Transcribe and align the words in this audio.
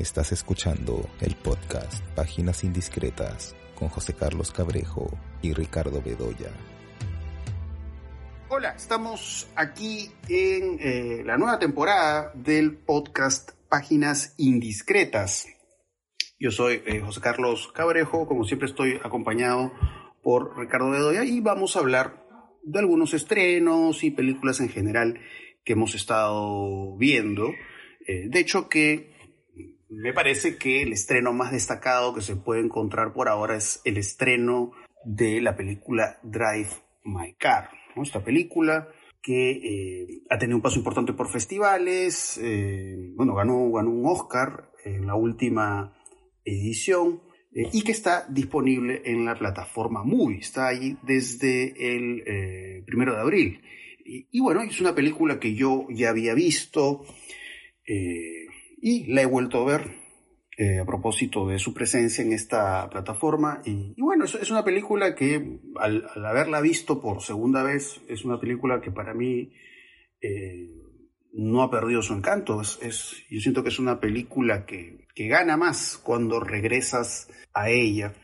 Estás 0.00 0.32
escuchando 0.32 1.10
el 1.20 1.34
podcast 1.34 2.02
Páginas 2.14 2.64
Indiscretas 2.64 3.54
con 3.74 3.90
José 3.90 4.14
Carlos 4.14 4.50
Cabrejo 4.50 5.10
y 5.42 5.52
Ricardo 5.52 6.00
Bedoya. 6.00 6.48
Hola, 8.48 8.70
estamos 8.70 9.46
aquí 9.56 10.10
en 10.26 10.78
eh, 10.80 11.22
la 11.26 11.36
nueva 11.36 11.58
temporada 11.58 12.32
del 12.34 12.78
podcast 12.78 13.50
Páginas 13.68 14.32
Indiscretas. 14.38 15.46
Yo 16.38 16.50
soy 16.50 16.82
eh, 16.86 17.00
José 17.00 17.20
Carlos 17.20 17.70
Cabrejo, 17.74 18.26
como 18.26 18.44
siempre 18.44 18.68
estoy 18.68 18.98
acompañado 19.04 19.70
por 20.22 20.58
Ricardo 20.58 20.88
Bedoya 20.88 21.24
y 21.24 21.40
vamos 21.40 21.76
a 21.76 21.80
hablar 21.80 22.24
de 22.62 22.78
algunos 22.78 23.12
estrenos 23.12 24.02
y 24.02 24.12
películas 24.12 24.60
en 24.60 24.70
general 24.70 25.20
que 25.62 25.74
hemos 25.74 25.94
estado 25.94 26.96
viendo. 26.96 27.50
Eh, 28.06 28.28
de 28.30 28.40
hecho 28.40 28.70
que 28.70 29.09
me 29.90 30.12
parece 30.12 30.56
que 30.56 30.82
el 30.82 30.92
estreno 30.92 31.32
más 31.32 31.52
destacado 31.52 32.14
que 32.14 32.22
se 32.22 32.36
puede 32.36 32.60
encontrar 32.60 33.12
por 33.12 33.28
ahora 33.28 33.56
es 33.56 33.80
el 33.84 33.98
estreno 33.98 34.72
de 35.04 35.40
la 35.40 35.56
película 35.56 36.18
Drive 36.22 36.70
My 37.04 37.34
Car. 37.34 37.70
Esta 37.96 38.24
película 38.24 38.88
que 39.22 39.50
eh, 39.50 40.22
ha 40.30 40.38
tenido 40.38 40.56
un 40.56 40.62
paso 40.62 40.78
importante 40.78 41.12
por 41.12 41.30
festivales, 41.30 42.40
bueno, 43.16 43.34
ganó, 43.34 43.70
ganó 43.70 43.90
un 43.90 44.06
Oscar 44.06 44.70
en 44.84 45.06
la 45.06 45.14
última 45.14 45.94
edición 46.44 47.20
eh, 47.52 47.68
y 47.72 47.82
que 47.82 47.92
está 47.92 48.26
disponible 48.28 49.02
en 49.04 49.24
la 49.24 49.36
plataforma 49.38 50.04
Movie. 50.04 50.38
Está 50.38 50.68
ahí 50.68 50.96
desde 51.02 51.74
el 51.94 52.22
eh, 52.26 52.82
primero 52.86 53.14
de 53.14 53.20
abril. 53.20 53.62
Y, 54.12 54.40
bueno, 54.40 54.62
es 54.62 54.80
una 54.80 54.92
película 54.92 55.38
que 55.38 55.54
yo 55.54 55.86
ya 55.88 56.10
había 56.10 56.34
visto 56.34 57.04
eh, 57.86 58.46
y 58.80 59.12
la 59.12 59.22
he 59.22 59.26
vuelto 59.26 59.58
a 59.58 59.64
ver 59.64 60.00
a 60.78 60.84
propósito 60.84 61.48
de 61.48 61.58
su 61.58 61.72
presencia 61.72 62.22
en 62.22 62.34
esta 62.34 62.90
plataforma. 62.90 63.62
Y, 63.64 63.94
bueno, 63.98 64.26
es, 64.26 64.34
es, 64.34 64.50
una 64.50 64.62
película 64.62 65.14
que 65.14 65.58
al, 65.76 66.06
al, 66.14 66.26
haberla 66.26 66.60
visto 66.60 67.00
por 67.00 67.22
segunda 67.22 67.62
vez, 67.62 68.02
es 68.08 68.26
una 68.26 68.38
película 68.38 68.82
que 68.82 68.90
para 68.90 69.14
mí 69.14 69.52
no 71.32 71.62
ha 71.62 71.70
perdido 71.70 72.02
su 72.02 72.14
encanto. 72.14 72.60
Es, 72.60 73.24
yo 73.30 73.40
siento 73.40 73.62
que 73.62 73.68
es 73.68 73.78
una 73.78 74.00
película 74.00 74.66
que, 74.66 75.06
que, 75.14 75.28
gana 75.28 75.56
más 75.56 75.98
cuando 76.02 76.40
regresas 76.40 77.28
a 77.54 77.70
ella. 77.70 78.14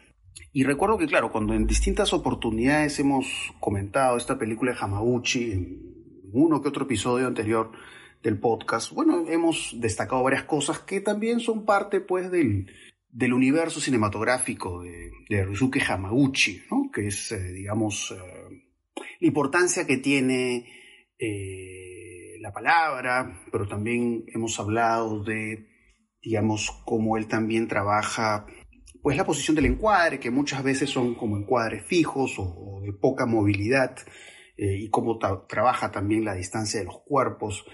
Y 0.52 0.64
recuerdo 0.64 0.98
que, 0.98 1.06
claro, 1.06 1.30
cuando 1.30 1.54
en 1.54 1.66
distintas 1.66 2.12
oportunidades 2.12 2.98
hemos 2.98 3.26
comentado 3.60 4.16
esta 4.16 4.38
película 4.38 4.72
de 4.72 4.78
Hamaguchi, 4.80 5.52
en 5.52 5.82
uno 6.32 6.60
que 6.60 6.68
otro 6.68 6.84
episodio 6.84 7.26
anterior 7.26 7.72
del 8.26 8.40
podcast, 8.40 8.92
bueno, 8.92 9.24
hemos 9.28 9.76
destacado 9.80 10.22
varias 10.24 10.42
cosas 10.44 10.80
que 10.80 11.00
también 11.00 11.38
son 11.38 11.64
parte, 11.64 12.00
pues, 12.00 12.28
del, 12.30 12.66
del 13.08 13.32
universo 13.32 13.80
cinematográfico 13.80 14.82
de, 14.82 15.12
de 15.28 15.44
Ryusuke 15.44 15.80
Hamaguchi, 15.80 16.62
¿no? 16.70 16.90
Que 16.92 17.06
es, 17.06 17.30
eh, 17.30 17.52
digamos, 17.52 18.12
eh, 18.12 18.72
la 19.20 19.26
importancia 19.26 19.86
que 19.86 19.96
tiene... 19.98 20.66
Eh, 21.18 22.36
la 22.40 22.52
palabra, 22.52 23.42
pero 23.50 23.66
también 23.66 24.24
hemos 24.28 24.60
hablado 24.60 25.24
de, 25.24 25.66
digamos, 26.22 26.70
cómo 26.84 27.16
él 27.16 27.26
también 27.26 27.66
trabaja, 27.66 28.46
pues 29.02 29.16
la 29.16 29.24
posición 29.24 29.56
del 29.56 29.64
encuadre, 29.66 30.20
que 30.20 30.30
muchas 30.30 30.62
veces 30.62 30.90
son 30.90 31.14
como 31.14 31.38
encuadres 31.38 31.84
fijos 31.86 32.34
o, 32.38 32.80
de 32.84 32.92
poca 32.92 33.26
movilidad, 33.26 33.96
y 34.58 34.88
cómo 34.90 35.18
trabaja 35.48 35.90
también 35.90 36.24
la 36.24 36.34
distancia 36.34 36.80
de 36.80 36.86
los 36.86 37.00
cuerpos 37.04 37.66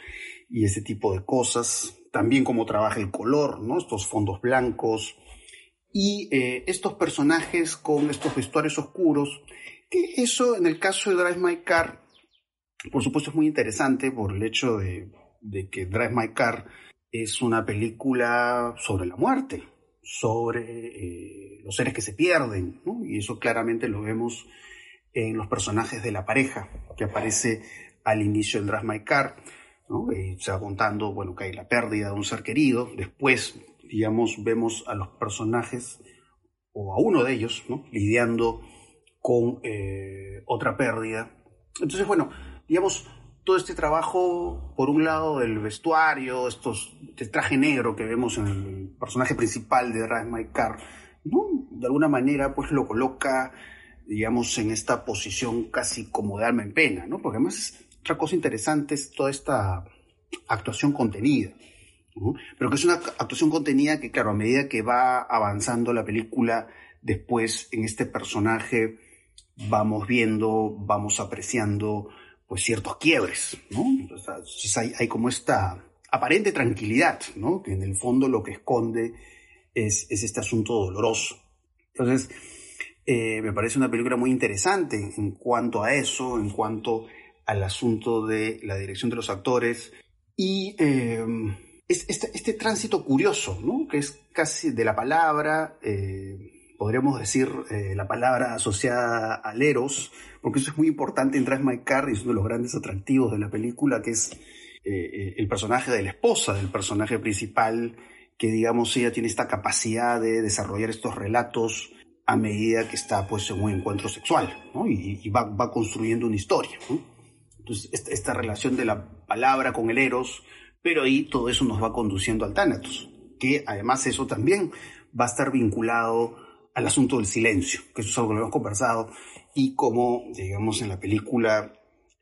y 0.53 0.65
ese 0.65 0.83
tipo 0.83 1.13
de 1.15 1.25
cosas, 1.25 1.99
también 2.13 2.45
cómo 2.45 2.67
trabaja 2.67 3.01
el 3.01 3.11
color, 3.11 3.61
¿no? 3.61 3.79
Estos 3.79 4.07
fondos 4.07 4.41
blancos. 4.41 5.17
Y 5.93 6.29
eh, 6.31 6.65
estos 6.67 6.95
personajes 6.95 7.77
con 7.77 8.11
estos 8.11 8.35
vestuarios 8.35 8.79
oscuros, 8.79 9.43
que 9.91 10.15
eso 10.17 10.57
en 10.57 10.67
el 10.67 10.79
caso 10.79 11.11
de 11.11 11.17
Drive 11.17 11.39
My 11.39 11.57
Car 11.63 12.03
por 12.91 13.03
supuesto 13.03 13.31
es 13.31 13.37
muy 13.37 13.47
interesante 13.47 14.11
por 14.11 14.35
el 14.35 14.43
hecho 14.43 14.79
de, 14.79 15.11
que 15.71 15.87
Drive 15.87 16.13
My 16.13 16.33
Car 16.33 16.67
es 17.11 17.43
una 17.43 17.65
película 17.65 18.75
sobre 18.79 19.07
la 19.07 19.17
muerte, 19.17 19.63
sobre 20.03 20.87
eh, 20.87 21.61
los 21.63 21.77
seres 21.77 21.95
que 21.95 22.01
se 22.01 22.15
pierden, 22.15 22.81
y 23.05 23.19
eso 23.19 23.39
claramente 23.39 23.89
lo 23.89 24.03
vemos 24.03 24.47
en 25.13 25.37
los 25.37 25.47
personajes 25.47 26.03
de 26.03 26.11
la 26.11 26.25
pareja 26.25 26.71
que 26.97 27.05
aparece 27.05 27.63
al 28.05 28.23
inicio 28.23 28.61
del 28.61 28.69
Drive 28.69 28.85
My 28.85 29.05
Car, 29.05 29.37
eh, 30.15 30.37
se 30.39 30.59
contando 30.59 31.13
bueno, 31.13 31.35
que 31.35 31.45
hay 31.45 31.53
la 31.53 31.69
pérdida 31.69 32.09
de 32.09 32.15
un 32.15 32.25
ser 32.25 32.43
querido, 32.43 32.89
después 32.97 33.59
digamos, 33.93 34.43
vemos 34.43 34.85
a 34.87 34.95
los 34.95 35.09
personajes 35.09 36.01
o 36.73 36.95
a 36.95 36.99
uno 36.99 37.23
de 37.25 37.35
ellos 37.35 37.63
lidiando 37.93 38.63
con 39.21 39.61
eh, 39.63 40.43
otra 40.47 40.77
pérdida. 40.77 41.31
Entonces, 41.81 42.07
bueno, 42.07 42.31
digamos, 42.67 43.07
todo 43.45 43.57
este 43.57 43.75
trabajo, 43.75 44.73
por 44.77 44.89
un 44.89 45.05
lado, 45.05 45.41
del 45.41 45.59
vestuario, 45.59 46.49
estos, 46.49 46.97
este 47.11 47.27
traje 47.27 47.59
negro 47.59 47.95
que 47.95 48.05
vemos 48.05 48.39
en 48.39 48.47
el 48.47 48.97
personaje 48.99 49.35
principal 49.35 49.93
de 49.93 50.01
Drive 50.01 50.31
My 50.31 50.47
Car, 50.49 50.79
de 51.25 51.87
alguna 51.87 52.09
manera, 52.09 52.55
pues 52.55 52.71
lo 52.71 52.87
coloca, 52.87 53.53
digamos, 54.07 54.57
en 54.59 54.71
esta 54.71 55.05
posición 55.05 55.65
casi 55.71 56.11
como 56.11 56.39
de 56.39 56.47
alma 56.47 56.63
en 56.63 56.73
pena, 56.73 57.07
¿no? 57.07 57.21
Porque 57.21 57.37
además 57.37 57.82
otra 58.03 58.19
cosa 58.19 58.35
interesante 58.35 58.97
es 58.97 59.13
toda 59.13 59.31
esta 59.31 59.85
actuación 60.49 60.93
contenida. 60.93 61.53
Pero 62.59 62.69
que 62.69 62.77
es 62.77 62.85
una 62.85 62.95
actuación 62.95 63.49
contenida 63.49 64.01
que, 64.01 64.11
claro, 64.11 64.31
a 64.31 64.35
medida 64.35 64.69
que 64.69 64.83
va 64.83 65.23
avanzando 65.23 65.93
la 65.93 66.05
película, 66.05 66.67
después 67.01 67.69
en 67.71 67.85
este 67.85 68.05
personaje 68.05 68.99
vamos 69.69 70.07
viendo, 70.07 70.77
vamos 70.79 71.21
apreciando 71.21 72.09
pues 72.49 72.65
ciertos 72.65 72.97
quiebres. 72.97 73.57
Entonces 73.71 74.77
hay, 74.77 75.09
como 75.09 75.29
esta 75.29 75.85
aparente 76.11 76.51
tranquilidad, 76.51 77.21
¿no? 77.37 77.63
Que 77.63 77.73
en 77.73 77.83
el 77.83 77.95
fondo 77.95 78.29
lo 78.29 78.43
que 78.43 78.53
esconde 78.53 79.15
es, 79.75 80.09
este 80.11 80.41
asunto 80.41 80.75
doloroso. 80.75 81.37
Entonces, 81.95 82.29
eh, 83.07 83.41
me 83.43 83.53
parece 83.53 83.79
una 83.79 83.91
película 83.91 84.17
muy 84.17 84.31
interesante 84.31 84.97
en 85.17 85.31
cuanto 85.33 85.85
a 85.85 85.95
eso, 85.95 86.39
en 86.39 86.51
cuanto 86.51 87.07
al 87.47 87.63
asunto 87.63 88.27
de 88.27 88.61
la 88.63 88.77
dirección 88.77 89.11
de 89.11 89.17
los 89.17 89.31
actores 89.31 89.93
y 90.37 90.75
eh, 90.79 91.25
este, 91.89 92.31
este, 92.33 92.55
tránsito 92.55 93.05
curioso, 93.05 93.61
¿no? 93.63 93.87
Que 93.89 93.99
es 93.99 94.21
casi 94.33 94.71
de 94.71 94.85
la 94.85 94.97
palabra, 94.97 95.77
eh, 95.83 96.75
podríamos 96.79 97.19
decir, 97.21 97.51
eh, 97.71 97.95
la 97.95 98.09
palabra 98.09 98.55
asociada 98.55 99.35
al 99.35 99.61
Eros, 99.63 100.13
porque 100.41 100.59
eso 100.59 100.71
es 100.71 100.79
muy 100.79 100.89
importante 100.89 101.37
en 101.37 101.45
Drive 101.45 101.63
My 101.63 101.79
Car 101.81 102.09
y 102.09 102.13
es 102.13 102.23
uno 102.23 102.31
de 102.31 102.35
los 102.37 102.45
grandes 102.45 102.75
atractivos 102.75 103.33
de 103.33 103.39
la 103.39 103.51
película, 103.51 104.01
que 104.01 104.13
es 104.13 104.31
eh, 104.85 105.35
el 105.37 105.49
personaje 105.49 105.91
de 105.91 106.03
la 106.03 106.11
esposa 106.11 106.55
del 106.55 106.69
personaje 106.69 107.19
principal, 107.19 107.97
que 108.39 108.49
digamos 108.49 108.97
ella 108.97 109.13
tiene 109.13 109.29
esta 109.29 109.47
capacidad 109.47 110.21
de 110.21 110.43
desarrollar 110.43 110.91
estos 110.91 111.15
relatos 111.15 111.93
a 112.27 112.37
medida 112.37 112.89
que 112.89 112.97
está 112.97 113.27
pues 113.29 113.51
en 113.51 113.63
un 113.63 113.71
encuentro 113.71 114.09
sexual, 114.09 114.53
¿no? 114.75 114.87
y, 114.89 115.29
va, 115.29 115.71
construyendo 115.71 116.27
una 116.27 116.37
historia. 116.37 116.79
Entonces, 117.63 118.09
esta, 118.09 118.35
relación 118.35 118.77
de 118.77 118.85
la 118.85 119.25
palabra 119.25 119.73
con 119.73 119.89
el 119.89 119.99
Eros, 119.99 120.43
pero 120.83 121.05
ahí 121.05 121.23
todo 121.23 121.49
eso 121.49 121.65
nos 121.65 121.81
va 121.81 121.93
conduciendo 121.93 122.45
al 122.45 122.55
Tánatos, 122.55 123.09
que 123.39 123.63
además 123.65 124.05
eso 124.09 124.27
también 124.27 124.73
va 125.19 125.27
a 125.27 125.29
estar 125.29 125.53
vinculado 125.53 126.37
al 126.75 126.87
asunto 126.89 127.19
del 127.19 127.27
silencio, 127.27 127.83
que 127.95 128.01
eso 128.01 128.11
es 128.11 128.19
algo 128.19 128.31
que 128.31 128.41
hemos 128.41 128.51
conversado, 128.51 129.11
y 129.55 129.77
como, 129.77 130.25
digamos, 130.35 130.83
en 130.83 130.89
la 130.89 130.99
película 130.99 131.73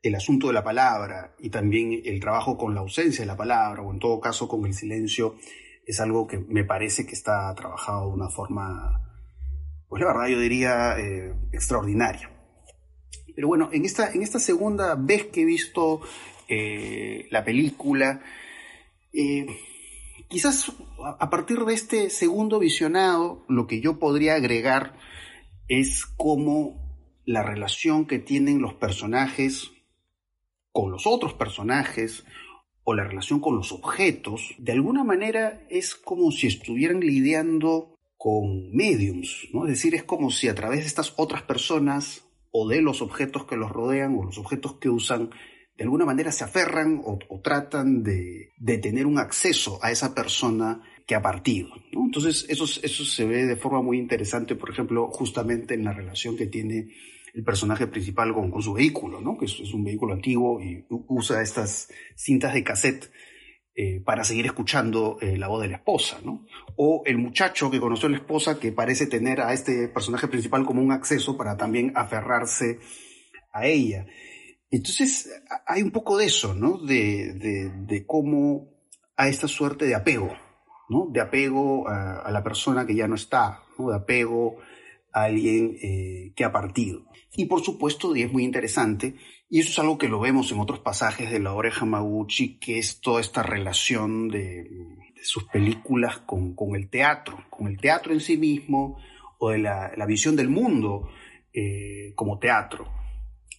el 0.03 0.13
asunto 0.13 0.47
de 0.47 0.53
la 0.53 0.63
palabra 0.63 1.35
y 1.39 1.49
también 1.49 2.01
el 2.05 2.19
trabajo 2.19 2.55
con 2.55 2.75
la 2.75 2.81
ausencia 2.81 3.23
de 3.23 3.27
la 3.27 3.37
palabra, 3.37 3.81
o 3.81 3.91
en 3.91 3.97
todo 3.97 4.19
caso 4.19 4.47
con 4.47 4.63
el 4.67 4.75
silencio, 4.75 5.37
es 5.87 5.99
algo 5.99 6.27
que 6.27 6.37
me 6.37 6.65
parece 6.65 7.07
que 7.07 7.13
está 7.13 7.51
trabajado 7.55 8.09
de 8.09 8.13
una 8.13 8.29
forma, 8.29 9.25
pues 9.89 10.03
la 10.03 10.13
verdad 10.13 10.27
yo 10.27 10.39
diría, 10.39 10.99
eh, 10.99 11.33
extraordinaria. 11.51 12.29
Pero 13.35 13.47
bueno, 13.47 13.69
en 13.71 13.85
esta, 13.85 14.11
en 14.11 14.21
esta 14.21 14.39
segunda 14.39 14.95
vez 14.95 15.27
que 15.27 15.41
he 15.41 15.45
visto 15.45 16.01
eh, 16.47 17.27
la 17.31 17.43
película, 17.43 18.21
eh, 19.13 19.45
Quizás 20.31 20.71
a 21.19 21.29
partir 21.29 21.59
de 21.65 21.73
este 21.73 22.09
segundo 22.09 22.57
visionado, 22.57 23.43
lo 23.49 23.67
que 23.67 23.81
yo 23.81 23.99
podría 23.99 24.35
agregar 24.35 24.97
es 25.67 26.05
cómo 26.05 26.79
la 27.25 27.43
relación 27.43 28.05
que 28.05 28.17
tienen 28.17 28.61
los 28.61 28.73
personajes 28.75 29.73
con 30.71 30.89
los 30.89 31.05
otros 31.05 31.33
personajes 31.33 32.23
o 32.85 32.93
la 32.93 33.03
relación 33.03 33.41
con 33.41 33.57
los 33.57 33.73
objetos, 33.73 34.55
de 34.57 34.71
alguna 34.71 35.03
manera 35.03 35.67
es 35.69 35.95
como 35.95 36.31
si 36.31 36.47
estuvieran 36.47 37.01
lidiando 37.01 37.99
con 38.15 38.71
mediums, 38.71 39.49
¿no? 39.51 39.65
Es 39.65 39.71
decir, 39.71 39.95
es 39.95 40.03
como 40.03 40.31
si 40.31 40.47
a 40.47 40.55
través 40.55 40.79
de 40.79 40.87
estas 40.87 41.13
otras 41.17 41.41
personas 41.43 42.23
o 42.51 42.67
de 42.67 42.81
los 42.81 43.01
objetos 43.01 43.45
que 43.45 43.55
los 43.55 43.71
rodean 43.71 44.15
o 44.15 44.23
los 44.23 44.37
objetos 44.37 44.75
que 44.75 44.89
usan, 44.89 45.29
de 45.77 45.83
alguna 45.83 46.05
manera 46.05 46.31
se 46.31 46.43
aferran 46.43 47.01
o, 47.03 47.17
tratan 47.41 48.03
de, 48.03 48.51
tener 48.81 49.05
un 49.05 49.17
acceso 49.17 49.79
a 49.81 49.91
esa 49.91 50.13
persona 50.13 50.81
que 51.07 51.15
ha 51.15 51.21
partido. 51.21 51.69
Entonces, 51.91 52.45
eso, 52.49 52.65
eso 52.65 53.05
se 53.05 53.25
ve 53.25 53.45
de 53.45 53.55
forma 53.55 53.81
muy 53.81 53.97
interesante, 53.97 54.55
por 54.55 54.69
ejemplo, 54.69 55.07
justamente 55.07 55.73
en 55.73 55.83
la 55.83 55.93
relación 55.93 56.37
que 56.37 56.47
tiene 56.47 56.89
el 57.33 57.43
personaje 57.43 57.87
principal 57.87 58.33
con, 58.33 58.61
su 58.61 58.73
vehículo, 58.73 59.21
¿no? 59.21 59.37
que 59.37 59.45
es, 59.45 59.73
un 59.73 59.83
vehículo 59.83 60.13
antiguo 60.13 60.61
y 60.61 60.85
usa 60.89 61.41
estas 61.41 61.89
cintas 62.15 62.53
de 62.53 62.63
cassette 62.63 63.11
eh, 63.73 64.01
para 64.03 64.25
seguir 64.25 64.45
escuchando 64.45 65.17
eh, 65.21 65.37
la 65.37 65.47
voz 65.47 65.61
de 65.61 65.69
la 65.69 65.77
esposa, 65.77 66.19
¿no? 66.25 66.45
O 66.75 67.03
el 67.05 67.17
muchacho 67.17 67.71
que 67.71 67.79
conoció 67.79 68.07
a 68.07 68.11
la 68.11 68.17
esposa 68.17 68.59
que 68.59 68.73
parece 68.73 69.07
tener 69.07 69.39
a 69.39 69.53
este 69.53 69.87
personaje 69.87 70.27
principal 70.27 70.65
como 70.65 70.81
un 70.81 70.91
acceso 70.91 71.37
para 71.37 71.55
también 71.55 71.93
aferrarse 71.95 72.79
a 73.53 73.65
ella. 73.65 74.05
Entonces 74.69 75.29
hay 75.65 75.83
un 75.83 75.91
poco 75.91 76.17
de 76.17 76.25
eso, 76.25 76.53
¿no? 76.53 76.79
De, 76.79 77.33
de, 77.33 78.05
cómo 78.05 78.69
a 79.15 79.29
esta 79.29 79.47
suerte 79.47 79.85
de 79.85 79.95
apego, 79.95 80.33
¿no? 80.89 81.07
De 81.09 81.21
apego 81.21 81.87
a, 81.87 82.29
la 82.29 82.43
persona 82.43 82.85
que 82.85 82.95
ya 82.95 83.07
no 83.07 83.15
está, 83.15 83.63
¿no? 83.77 83.89
De 83.89 83.95
apego 83.95 84.57
a 85.13 85.23
alguien 85.23 85.77
eh, 85.81 86.33
que 86.35 86.43
ha 86.43 86.51
partido. 86.51 87.05
Y 87.37 87.45
por 87.45 87.61
supuesto, 87.61 88.15
y 88.15 88.23
es 88.23 88.31
muy 88.33 88.43
interesante, 88.43 89.15
y 89.51 89.59
eso 89.59 89.69
es 89.69 89.79
algo 89.79 89.97
que 89.97 90.07
lo 90.07 90.21
vemos 90.21 90.49
en 90.53 90.61
otros 90.61 90.79
pasajes 90.79 91.29
de 91.29 91.39
la 91.39 91.51
obra 91.51 91.69
de 91.69 91.75
Hamaguchi, 91.77 92.57
que 92.57 92.79
es 92.79 93.01
toda 93.01 93.19
esta 93.19 93.43
relación 93.43 94.29
de, 94.29 94.65
sus 95.21 95.43
películas 95.43 96.19
con, 96.19 96.55
el 96.73 96.89
teatro, 96.89 97.43
con 97.49 97.67
el 97.67 97.77
teatro 97.77 98.13
en 98.13 98.21
sí 98.21 98.37
mismo, 98.37 98.97
o 99.39 99.49
de 99.49 99.57
la, 99.57 100.05
visión 100.07 100.37
del 100.37 100.47
mundo 100.47 101.09
eh, 101.53 102.13
como 102.15 102.39
teatro. 102.39 102.87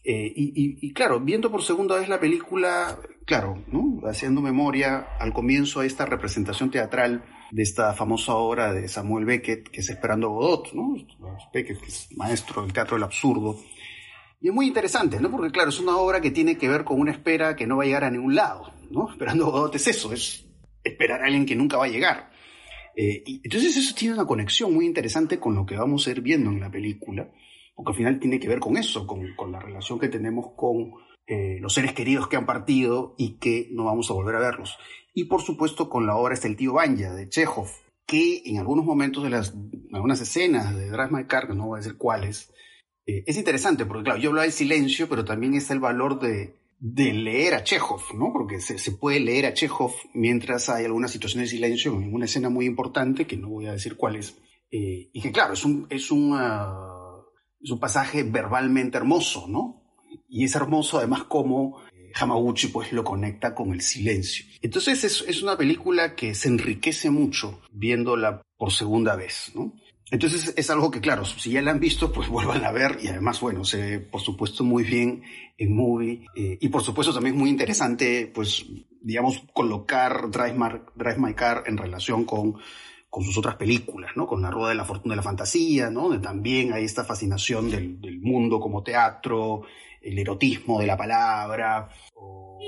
Eh, 0.03 0.33
y, 0.35 0.95
claro, 0.95 1.21
viendo 1.21 1.51
por 1.51 1.63
segunda 1.63 1.97
vez 1.97 2.09
la 2.09 2.19
película, 2.19 2.99
claro, 3.27 3.63
haciendo 4.05 4.41
memoria 4.41 5.09
al 5.21 5.35
comienzo 5.35 5.81
a 5.81 5.87
esta 5.87 6.07
representación 6.07 6.71
teatral 6.71 7.23
de 7.51 7.63
esta 7.63 7.93
famosa 7.93 8.35
obra 8.35 8.73
de 8.73 8.89
Samuel 8.89 9.27
Beckett, 9.27 9.69
que 9.69 9.83
es 9.83 9.91
Esperando 9.91 10.31
Godot, 10.31 10.73
¿no? 10.73 10.95
Beckett, 11.53 11.79
que 11.83 11.89
es 11.89 12.09
maestro 12.17 12.63
del 12.63 12.73
teatro 12.73 12.97
del 12.97 13.05
absurdo. 13.05 13.59
Y 14.43 14.49
es 14.49 14.55
muy 14.55 14.67
interesante, 14.67 15.21
¿no? 15.21 15.31
Porque 15.31 15.53
claro, 15.53 15.71
es 15.71 15.79
una 15.79 15.97
obra 15.97 16.21
que 16.21 16.33
tiene 16.33 16.59
que 16.59 16.69
ver 16.69 16.83
con 16.83 16.99
una 16.99 17.13
espera 17.13 17.55
que 17.55 17.65
no 17.65 17.77
va 17.77 17.85
a 17.85 17.87
llegar 17.87 18.03
a 18.03 18.11
ningún 18.11 18.35
lado, 18.35 18.73
¿no? 18.91 19.09
Esperando 19.13 19.51
Godot 19.53 19.77
es 19.77 19.87
eso, 19.87 20.13
es 20.13 20.45
esperar 20.83 21.23
a 21.23 21.27
alguien 21.27 21.47
que 21.47 21.55
nunca 21.55 21.77
va 21.77 21.85
a 21.85 21.89
llegar. 21.89 22.33
Eh, 22.97 23.23
y 23.25 23.41
entonces 23.45 23.77
eso 23.77 23.95
tiene 23.95 24.15
una 24.15 24.27
conexión 24.27 24.75
muy 24.75 24.85
interesante 24.85 25.39
con 25.39 25.55
lo 25.55 25.65
que 25.65 25.77
vamos 25.77 26.07
a 26.07 26.11
ir 26.11 26.21
viendo 26.23 26.51
en 26.51 26.59
la 26.59 26.73
película, 26.73 27.31
porque 27.77 27.93
al 27.93 27.97
final 27.97 28.19
tiene 28.19 28.41
que 28.41 28.49
ver 28.49 28.59
con 28.59 28.77
eso, 28.77 29.07
con, 29.07 29.53
la 29.53 29.61
relación 29.61 30.01
que 30.01 30.09
tenemos 30.09 30.49
con 30.57 30.93
eh, 31.29 31.59
los 31.61 31.73
seres 31.73 31.93
queridos 31.93 32.27
que 32.27 32.37
han 32.37 32.45
partido 32.45 33.15
y 33.17 33.39
que 33.39 33.69
no 33.71 33.85
vamos 33.85 34.11
a 34.11 34.15
volver 34.15 34.35
a 34.35 34.41
verlos. 34.41 34.77
Y 35.15 35.25
por 35.25 35.43
supuesto 35.43 35.89
con 35.89 36.05
la 36.05 36.17
obra 36.17 36.35
está 36.35 36.49
el 36.49 36.57
tío 36.57 36.73
Banja 36.73 37.15
de 37.15 37.29
Chekhov, 37.29 37.69
que 38.07 38.43
en 38.45 38.59
algunos 38.59 38.85
momentos 38.85 39.23
de 39.23 39.31
las 39.31 39.55
algunas 39.93 40.21
escenas 40.21 40.75
de 40.75 40.91
Drive 40.91 41.11
My 41.13 41.25
Car, 41.27 41.55
no 41.55 41.69
voy 41.69 41.77
a 41.77 41.83
decir 41.83 41.97
cuáles, 41.97 42.53
eh, 43.07 43.25
es 43.27 43.37
interesante 43.37 43.87
porque 43.87 44.05
claro, 44.05 44.21
yo 44.21 44.31
hablo 44.31 44.43
del 44.43 44.53
silencio, 44.53 45.09
pero 45.09 45.25
también 45.25 45.55
está 45.55 45.75
el 45.75 45.81
valor 45.81 46.21
de, 46.21 46.55
de 46.79 47.13
leer 47.13 47.55
a 47.55 47.65
Chekhov, 47.65 48.03
¿no? 48.15 48.33
Porque 48.33 48.61
se, 48.61 48.79
se, 48.79 48.93
puede 48.93 49.21
leer 49.21 49.47
a 49.47 49.55
Chekhov 49.55 49.93
mientras 50.15 50.69
hay 50.69 50.85
alguna 50.85 51.09
situación 51.09 51.43
de 51.43 51.49
silencio 51.49 51.93
en 51.93 52.13
una 52.13 52.25
escena 52.25 52.49
muy 52.49 52.67
importante, 52.67 53.27
que 53.27 53.37
no 53.37 53.49
voy 53.49 53.67
a 53.67 53.73
decir 53.73 53.97
cuál 53.97 54.17
es, 54.17 54.37
eh, 54.71 55.11
y 55.13 55.21
que 55.21 55.31
claro, 55.33 55.55
es 55.55 55.65
un, 55.65 55.87
es, 55.91 56.11
un, 56.11 56.33
ah, 56.35 57.21
es 57.61 57.71
un 57.71 57.79
pasaje 57.79 58.23
verbalmente 58.23 58.99
hermoso, 58.99 59.47
¿no? 59.47 59.83
Y 60.29 60.45
es 60.45 60.55
hermoso 60.55 60.99
además 60.99 61.25
como 61.25 61.81
Hamaguchi 62.15 62.69
pues 62.69 62.93
lo 62.93 63.05
conecta 63.05 63.55
con 63.55 63.73
el 63.73 63.81
silencio. 63.81 64.47
Entonces 64.61 65.05
es, 65.05 65.25
es, 65.27 65.43
una 65.43 65.57
película 65.57 66.15
que 66.15 66.35
se 66.35 66.49
enriquece 66.49 67.11
mucho 67.11 67.61
viéndola 67.71 68.43
por 68.57 68.73
segunda 68.73 69.17
vez, 69.17 69.53
¿no? 69.55 69.75
Entonces 70.13 70.55
es 70.57 70.71
algo 70.71 70.91
que, 70.91 71.01
claro, 71.01 71.25
si 71.25 71.51
ya 71.51 71.63
la 71.63 71.73
han 71.73 71.81
visto, 71.81 72.13
pues 72.13 72.29
vuelvan 72.31 72.65
a 72.65 72.71
ver 72.71 72.99
y 73.03 73.09
además, 73.09 73.41
bueno, 73.41 73.65
se 73.65 73.99
por 73.99 74.21
supuesto, 74.21 74.63
muy 74.63 74.85
bien 74.85 75.23
en 75.59 75.75
movie 75.75 76.27
eh, 76.37 76.59
y 76.61 76.69
por 76.69 76.83
supuesto 76.83 77.13
también 77.13 77.35
es 77.35 77.41
muy 77.41 77.51
interesante, 77.51 78.31
pues, 78.33 78.67
digamos, 79.01 79.43
colocar 79.53 80.31
Drive, 80.31 80.57
Drive 80.95 81.19
My 81.19 81.35
Car 81.35 81.65
en 81.67 81.77
relación 81.77 82.25
con, 82.25 82.57
con 83.11 83.25
sus 83.25 83.37
otras 83.39 83.57
películas, 83.57 84.13
¿no? 84.15 84.27
Con 84.27 84.43
La 84.43 84.51
Rueda 84.51 84.69
de 84.69 84.75
la 84.77 84.85
Fortuna 84.85 85.15
de 85.15 85.17
la 85.17 85.23
Fantasía, 85.23 85.91
¿no? 85.91 86.03
Donde 86.03 86.19
también 86.19 86.73
hay 86.73 86.85
esta 86.85 87.05
fascinación 87.05 87.71
del, 87.71 88.01
del 88.01 88.21
mundo 88.21 88.61
como 88.61 88.83
teatro, 88.83 89.63
el 90.03 90.19
erotismo 90.19 90.81
de 90.81 90.87
la 90.87 90.97
palabra, 90.97 91.89
o 92.15 92.59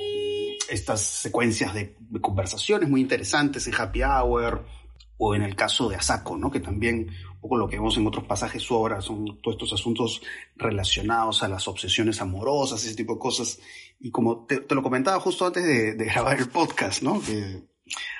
estas 0.68 1.00
secuencias 1.00 1.74
de, 1.74 1.96
conversaciones 2.20 2.88
muy 2.88 3.00
interesantes 3.00 3.66
en 3.66 3.74
Happy 3.74 4.02
Hour, 4.02 4.64
o 5.16 5.34
en 5.34 5.42
el 5.42 5.54
caso 5.54 5.88
de 5.88 5.96
Asako, 5.96 6.36
¿no? 6.36 6.50
que 6.50 6.60
también, 6.60 7.10
un 7.34 7.40
poco 7.40 7.56
lo 7.56 7.68
que 7.68 7.76
vemos 7.76 7.96
en 7.96 8.06
otros 8.06 8.24
pasajes 8.24 8.62
su 8.62 8.74
obra, 8.74 9.00
son 9.00 9.40
todos 9.40 9.56
estos 9.56 9.72
asuntos 9.72 10.22
relacionados 10.56 11.42
a 11.42 11.48
las 11.48 11.68
obsesiones 11.68 12.20
amorosas, 12.20 12.84
ese 12.84 12.96
tipo 12.96 13.14
de 13.14 13.20
cosas. 13.20 13.60
Y 14.00 14.10
como 14.10 14.44
te, 14.46 14.62
lo 14.74 14.82
comentaba 14.82 15.20
justo 15.20 15.46
antes 15.46 15.64
de, 15.64 15.94
de, 15.94 16.04
grabar 16.12 16.38
el 16.38 16.48
podcast, 16.48 17.02
¿no? 17.02 17.20
Que 17.20 17.62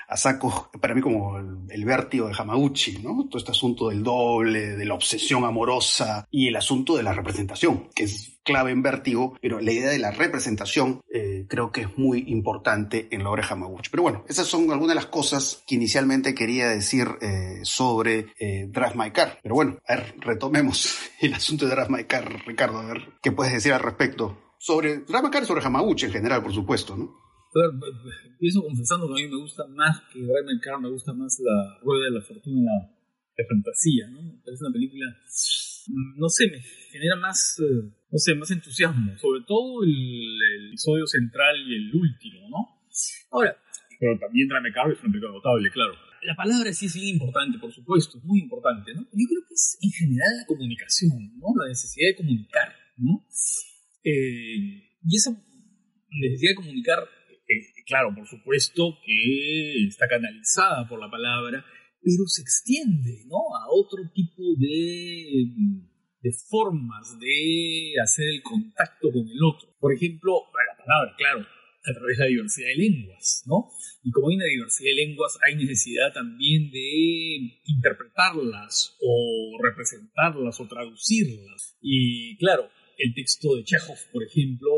Asako, 0.08 0.70
para 0.80 0.94
mí 0.94 1.00
como 1.00 1.38
el, 1.38 1.84
vértigo 1.84 2.28
de 2.28 2.34
Hamaguchi, 2.36 2.98
¿no? 2.98 3.26
Todo 3.28 3.38
este 3.38 3.52
asunto 3.52 3.88
del 3.88 4.02
doble, 4.02 4.76
de 4.76 4.84
la 4.84 4.94
obsesión 4.94 5.44
amorosa 5.44 6.26
y 6.30 6.48
el 6.48 6.56
asunto 6.56 6.96
de 6.96 7.02
la 7.02 7.12
representación, 7.12 7.88
que 7.94 8.04
es 8.04 8.38
clave 8.42 8.72
en 8.72 8.82
vértigo, 8.82 9.36
pero 9.40 9.60
la 9.60 9.72
idea 9.72 9.90
de 9.90 9.98
la 9.98 10.10
representación 10.10 11.00
eh, 11.12 11.46
creo 11.48 11.72
que 11.72 11.82
es 11.82 11.98
muy 11.98 12.24
importante 12.28 13.08
en 13.10 13.24
la 13.24 13.30
obra 13.30 13.46
de 13.46 13.52
Hamaguchi. 13.52 13.90
Pero 13.90 14.02
bueno, 14.02 14.24
esas 14.28 14.46
son 14.46 14.70
algunas 14.70 14.88
de 14.88 14.94
las 14.94 15.06
cosas 15.06 15.62
que 15.66 15.74
inicialmente 15.74 16.34
quería 16.34 16.68
decir 16.68 17.08
eh, 17.22 17.60
sobre 17.62 18.26
eh, 18.38 18.66
Draft 18.68 18.96
My 18.96 19.10
Car. 19.10 19.38
Pero 19.42 19.54
bueno, 19.54 19.78
a 19.88 19.96
ver, 19.96 20.14
retomemos 20.18 20.98
el 21.20 21.34
asunto 21.34 21.64
de 21.64 21.72
Draft 21.72 21.90
My 21.90 22.04
Car, 22.04 22.44
Ricardo, 22.46 22.78
a 22.78 22.86
ver 22.86 23.14
qué 23.22 23.32
puedes 23.32 23.52
decir 23.52 23.72
al 23.72 23.80
respecto. 23.80 24.38
Sobre 24.58 24.98
Draft 24.98 25.24
My 25.24 25.30
Car 25.30 25.42
y 25.42 25.46
sobre 25.46 25.64
Hamaguchi 25.64 26.06
en 26.06 26.12
general, 26.12 26.42
por 26.42 26.52
supuesto, 26.52 26.96
¿no? 26.96 27.23
Empiezo 27.62 28.62
confesando 28.62 29.06
que 29.06 29.12
a 29.12 29.24
mí 29.24 29.30
me 29.30 29.40
gusta 29.40 29.66
más 29.68 30.02
que 30.12 30.20
Drive 30.20 30.60
Car, 30.62 30.80
me 30.80 30.90
gusta 30.90 31.12
más 31.12 31.38
La 31.40 31.78
Rueda 31.82 32.04
de 32.06 32.10
la 32.10 32.20
Fortuna 32.20 32.72
de 33.36 33.44
Fantasía, 33.46 34.08
¿no? 34.08 34.40
Parece 34.44 34.64
una 34.64 34.72
película, 34.72 35.06
no 36.16 36.28
sé, 36.28 36.50
me 36.50 36.60
genera 36.90 37.16
más, 37.16 37.60
eh, 37.60 37.90
no 38.10 38.18
sé, 38.18 38.34
más 38.34 38.50
entusiasmo, 38.50 39.16
sobre 39.18 39.42
todo 39.46 39.82
el, 39.82 40.38
episodio 40.68 41.06
central 41.06 41.56
y 41.66 41.74
el 41.74 41.94
último, 41.94 42.48
¿no? 42.48 42.58
Ahora, 43.30 43.56
pero 44.00 44.18
también 44.18 44.48
Drive 44.48 44.72
Car 44.72 44.90
es 44.90 45.00
una 45.02 45.12
película 45.12 45.32
notable, 45.32 45.70
claro. 45.70 45.94
La 46.22 46.34
palabra 46.34 46.72
sí 46.72 46.86
es 46.86 46.96
importante, 46.96 47.58
por 47.58 47.72
supuesto, 47.72 48.18
muy 48.24 48.40
importante, 48.40 48.94
¿no? 48.94 49.02
Yo 49.02 49.26
creo 49.28 49.42
que 49.46 49.54
es 49.54 49.78
en 49.80 49.90
general 49.90 50.36
la 50.38 50.46
comunicación, 50.46 51.38
¿no? 51.38 51.48
La 51.60 51.68
necesidad 51.68 52.08
de 52.08 52.16
comunicar, 52.16 52.72
¿no? 52.96 53.26
Eh, 54.02 54.88
y 55.04 55.16
esa 55.16 55.30
necesidad 56.10 56.52
de 56.52 56.54
comunicar 56.56 57.08
claro, 57.86 58.14
por 58.14 58.26
supuesto 58.26 58.98
que 59.04 59.86
está 59.86 60.08
canalizada 60.08 60.88
por 60.88 61.00
la 61.00 61.10
palabra, 61.10 61.64
pero 62.02 62.26
se 62.26 62.42
extiende 62.42 63.24
¿no? 63.26 63.56
a 63.56 63.66
otro 63.70 64.10
tipo 64.12 64.42
de, 64.58 65.46
de 66.20 66.32
formas 66.48 67.18
de 67.18 67.94
hacer 68.02 68.28
el 68.28 68.42
contacto 68.42 69.10
con 69.12 69.28
el 69.28 69.42
otro. 69.42 69.68
Por 69.80 69.94
ejemplo, 69.94 70.32
la 70.52 70.84
palabra, 70.84 71.14
claro, 71.16 71.46
a 71.86 71.92
través 71.92 72.18
de 72.18 72.24
la 72.24 72.30
diversidad 72.30 72.68
de 72.68 72.76
lenguas, 72.76 73.42
¿no? 73.46 73.68
Y 74.02 74.10
como 74.10 74.30
hay 74.30 74.36
una 74.36 74.46
diversidad 74.46 74.88
de 74.88 75.06
lenguas, 75.06 75.38
hay 75.46 75.56
necesidad 75.56 76.12
también 76.12 76.70
de 76.70 77.60
interpretarlas 77.64 78.96
o 79.00 79.58
representarlas 79.62 80.60
o 80.60 80.68
traducirlas. 80.68 81.76
Y 81.80 82.36
claro, 82.38 82.70
el 82.98 83.14
texto 83.14 83.54
de 83.56 83.64
Chekhov, 83.64 83.98
por 84.12 84.22
ejemplo, 84.22 84.70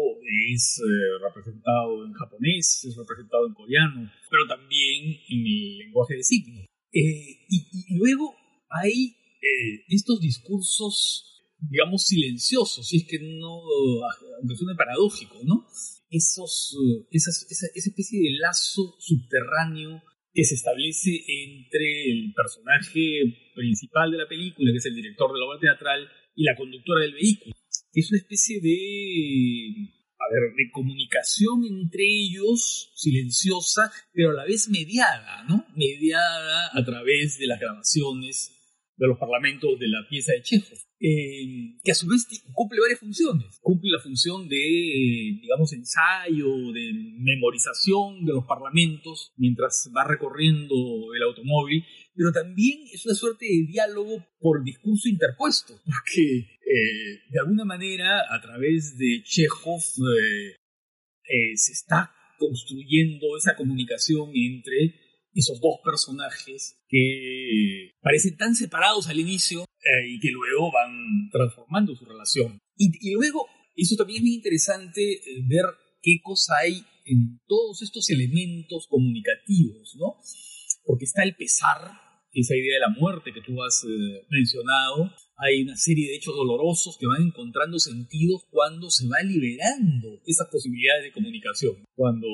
es 0.52 0.80
eh, 0.80 1.22
representado 1.22 2.04
en 2.04 2.12
japonés, 2.12 2.84
es 2.84 2.96
representado 2.96 3.46
en 3.46 3.54
coreano, 3.54 4.10
pero 4.30 4.46
también 4.48 5.04
en 5.28 5.46
el 5.46 5.78
lenguaje 5.78 6.16
de 6.16 6.22
signos. 6.22 6.66
Eh, 6.92 7.44
y, 7.48 7.96
luego 7.96 8.34
hay 8.70 9.16
eh, 9.42 9.84
estos 9.88 10.20
discursos, 10.20 11.44
digamos, 11.60 12.06
silenciosos, 12.06 12.88
si 12.88 12.98
es 12.98 13.06
que 13.06 13.18
no, 13.18 13.60
aunque 14.40 14.56
suene 14.56 14.76
paradójico, 14.76 15.38
¿no? 15.44 15.66
Esos, 16.08 16.76
esa, 17.10 17.30
esa 17.30 17.90
especie 17.90 18.20
de 18.20 18.38
lazo 18.38 18.96
subterráneo 18.98 20.02
que 20.32 20.44
se 20.44 20.54
establece 20.54 21.10
entre 21.26 22.10
el 22.10 22.32
personaje 22.34 23.50
principal 23.54 24.10
de 24.10 24.18
la 24.18 24.28
película, 24.28 24.70
que 24.70 24.78
es 24.78 24.86
el 24.86 24.94
director 24.94 25.32
de 25.32 25.40
la 25.40 25.46
obra 25.46 25.58
teatral, 25.58 26.08
y 26.34 26.44
la 26.44 26.54
conductora 26.54 27.00
del 27.00 27.14
vehículo 27.14 27.56
es 28.00 28.10
una 28.10 28.18
especie 28.18 28.60
de, 28.60 29.88
a 30.18 30.26
ver, 30.30 30.54
de 30.54 30.70
comunicación 30.70 31.64
entre 31.64 32.04
ellos, 32.04 32.92
silenciosa, 32.94 33.90
pero 34.12 34.30
a 34.30 34.34
la 34.34 34.44
vez 34.44 34.68
mediada, 34.68 35.44
¿no? 35.48 35.66
Mediada 35.74 36.70
a 36.72 36.84
través 36.84 37.38
de 37.38 37.46
las 37.46 37.58
grabaciones 37.58 38.52
de 38.98 39.06
los 39.06 39.18
parlamentos 39.18 39.78
de 39.78 39.88
la 39.88 40.06
pieza 40.08 40.32
de 40.32 40.42
Chekhov, 40.42 40.78
eh, 41.00 41.78
que 41.82 41.92
a 41.92 41.94
su 41.94 42.06
vez 42.06 42.26
cumple 42.52 42.80
varias 42.80 43.00
funciones. 43.00 43.58
Cumple 43.62 43.90
la 43.90 44.02
función 44.02 44.48
de, 44.48 45.38
digamos, 45.40 45.72
ensayo, 45.72 46.72
de 46.72 46.92
memorización 47.18 48.24
de 48.24 48.32
los 48.32 48.44
parlamentos 48.44 49.32
mientras 49.36 49.90
va 49.96 50.04
recorriendo 50.04 50.74
el 51.14 51.22
automóvil, 51.22 51.84
pero 52.16 52.32
también 52.32 52.80
es 52.92 53.04
una 53.06 53.14
suerte 53.14 53.46
de 53.46 53.66
diálogo 53.66 54.24
por 54.40 54.64
discurso 54.64 55.08
interpuesto, 55.08 55.80
porque 55.84 56.38
eh, 56.38 57.20
de 57.30 57.38
alguna 57.40 57.64
manera 57.64 58.22
a 58.34 58.40
través 58.40 58.96
de 58.96 59.22
Chekhov 59.22 59.82
se 61.22 61.72
está 61.72 62.12
construyendo 62.38 63.36
esa 63.36 63.56
comunicación 63.56 64.30
entre 64.34 64.94
esos 65.36 65.60
dos 65.60 65.76
personajes 65.84 66.78
que 66.88 67.90
parecen 68.00 68.36
tan 68.36 68.54
separados 68.54 69.08
al 69.08 69.20
inicio 69.20 69.62
eh, 69.62 70.08
y 70.08 70.18
que 70.18 70.30
luego 70.30 70.72
van 70.72 71.28
transformando 71.30 71.94
su 71.94 72.06
relación. 72.06 72.58
Y, 72.76 73.12
luego, 73.12 73.46
eso 73.76 73.96
también 73.96 74.18
es 74.18 74.22
muy 74.22 74.34
interesante 74.34 75.12
eh, 75.12 75.42
ver 75.46 75.64
qué 76.00 76.20
cosa 76.22 76.54
hay 76.62 76.82
en 77.04 77.38
todos 77.46 77.82
estos 77.82 78.08
elementos 78.10 78.86
comunicativos, 78.88 79.94
¿no? 79.98 80.16
Porque 80.84 81.04
está 81.04 81.22
el 81.22 81.36
pesar, 81.36 81.92
esa 82.40 82.54
idea 82.54 82.74
de 82.74 82.80
la 82.80 83.00
muerte 83.00 83.32
que 83.32 83.40
tú 83.40 83.62
has 83.62 83.84
eh, 83.84 84.26
mencionado, 84.30 85.10
hay 85.36 85.62
una 85.62 85.76
serie 85.76 86.08
de 86.08 86.16
hechos 86.16 86.34
dolorosos 86.34 86.96
que 86.98 87.06
van 87.06 87.22
encontrando 87.22 87.78
sentidos 87.78 88.46
cuando 88.50 88.90
se 88.90 89.06
va 89.06 89.22
liberando 89.22 90.20
esas 90.26 90.48
posibilidades 90.48 91.04
de 91.04 91.12
comunicación, 91.12 91.84
cuando 91.94 92.26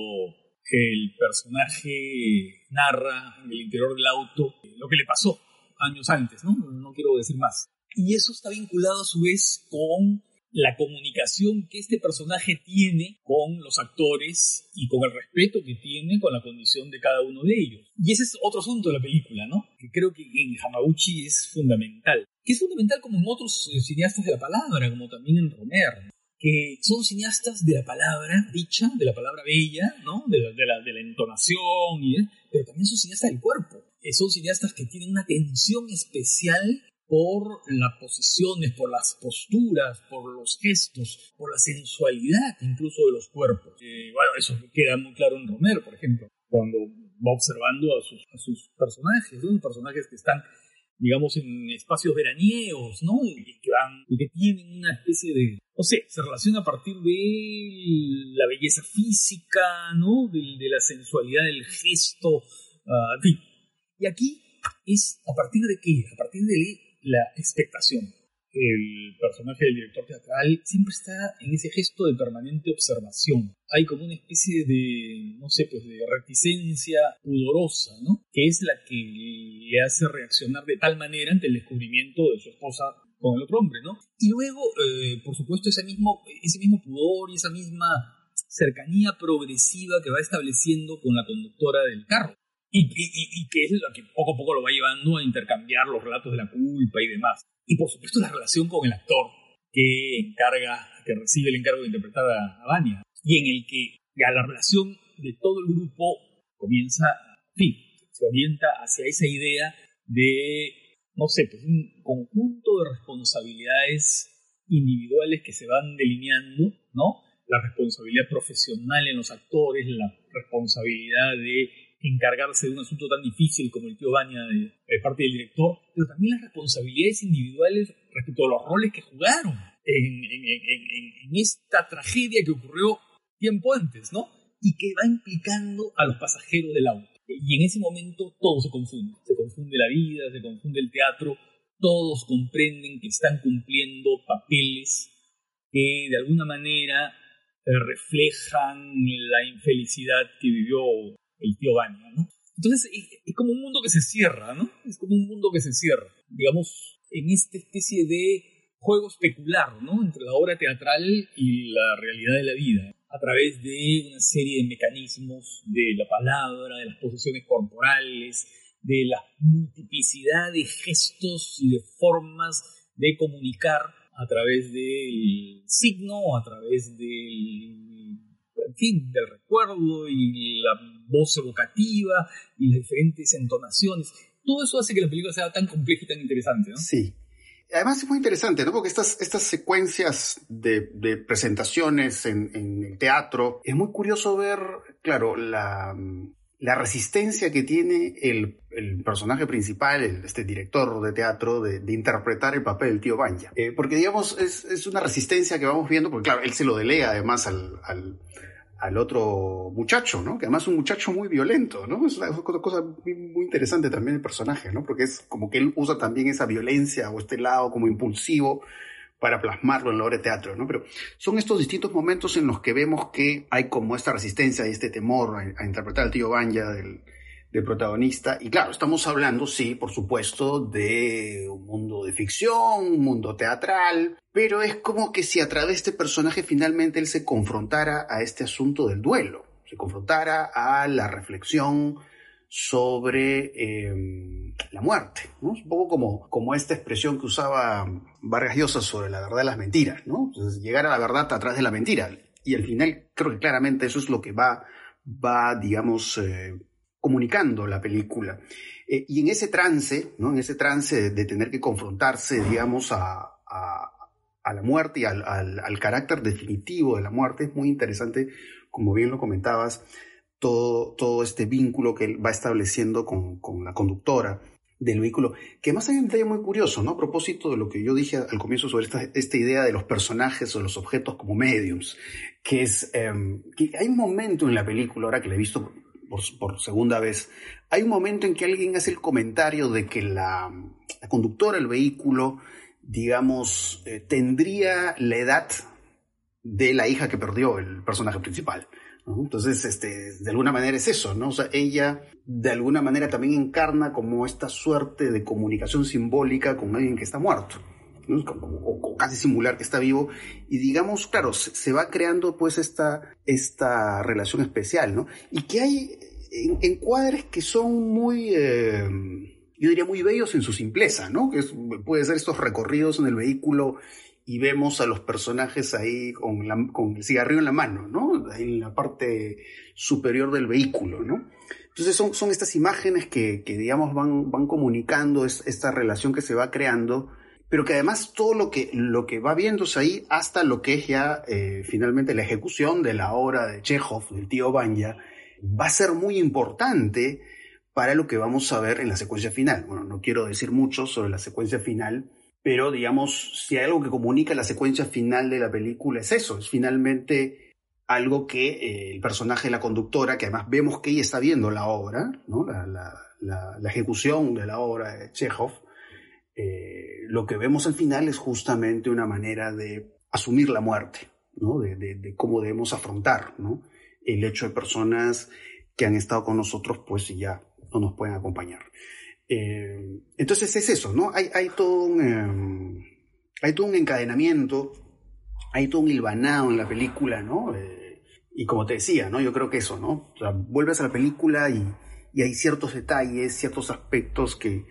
el 0.71 1.14
personaje 1.18 2.62
narra 2.71 3.37
en 3.44 3.52
el 3.52 3.61
interior 3.62 3.94
del 3.94 4.06
auto 4.06 4.54
lo 4.76 4.88
que 4.88 4.97
le 4.97 5.04
pasó 5.06 5.40
años 5.78 6.09
antes, 6.09 6.44
¿no? 6.44 6.54
No 6.73 6.92
quiero 6.92 7.16
decir 7.16 7.37
más. 7.37 7.68
Y 7.94 8.14
eso 8.14 8.32
está 8.32 8.50
vinculado 8.50 9.02
a 9.02 9.04
su 9.04 9.21
vez 9.21 9.66
con 9.68 10.23
la 10.52 10.76
comunicación 10.76 11.66
que 11.68 11.78
este 11.78 11.99
personaje 11.99 12.61
tiene 12.64 13.21
con 13.25 13.59
los 13.61 13.78
actores 13.78 14.71
y 14.75 14.87
con 14.87 15.00
el 15.04 15.12
respeto 15.12 15.61
que 15.64 15.75
tiene 15.76 16.21
con 16.21 16.32
la 16.32 16.42
condición 16.42 16.90
de 16.90 17.00
cada 17.00 17.23
uno 17.23 17.42
de 17.42 17.54
ellos. 17.59 17.90
Y 17.99 18.12
ese 18.12 18.25
es 18.25 18.37
otro 18.42 18.61
asunto 18.61 18.90
de 18.90 18.97
la 18.97 19.02
película, 19.02 19.47
¿no? 19.47 19.64
Creo 19.93 20.13
que 20.13 20.23
en 20.23 20.57
Hamaguchi 20.59 21.27
es 21.27 21.49
fundamental. 21.53 22.27
Que 22.43 22.53
es 22.53 22.59
fundamental 22.59 23.01
como 23.01 23.19
en 23.19 23.25
otros 23.27 23.71
eh, 23.73 23.81
cineastas 23.81 24.25
de 24.25 24.33
la 24.33 24.39
palabra, 24.39 24.91
como 24.91 25.09
también 25.09 25.39
en 25.39 25.51
Romero 25.51 26.13
que 26.43 26.77
son 26.83 27.05
cineastas 27.05 27.65
de 27.65 27.75
la 27.75 27.85
palabra 27.85 28.35
dicha, 28.53 28.91
de 28.99 29.05
la 29.05 29.15
palabra 29.15 29.45
bella, 29.47 29.95
¿no? 30.05 30.25
de, 30.27 30.41
la, 30.41 30.51
de, 30.51 30.93
la, 30.93 31.01
entonación, 31.01 32.03
y, 32.03 32.17
pero 32.51 32.65
también 32.65 32.85
son 32.85 32.99
cineastas 32.99 33.31
del 33.31 33.41
cuerpo. 33.41 33.85
Eh, 34.03 34.13
son 34.13 34.29
cineastas 34.29 34.75
que 34.75 34.87
tienen 34.87 35.11
una 35.11 35.23
atención 35.23 35.89
especial 35.89 36.83
por 37.07 37.61
las 37.69 37.93
posiciones, 38.01 38.73
por 38.73 38.91
las 38.91 39.17
posturas, 39.21 40.01
por 40.11 40.35
los 40.35 40.59
gestos, 40.61 41.33
por 41.37 41.53
la 41.53 41.59
sensualidad 41.59 42.57
incluso 42.61 43.07
de 43.07 43.13
los 43.13 43.29
cuerpos. 43.29 43.75
Eh, 43.81 44.11
bueno, 44.13 44.33
eso 44.37 44.59
queda 44.73 44.97
muy 44.97 45.15
claro 45.15 45.37
en 45.37 45.47
Romero, 45.47 45.85
por 45.85 45.95
ejemplo, 45.95 46.27
cuando 46.49 46.79
va 47.25 47.33
observando 47.33 47.97
a 47.97 48.02
sus, 48.02 48.26
a 48.35 48.38
sus 48.38 48.71
personajes, 48.76 49.38
personajes 49.62 50.07
que 50.09 50.17
están 50.17 50.43
digamos, 51.02 51.37
en 51.37 51.71
espacios 51.71 52.14
veraniegos, 52.14 53.02
¿no? 53.02 53.19
Y 53.25 53.59
que, 53.61 53.71
van, 53.73 54.05
y 54.09 54.17
que 54.17 54.29
tienen 54.29 54.79
una 54.79 54.93
especie 54.93 55.35
de, 55.35 55.59
no 55.76 55.83
sé, 55.83 56.05
se 56.07 56.23
relaciona 56.23 56.61
a 56.61 56.64
partir 56.64 56.95
de 56.95 58.35
la 58.37 58.47
belleza 58.47 58.83
física, 58.85 59.95
¿no? 59.97 60.31
De, 60.33 60.69
la 60.69 60.79
sensualidad 60.79 61.43
del 61.45 61.64
gesto, 61.64 62.37
uh, 62.37 63.14
en 63.17 63.21
fin. 63.21 63.41
Y 63.99 64.07
aquí 64.07 64.43
es 64.87 65.21
a 65.26 65.35
partir 65.35 65.62
de 65.62 65.76
qué? 65.83 66.05
A 66.12 66.17
partir 66.17 66.43
de 66.43 66.81
la 67.02 67.33
expectación 67.37 68.22
el 68.52 69.16
personaje 69.18 69.64
del 69.64 69.75
director 69.76 70.04
teatral 70.06 70.61
siempre 70.64 70.92
está 70.92 71.35
en 71.40 71.54
ese 71.54 71.71
gesto 71.71 72.06
de 72.06 72.14
permanente 72.14 72.71
observación. 72.71 73.56
Hay 73.71 73.87
como 73.87 74.04
una 74.04 74.14
especie 74.14 74.64
de, 74.66 75.37
no 75.38 75.49
sé, 75.49 75.68
pues 75.71 75.85
de 75.85 75.99
reticencia 76.06 77.00
pudorosa, 77.23 77.92
¿no? 78.02 78.25
Que 78.32 78.47
es 78.47 78.61
la 78.62 78.75
que 78.87 78.94
le 78.94 79.80
hace 79.80 80.06
reaccionar 80.09 80.64
de 80.66 80.76
tal 80.76 80.97
manera 80.99 81.32
ante 81.32 81.47
el 81.47 81.54
descubrimiento 81.54 82.23
de 82.32 82.40
su 82.40 82.50
esposa 82.50 82.85
con 83.18 83.37
el 83.37 83.44
otro 83.44 83.59
hombre, 83.59 83.80
¿no? 83.82 83.99
Y 84.18 84.28
luego, 84.30 84.61
eh, 84.85 85.23
por 85.25 85.35
supuesto, 85.35 85.68
ese 85.68 85.85
mismo, 85.85 86.23
ese 86.42 86.59
mismo 86.59 86.82
pudor 86.82 87.30
y 87.30 87.37
esa 87.37 87.50
misma 87.50 87.87
cercanía 88.49 89.16
progresiva 89.18 90.02
que 90.02 90.11
va 90.11 90.21
estableciendo 90.21 91.00
con 91.00 91.14
la 91.14 91.25
conductora 91.25 91.85
del 91.85 92.04
carro. 92.06 92.37
Y, 92.75 92.88
y, 92.88 93.49
que 93.49 93.64
es 93.64 93.73
lo 93.73 93.93
que 93.93 94.02
poco 94.14 94.33
a 94.33 94.37
poco 94.37 94.55
lo 94.55 94.62
va 94.62 94.71
llevando 94.71 95.19
a 95.19 95.23
intercambiar 95.23 95.87
los 95.88 96.02
relatos 96.02 96.33
de 96.33 96.38
la 96.38 96.50
culpa 96.50 97.02
y 97.02 97.09
demás. 97.09 97.45
Y 97.67 97.76
por 97.76 97.91
supuesto 97.91 98.19
la 98.19 98.33
relación 98.33 98.67
con 98.67 98.87
el 98.87 98.95
actor 98.95 99.26
que 99.71 100.19
encarga, 100.19 100.88
que 101.05 101.14
recibe 101.14 101.50
el 101.50 101.57
encargo 101.57 101.83
de 101.83 101.88
interpretar 101.88 102.25
a, 102.25 102.64
Vania, 102.67 103.02
y 103.25 103.38
en 103.38 103.57
el 103.57 103.67
que 103.69 103.99
ya 104.17 104.33
la 104.33 104.47
relación 104.47 104.97
de 105.19 105.37
todo 105.41 105.61
el 105.61 105.75
grupo 105.75 106.17
comienza, 106.57 107.07
en 107.57 107.57
fin, 107.57 107.75
se 108.11 108.26
orienta 108.26 108.67
hacia 108.81 109.05
esa 109.07 109.26
idea 109.26 109.75
de, 110.07 110.73
no 111.14 111.29
sé, 111.29 111.49
pues 111.50 111.62
un 111.64 112.02
conjunto 112.02 112.71
de 112.79 112.91
responsabilidades 112.97 114.29
individuales 114.69 115.43
que 115.45 115.52
se 115.52 115.67
van 115.67 115.97
delineando, 115.97 116.73
¿no? 116.95 117.21
La 117.49 117.61
responsabilidad 117.61 118.29
profesional 118.31 119.09
en 119.09 119.17
los 119.17 119.31
actores, 119.31 119.87
la 119.88 120.09
responsabilidad 120.33 121.37
de 121.37 121.92
encargarse 122.02 122.66
de 122.66 122.73
un 122.73 122.80
asunto 122.80 123.09
tan 123.09 123.23
difícil 123.23 123.71
como 123.71 123.88
el 123.88 123.97
tío 123.97 124.11
Baña 124.11 124.42
de, 124.47 124.73
parte 125.02 125.23
del 125.23 125.32
director, 125.32 125.78
pero 125.94 126.06
también 126.09 126.35
las 126.35 126.42
responsabilidades 126.42 127.23
individuales 127.23 127.94
respecto 128.12 128.47
a 128.47 128.50
los 128.50 128.62
roles 128.68 128.92
que 128.92 129.02
jugaron 129.02 129.54
en, 129.85 131.30
esta 131.35 131.88
tragedia 131.88 132.42
que 132.44 132.52
ocurrió 132.52 132.99
tiempo 133.38 133.73
antes, 133.75 134.12
¿no? 134.12 134.28
Y 134.61 134.76
que 134.76 134.92
va 134.94 135.06
implicando 135.06 135.92
a 135.97 136.06
los 136.06 136.16
pasajeros 136.16 136.75
del 136.75 136.87
auto. 136.87 137.09
Y 137.26 137.56
en 137.56 137.62
ese 137.66 137.80
momento 137.80 138.37
todo 138.38 138.61
se 138.61 138.71
confunde. 138.71 139.14
Se 139.25 139.35
confunde 139.35 139.76
la 139.76 139.88
vida, 139.88 140.30
se 140.30 140.42
confunde 140.42 140.80
el 140.80 140.90
teatro, 140.90 141.37
todos 141.80 142.25
comprenden 142.26 143.00
que 143.00 143.09
están 143.09 143.40
cumpliendo 143.42 144.11
papeles 144.26 145.09
que 145.73 146.09
de 146.11 146.16
alguna 146.18 146.44
manera 146.44 147.12
reflejan 147.64 148.94
la 148.94 149.44
infelicidad 149.49 150.30
que 150.40 150.49
vivió 150.49 150.82
el 151.43 151.57
tío 151.59 151.75
Baño, 151.75 152.11
¿no? 152.17 152.29
Entonces 152.57 152.91
es 153.25 153.35
como 153.35 153.53
un 153.53 153.61
mundo 153.61 153.81
que 153.83 153.91
se 153.91 154.01
cierra, 154.01 154.55
¿no? 154.55 154.71
Es 154.85 154.99
como 154.99 155.15
un 155.15 155.27
mundo 155.27 155.51
que 155.53 155.61
se 155.61 155.73
cierra, 155.73 156.07
digamos, 156.29 157.01
en 157.11 157.31
esta 157.31 157.59
especie 157.59 158.07
de 158.07 158.45
juego 158.79 159.09
especular, 159.09 159.83
¿no? 159.83 160.03
Entre 160.03 160.25
la 160.25 160.33
obra 160.33 160.57
teatral 160.57 161.05
y 161.37 161.73
la 161.73 161.97
realidad 162.01 162.37
de 162.37 162.45
la 162.45 162.55
vida, 162.55 162.95
a 163.09 163.19
través 163.19 163.63
de 163.63 164.09
una 164.09 164.21
serie 164.21 164.63
de 164.63 164.69
mecanismos 164.69 165.63
de 165.67 165.95
la 165.97 166.09
palabra, 166.09 166.79
de 166.79 166.87
las 166.87 166.99
posiciones 166.99 167.45
corporales, 167.47 168.47
de 168.83 169.05
la 169.07 169.23
multiplicidad 169.39 170.53
de 170.53 170.65
gestos 170.65 171.59
y 171.61 171.71
de 171.71 171.81
formas 171.99 172.91
de 172.97 173.17
comunicar 173.17 173.83
a 174.15 174.27
través 174.27 174.73
del 174.73 175.63
signo, 175.67 176.37
a 176.37 176.43
través 176.43 176.97
del 176.97 177.83
en 178.67 178.75
fin, 178.77 179.13
del 179.13 179.29
recuerdo 179.29 180.09
y 180.09 180.61
la 180.61 180.81
voz 181.12 181.37
evocativa 181.37 182.28
y 182.59 182.71
las 182.71 182.81
diferentes 182.81 183.35
entonaciones. 183.35 184.12
Todo 184.45 184.64
eso 184.64 184.78
hace 184.81 184.95
que 184.95 185.02
la 185.02 185.09
película 185.09 185.33
sea 185.33 185.52
tan 185.52 185.66
compleja 185.66 186.04
y 186.04 186.09
tan 186.09 186.21
interesante. 186.21 186.73
Sí. 186.76 187.14
Además 187.73 188.02
es 188.02 188.09
muy 188.09 188.19
interesante, 188.19 188.64
¿no? 188.64 188.73
Porque 188.73 188.88
estas, 188.88 189.21
estas 189.21 189.42
secuencias 189.42 190.40
de, 190.49 190.83
presentaciones 191.26 192.26
en, 192.26 192.50
el 192.85 192.99
teatro, 192.99 193.61
es 193.64 193.75
muy 193.75 193.90
curioso 193.92 194.37
ver, 194.37 194.61
claro, 195.00 195.37
la, 195.37 195.97
resistencia 196.61 197.50
que 197.50 197.62
tiene 197.62 198.14
el, 198.21 198.59
personaje 199.04 199.47
principal, 199.47 200.02
este 200.02 200.45
director 200.45 201.00
de 201.00 201.12
teatro, 201.12 201.62
de, 201.62 201.81
interpretar 201.92 202.54
el 202.54 202.62
papel 202.62 202.90
del 202.90 203.00
tío 203.00 203.16
Banja. 203.16 203.52
Eh, 203.57 203.73
porque, 203.73 203.97
digamos, 203.97 204.37
es, 204.38 204.87
una 204.87 205.00
resistencia 205.00 205.59
que 205.59 205.64
vamos 205.64 205.88
viendo, 205.88 206.11
porque, 206.11 206.28
claro, 206.28 206.42
él 206.42 206.52
se 206.52 206.64
lo 206.64 206.76
delega 206.76 207.11
además 207.11 207.47
al 207.47 208.19
al 208.83 208.99
otro 208.99 209.71
muchacho, 209.73 210.23
¿no? 210.23 210.37
Que 210.37 210.47
además 210.47 210.62
es 210.62 210.69
un 210.69 210.75
muchacho 210.75 211.12
muy 211.12 211.29
violento, 211.29 211.87
¿no? 211.87 212.05
Es 212.05 212.19
una 212.19 212.33
cosa 212.61 212.83
muy, 212.83 213.45
interesante 213.45 213.89
también 213.89 214.17
el 214.17 214.21
personaje, 214.21 214.73
¿no? 214.73 214.83
Porque 214.83 215.05
es 215.05 215.25
como 215.29 215.49
que 215.51 215.59
él 215.59 215.73
usa 215.77 215.97
también 215.99 216.27
esa 216.27 216.47
violencia 216.47 217.09
o 217.11 217.21
este 217.21 217.39
lado 217.39 217.71
como 217.71 217.87
impulsivo 217.87 218.62
para 219.21 219.41
plasmarlo 219.41 219.93
en 219.93 219.99
la 219.99 220.05
obra 220.05 220.17
de 220.17 220.25
teatro, 220.25 220.57
¿no? 220.57 220.67
Pero 220.67 220.83
son 221.17 221.39
estos 221.39 221.61
distintos 221.61 221.93
momentos 221.93 222.37
en 222.37 222.49
los 222.49 222.59
que 222.59 222.73
vemos 222.73 223.11
que 223.12 223.47
hay 223.51 223.69
como 223.69 223.95
esta 223.95 224.12
resistencia 224.12 224.67
y 224.67 224.73
este 224.73 224.91
temor 224.91 225.37
a, 225.37 225.65
interpretar 225.65 226.07
al 226.07 226.11
tío 226.11 226.31
Banja 226.31 226.73
del, 226.73 227.03
del 227.52 227.64
protagonista. 227.64 228.38
Y 228.40 228.50
claro, 228.50 228.71
estamos 228.71 229.06
hablando, 229.06 229.47
sí, 229.47 229.75
por 229.75 229.90
supuesto, 229.90 230.61
de 230.61 231.47
un 231.50 231.66
mundo 231.66 232.04
de 232.04 232.12
ficción, 232.12 232.87
un 232.87 233.00
mundo 233.00 233.37
teatral, 233.37 234.18
pero 234.32 234.62
es 234.62 234.76
como 234.76 235.12
que 235.12 235.23
si 235.23 235.40
a 235.40 235.49
través 235.49 235.68
de 235.68 235.75
este 235.75 235.92
personaje 235.92 236.42
finalmente 236.42 236.99
él 236.99 237.06
se 237.06 237.25
confrontara 237.25 238.06
a 238.09 238.23
este 238.23 238.44
asunto 238.44 238.88
del 238.88 239.02
duelo, 239.02 239.44
se 239.68 239.76
confrontara 239.76 240.50
a 240.54 240.88
la 240.88 241.09
reflexión 241.09 241.99
sobre 242.49 243.52
em, 243.54 244.54
la 244.73 244.82
muerte. 244.82 245.23
Un 245.40 245.66
poco 245.66 245.88
como, 245.88 246.28
como 246.28 246.54
esta 246.54 246.75
expresión 246.75 247.18
que 247.18 247.26
usaba 247.26 247.87
Vargas 248.21 248.56
Llosa 248.56 248.80
sobre 248.82 249.09
la 249.09 249.21
verdad 249.21 249.38
de 249.38 249.44
las 249.44 249.56
mentiras, 249.56 250.06
¿no? 250.06 250.30
Llegar 250.61 250.87
a 250.87 250.90
la 250.90 250.99
verdad 250.99 251.32
a 251.32 251.38
través 251.38 251.56
de 251.56 251.62
la 251.62 251.71
mentira. 251.71 252.11
Y 252.44 252.54
al 252.54 252.64
final 252.64 253.09
creo 253.14 253.30
que 253.30 253.38
claramente 253.38 253.87
eso 253.87 253.99
es 253.99 254.11
lo 254.11 254.21
que 254.21 254.32
va, 254.32 254.64
va 255.06 255.54
digamos, 255.54 256.18
eh, 256.18 256.54
comunicando 257.02 257.66
la 257.66 257.80
película. 257.80 258.38
Eh, 258.87 259.04
y 259.09 259.21
en 259.21 259.28
ese 259.28 259.49
trance, 259.49 260.12
¿no? 260.18 260.30
En 260.30 260.38
ese 260.38 260.54
trance 260.54 261.11
de, 261.11 261.25
tener 261.25 261.50
que 261.50 261.61
confrontarse, 261.61 262.40
digamos, 262.44 262.92
a, 262.92 263.40
a, 263.44 264.54
la 264.54 264.62
muerte 264.62 265.00
y 265.00 265.04
al, 265.04 265.23
al, 265.25 265.78
carácter 265.80 266.23
definitivo 266.23 266.97
de 266.97 267.02
la 267.02 267.11
muerte, 267.11 267.44
es 267.44 267.54
muy 267.54 267.68
interesante, 267.68 268.28
como 268.71 268.92
bien 268.92 269.11
lo 269.11 269.18
comentabas, 269.18 269.82
todo, 270.38 270.94
todo 270.94 271.23
este 271.23 271.47
vínculo 271.47 271.94
que 271.94 272.04
él 272.04 272.25
va 272.25 272.30
estableciendo 272.30 273.04
con, 273.04 273.40
con 273.40 273.64
la 273.64 273.75
conductora 273.75 274.40
del 274.78 275.00
vehículo, 275.00 275.35
que 275.61 275.73
más 275.73 275.88
hay 275.88 275.97
un 275.97 276.06
detalle 276.06 276.25
muy 276.25 276.42
curioso, 276.42 276.82
¿no? 276.82 276.92
A 276.92 276.97
propósito 276.97 277.50
de 277.50 277.56
lo 277.56 277.68
que 277.68 277.82
yo 277.82 277.94
dije 277.94 278.16
al 278.16 278.38
comienzo 278.38 278.68
sobre 278.68 278.85
esta, 278.85 279.02
esta 279.14 279.37
idea 279.37 279.64
de 279.64 279.73
los 279.73 279.85
personajes 279.85 280.54
o 280.54 280.61
los 280.61 280.76
objetos 280.76 281.16
como 281.16 281.35
mediums, 281.35 281.97
que 282.42 282.62
es 282.62 282.90
em, 282.92 283.42
que 283.56 283.73
hay 283.78 283.88
un 283.88 283.97
momento 283.97 284.49
en 284.49 284.54
la 284.54 284.64
película, 284.64 285.06
ahora 285.06 285.23
que 285.23 285.28
la 285.28 285.35
he 285.35 285.38
visto 285.38 285.73
por, 286.38 286.61
segunda 286.61 287.00
vez, 287.00 287.31
hay 287.71 287.83
un 287.83 287.88
momento 287.88 288.26
en 288.26 288.35
que 288.35 288.45
alguien 288.45 288.76
hace 288.76 288.90
el 288.90 289.00
comentario 289.00 289.69
de 289.71 289.87
que 289.87 290.02
la, 290.02 290.50
la 291.00 291.09
conductora 291.09 291.59
del 291.59 291.69
vehículo, 291.69 292.38
digamos, 292.83 293.83
eh, 293.87 294.00
tendría 294.00 294.95
la 294.99 295.16
edad 295.16 295.49
de 296.42 296.75
la 296.75 296.88
hija 296.88 297.09
que 297.09 297.19
perdió 297.19 297.59
el 297.59 297.83
personaje 297.83 298.21
principal. 298.21 298.69
Entonces, 299.07 299.64
este, 299.64 300.19
de 300.21 300.31
alguna 300.31 300.52
manera 300.52 300.76
es 300.76 300.87
eso, 300.87 301.14
¿no? 301.14 301.28
O 301.28 301.33
sea, 301.33 301.49
ella 301.52 302.02
de 302.25 302.50
alguna 302.50 302.83
manera 302.83 303.09
también 303.09 303.35
encarna 303.35 303.92
como 303.92 304.25
esta 304.26 304.49
suerte 304.49 305.11
de 305.11 305.25
comunicación 305.25 305.85
simbólica 305.85 306.57
con 306.57 306.76
alguien 306.76 306.97
que 306.97 307.02
está 307.02 307.19
muerto, 307.19 307.57
o, 308.09 308.97
casi 308.97 309.16
simular 309.16 309.56
que 309.56 309.62
está 309.62 309.78
vivo, 309.78 310.09
y 310.49 310.59
digamos, 310.59 311.06
claro, 311.06 311.32
se, 311.32 311.73
va 311.73 311.90
creando 311.90 312.37
pues 312.37 312.59
esta, 312.59 313.16
esta 313.26 314.02
relación 314.02 314.42
especial, 314.42 314.94
¿no? 314.94 315.06
Y 315.30 315.42
que 315.42 315.61
hay 315.61 315.99
encuadres 316.61 317.25
que 317.25 317.42
son 317.42 317.88
muy... 317.88 318.35
Eh, 318.35 318.88
yo 319.59 319.68
diría 319.68 319.85
muy 319.85 320.02
bellos 320.02 320.35
en 320.35 320.42
su 320.42 320.52
simpleza, 320.52 321.09
¿no? 321.09 321.30
Que 321.30 321.42
puede 321.85 322.04
ser 322.04 322.16
estos 322.16 322.38
recorridos 322.38 322.99
en 322.99 323.06
el 323.06 323.14
vehículo 323.14 323.76
y 324.25 324.38
vemos 324.38 324.80
a 324.80 324.87
los 324.87 325.00
personajes 325.00 325.75
ahí 325.75 326.12
con, 326.12 326.97
el 326.97 327.04
cigarrillo 327.04 327.40
en 327.40 327.44
la 327.44 327.52
mano, 327.52 327.87
¿no? 327.87 328.32
En 328.35 328.61
la 328.61 328.75
parte 328.75 329.38
superior 329.75 330.32
del 330.32 330.47
vehículo, 330.47 331.02
¿no? 331.02 331.28
Entonces 331.68 331.97
son, 331.97 332.12
son 332.12 332.30
estas 332.30 332.54
imágenes 332.54 333.06
que, 333.06 333.42
que 333.44 333.56
digamos, 333.56 333.94
van, 333.94 334.30
van 334.30 334.47
comunicando 334.47 335.25
esta 335.25 335.71
relación 335.71 336.12
que 336.12 336.23
se 336.23 336.35
va 336.35 336.50
creando, 336.50 337.11
pero 337.52 337.66
que 337.66 337.75
además 337.75 338.14
todo 338.14 338.32
lo 338.32 338.50
que, 338.50 338.71
lo 338.73 339.04
que 339.04 339.18
va 339.18 339.35
viéndose 339.35 339.78
ahí 339.78 340.06
hasta 340.09 340.42
lo 340.42 340.62
que 340.62 340.73
es 340.73 340.87
ya 340.87 341.23
eh, 341.28 341.62
finalmente 341.66 342.14
la 342.14 342.23
ejecución 342.23 342.82
de 342.82 342.94
la 342.94 343.12
obra 343.12 343.47
de 343.47 343.61
Chekhov, 343.61 344.09
del 344.09 344.26
tío 344.26 344.52
Banya, 344.52 344.97
va 345.44 345.66
a 345.66 345.68
ser 345.68 345.92
muy 345.92 346.16
importante 346.16 347.21
para 347.75 347.94
lo 347.94 348.06
que 348.06 348.16
vamos 348.16 348.50
a 348.54 348.61
ver 348.61 348.80
en 348.80 348.88
la 348.88 348.97
secuencia 348.97 349.30
final. 349.30 349.66
Bueno, 349.66 349.85
no 349.85 350.00
quiero 350.00 350.25
decir 350.25 350.50
mucho 350.50 350.87
sobre 350.87 351.11
la 351.11 351.18
secuencia 351.18 351.59
final, 351.59 352.11
pero 352.42 352.71
digamos, 352.71 353.44
si 353.47 353.59
hay 353.59 353.64
algo 353.64 353.82
que 353.82 353.90
comunica 353.90 354.35
la 354.35 354.44
secuencia 354.44 354.87
final 354.87 355.28
de 355.28 355.40
la 355.40 355.50
película 355.50 356.00
es 356.00 356.11
eso, 356.11 356.38
es 356.38 356.49
finalmente 356.49 357.52
algo 357.87 358.26
que 358.26 358.49
eh, 358.49 358.94
el 358.94 359.02
personaje 359.02 359.49
de 359.49 359.52
la 359.52 359.61
conductora, 359.61 360.16
que 360.16 360.25
además 360.25 360.47
vemos 360.49 360.80
que 360.80 360.88
ella 360.88 361.02
está 361.02 361.21
viendo 361.21 361.50
la 361.50 361.66
obra, 361.66 362.12
¿no? 362.28 362.47
la, 362.47 362.66
la, 362.66 363.59
la, 363.61 363.68
ejecución 363.68 364.32
de 364.32 364.47
la 364.47 364.59
obra 364.59 364.97
de 364.97 365.12
Chekhov, 365.12 365.52
eh, 366.35 367.03
lo 367.09 367.27
que 367.27 367.37
vemos 367.37 367.67
al 367.67 367.75
final 367.75 368.09
es 368.09 368.17
justamente 368.17 368.89
una 368.91 369.07
manera 369.07 369.53
de 369.53 369.99
asumir 370.11 370.49
la 370.49 370.61
muerte, 370.61 371.01
¿no? 371.35 371.61
de, 371.61 372.15
cómo 372.17 372.41
debemos 372.41 372.73
afrontar 372.73 373.35
el 374.05 374.25
hecho 374.25 374.49
de 374.49 374.55
personas 374.55 375.31
que 375.77 375.87
han 375.87 375.95
estado 375.95 376.25
con 376.25 376.37
nosotros 376.37 376.81
pues 376.87 377.09
ya 377.09 377.43
no 377.73 377.81
nos 377.81 377.95
pueden 377.95 378.15
acompañar. 378.15 378.61
Eh, 379.29 380.01
entonces 380.17 380.55
es 380.57 380.69
eso, 380.69 380.93
¿no? 380.93 381.11
Hay, 381.15 381.31
hay, 381.35 381.49
todo 381.51 381.85
un, 381.85 382.85
encadenamiento, 383.75 384.73
hay 385.52 385.69
todo 385.69 385.83
un 385.83 385.91
hilvanado 385.91 386.50
en 386.50 386.56
la 386.56 386.69
película, 386.69 387.23
¿no? 387.23 387.54
Eh, 387.54 388.02
y 388.35 388.45
como 388.47 388.67
te 388.67 388.75
decía, 388.75 389.09
¿no? 389.09 389.21
Yo 389.21 389.33
creo 389.33 389.49
que 389.49 389.59
eso, 389.59 389.78
¿no? 389.78 390.13
Vuelves 390.49 390.80
a 390.80 390.85
la 390.85 390.93
película 390.93 391.49
y 391.50 392.23
hay 392.23 392.35
ciertos 392.35 392.75
detalles, 392.75 393.35
ciertos 393.35 393.71
aspectos 393.71 394.37
que, 394.37 394.67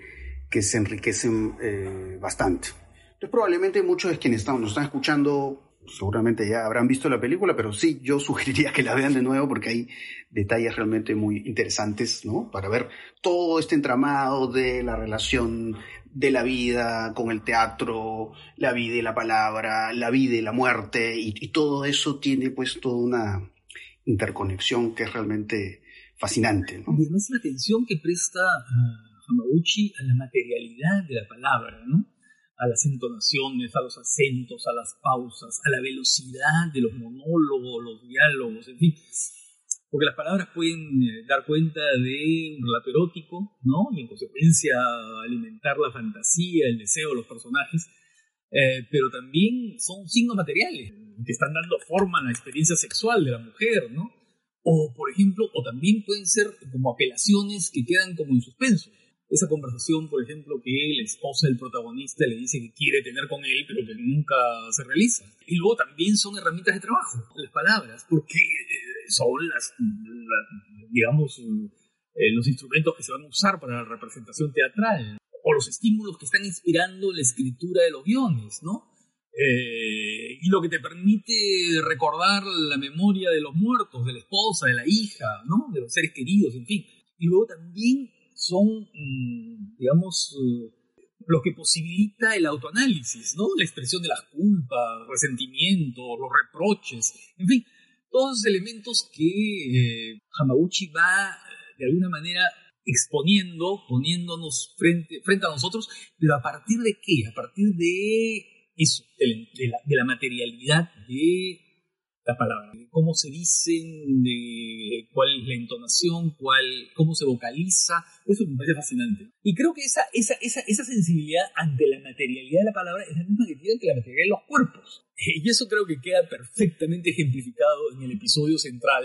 que 0.52 0.62
se 0.62 0.78
enriquecen 0.78 1.56
eh, 1.62 2.18
bastante. 2.22 2.68
Entonces 3.14 3.30
probablemente 3.32 3.82
muchos 3.82 4.12
de 4.12 4.20
quienes 4.20 4.42
están, 4.42 4.62
nos 4.62 4.72
están 4.72 4.84
escuchando 4.84 5.72
seguramente 5.88 6.48
ya 6.48 6.66
habrán 6.66 6.88
visto 6.88 7.10
la 7.10 7.20
película, 7.20 7.56
pero 7.56 7.74
sí, 7.74 8.00
yo 8.04 8.20
sugeriría 8.20 8.72
que 8.72 8.84
la 8.84 8.96
vean 8.96 9.14
de 9.14 9.22
nuevo 9.22 9.48
porque 9.48 9.70
hay 9.70 9.88
detalles 10.30 10.76
realmente 10.76 11.16
muy 11.16 11.38
interesantes, 11.46 12.26
¿no? 12.26 12.50
Para 12.52 12.70
ver 12.70 12.90
todo 13.22 13.60
este 13.60 13.76
entramado 13.76 14.48
de 14.48 14.84
la 14.84 14.96
relación 14.96 15.78
de 16.14 16.32
la 16.32 16.44
vida 16.44 17.14
con 17.14 17.32
el 17.32 17.42
teatro, 17.42 18.34
la 18.58 18.74
vida 18.74 18.96
y 18.96 19.02
la 19.02 19.16
palabra, 19.16 19.94
la 19.94 20.10
vida 20.10 20.36
y 20.36 20.42
la 20.42 20.52
muerte, 20.52 21.16
y, 21.18 21.48
todo 21.50 21.86
eso 21.86 22.20
tiene 22.20 22.50
pues 22.50 22.80
toda 22.82 22.98
una 22.98 23.52
interconexión 24.06 24.94
que 24.94 25.04
es 25.04 25.14
realmente 25.14 25.84
fascinante, 26.18 26.80
¿no? 26.80 26.94
Y 26.98 27.04
además 27.04 27.28
la 27.30 27.38
atención 27.38 27.86
que 27.86 27.98
presta 27.98 28.42
uh, 28.42 29.11
Hamaguchi 29.32 29.94
a 30.00 30.04
la 30.04 30.15
materialidad 30.15 31.08
de 31.08 31.15
la 31.15 31.28
palabra, 31.28 31.82
¿no? 31.88 32.06
a 32.62 32.67
las 32.67 32.86
entonaciones, 32.86 33.76
a 33.76 33.82
los 33.82 33.98
acentos, 33.98 34.67
a 34.67 34.74
las 34.74 34.94
pausas, 35.02 35.60
a 35.65 35.70
la 35.72 35.82
velocidad 35.82 36.70
de 36.72 36.82
los 36.82 36.94
monólogos, 36.94 37.84
los 37.84 38.08
diálogos, 38.08 38.67
en 38.67 38.78
fin. 38.78 38.94
Porque 39.89 40.06
las 40.06 40.15
palabras 40.15 40.48
pueden 40.54 41.02
eh, 41.02 41.26
dar 41.28 41.44
cuenta 41.44 41.82
de 41.82 42.56
un 42.56 42.63
relato 42.63 42.91
erótico, 42.91 43.58
¿no? 43.63 43.89
Y 43.98 44.02
en 44.02 44.08
consecuencia 44.08 44.78
alimentar 45.26 45.78
la 45.80 45.91
fantasía, 45.91 46.67
el 46.67 46.78
deseo 46.78 47.10
de 47.10 47.15
los 47.15 47.26
personajes, 47.26 47.89
eh, 48.52 48.86
pero 48.91 49.10
también 49.10 49.80
son 49.80 50.08
signos 50.08 50.36
materiales 50.36 50.94
que 51.26 51.32
están 51.32 51.54
dando 51.54 51.80
forma 51.88 52.20
a 52.20 52.24
la 52.26 52.32
experiencia 52.32 52.76
sexual 52.76 53.26
de 53.26 53.32
la 53.32 53.39
mujer, 53.39 53.91
¿no? 53.91 54.13
O, 54.63 54.94
por 54.96 55.10
ejemplo, 55.10 55.50
o 55.52 55.63
también 55.63 56.04
pueden 56.06 56.28
ser 56.28 56.46
como 56.72 56.94
apelaciones 56.94 57.72
que 57.74 57.84
quedan 57.84 58.15
como 58.15 58.36
en 58.36 58.41
suspenso 58.41 58.91
esa 59.32 59.48
conversación, 59.48 60.10
por 60.10 60.22
ejemplo, 60.22 60.62
que 60.62 60.94
la 60.98 61.04
esposa 61.04 61.48
del 61.48 61.58
protagonista 61.58 62.28
le 62.28 62.36
dice 62.36 62.60
que 62.60 62.74
quiere 62.74 63.02
tener 63.02 63.30
con 63.30 63.39
él, 63.46 63.63
pero 63.65 63.88
que 63.88 63.96
nunca 63.96 64.36
se 64.72 64.84
realiza. 64.84 65.24
Y 65.48 65.56
luego 65.56 65.78
también 65.78 66.17
son 66.17 66.38
herramientas 66.38 66.76
de 66.76 66.82
trabajo, 66.82 67.24
las 67.36 67.52
palabras, 67.52 68.06
porque 68.10 68.38
eh, 68.38 69.08
son 69.08 69.48
las, 69.48 69.74
digamos, 70.91 71.39
eh, 71.39 72.34
los 72.34 72.46
instrumentos 72.46 72.94
que 72.98 73.04
se 73.04 73.13
van 73.13 73.24
a 73.24 73.28
usar 73.28 73.58
para 73.62 73.84
la 73.84 73.86
representación 73.86 74.52
teatral, 74.52 75.17
o 75.44 75.54
los 75.54 75.67
estímulos 75.70 76.17
que 76.17 76.26
están 76.26 76.44
inspirando 76.44 77.13
la 77.13 77.22
escritura 77.22 77.84
de 77.84 77.91
los 77.91 78.04
guiones, 78.04 78.60
¿no? 78.63 78.91
Eh, 79.32 80.39
y 80.41 80.50
lo 80.50 80.62
que 80.62 80.67
te 80.67 80.82
permite 80.82 81.34
recordar 81.88 82.44
la 82.44 82.78
memoria 82.78 83.30
de 83.30 83.39
los 83.39 83.56
muertos, 83.56 84.06
de 84.06 84.12
la 84.12 84.20
esposa, 84.20 84.67
de 84.67 84.74
la 84.74 84.84
hija, 84.86 85.41
¿no? 85.46 85.74
De 85.74 85.80
los 85.80 85.94
seres 85.94 86.12
queridos, 86.13 86.54
en 86.54 86.65
fin. 86.65 86.86
Y 87.17 87.28
luego 87.28 87.46
también 87.46 88.12
son, 88.42 88.90
mm, 88.92 89.78
digamos, 89.78 90.36
eh, 90.36 90.74
lo 91.28 91.42
que 91.44 91.52
posibilita 91.52 92.36
el 92.36 92.48
autoanálisis, 92.48 93.36
¿no? 93.38 93.46
La 93.56 93.64
expresión 93.64 94.02
de 94.02 94.08
las 94.08 94.24
culpas, 94.34 95.08
resentimiento, 95.08 96.02
los 96.18 96.30
reproches, 96.44 97.14
en 97.38 97.48
fin, 97.48 97.66
todos 98.10 98.40
esos 98.40 98.46
elementos 98.48 99.10
que 99.14 100.14
eh, 100.14 100.22
Hamaguchi 100.40 100.88
va 100.88 101.38
de 101.78 101.86
alguna 101.86 102.10
manera 102.10 102.42
exponiendo, 102.84 103.84
poniéndonos 103.88 104.74
frente, 104.76 105.22
frente 105.24 105.46
a 105.46 105.50
nosotros, 105.52 105.88
pero 106.18 106.36
a 106.36 106.42
partir 106.42 106.80
de 106.80 107.00
qué? 107.00 107.28
A 107.30 107.34
partir 107.36 107.76
de 107.76 108.46
eso, 108.76 109.04
de 109.20 109.96
la 109.96 110.06
materialidad 110.06 110.90
de 111.08 111.60
la 112.26 112.38
palabra, 112.38 112.72
cómo 112.90 113.14
se 113.14 113.30
dicen, 113.30 114.22
de 114.22 115.08
cuál 115.12 115.30
es 115.42 115.48
la 115.48 115.56
entonación, 115.56 116.36
cuál, 116.38 116.64
cómo 116.94 117.16
se 117.16 117.26
vocaliza, 117.26 118.04
eso 118.26 118.46
me 118.46 118.58
parece 118.58 118.76
fascinante. 118.76 119.32
Y 119.42 119.56
creo 119.56 119.74
que 119.74 119.82
esa, 119.82 120.02
esa, 120.14 120.36
esa, 120.42 120.62
esa 120.68 120.84
sensibilidad 120.84 121.44
ante 121.56 121.88
la 121.88 122.00
materialidad 122.00 122.62
de 122.62 122.66
la 122.66 122.74
palabra 122.74 123.04
es 123.10 123.18
la 123.18 123.24
misma 123.24 123.46
que 123.48 123.56
tiene 123.56 123.80
que 123.80 123.88
la 123.88 123.96
materialidad 123.96 124.26
de 124.26 124.30
los 124.30 124.48
cuerpos. 124.48 125.08
Y 125.24 125.48
eso 125.50 125.68
creo 125.68 125.86
que 125.86 126.02
queda 126.02 126.28
perfectamente 126.28 127.12
ejemplificado 127.12 127.94
en 127.96 128.04
el 128.04 128.12
episodio 128.14 128.58
central 128.58 129.04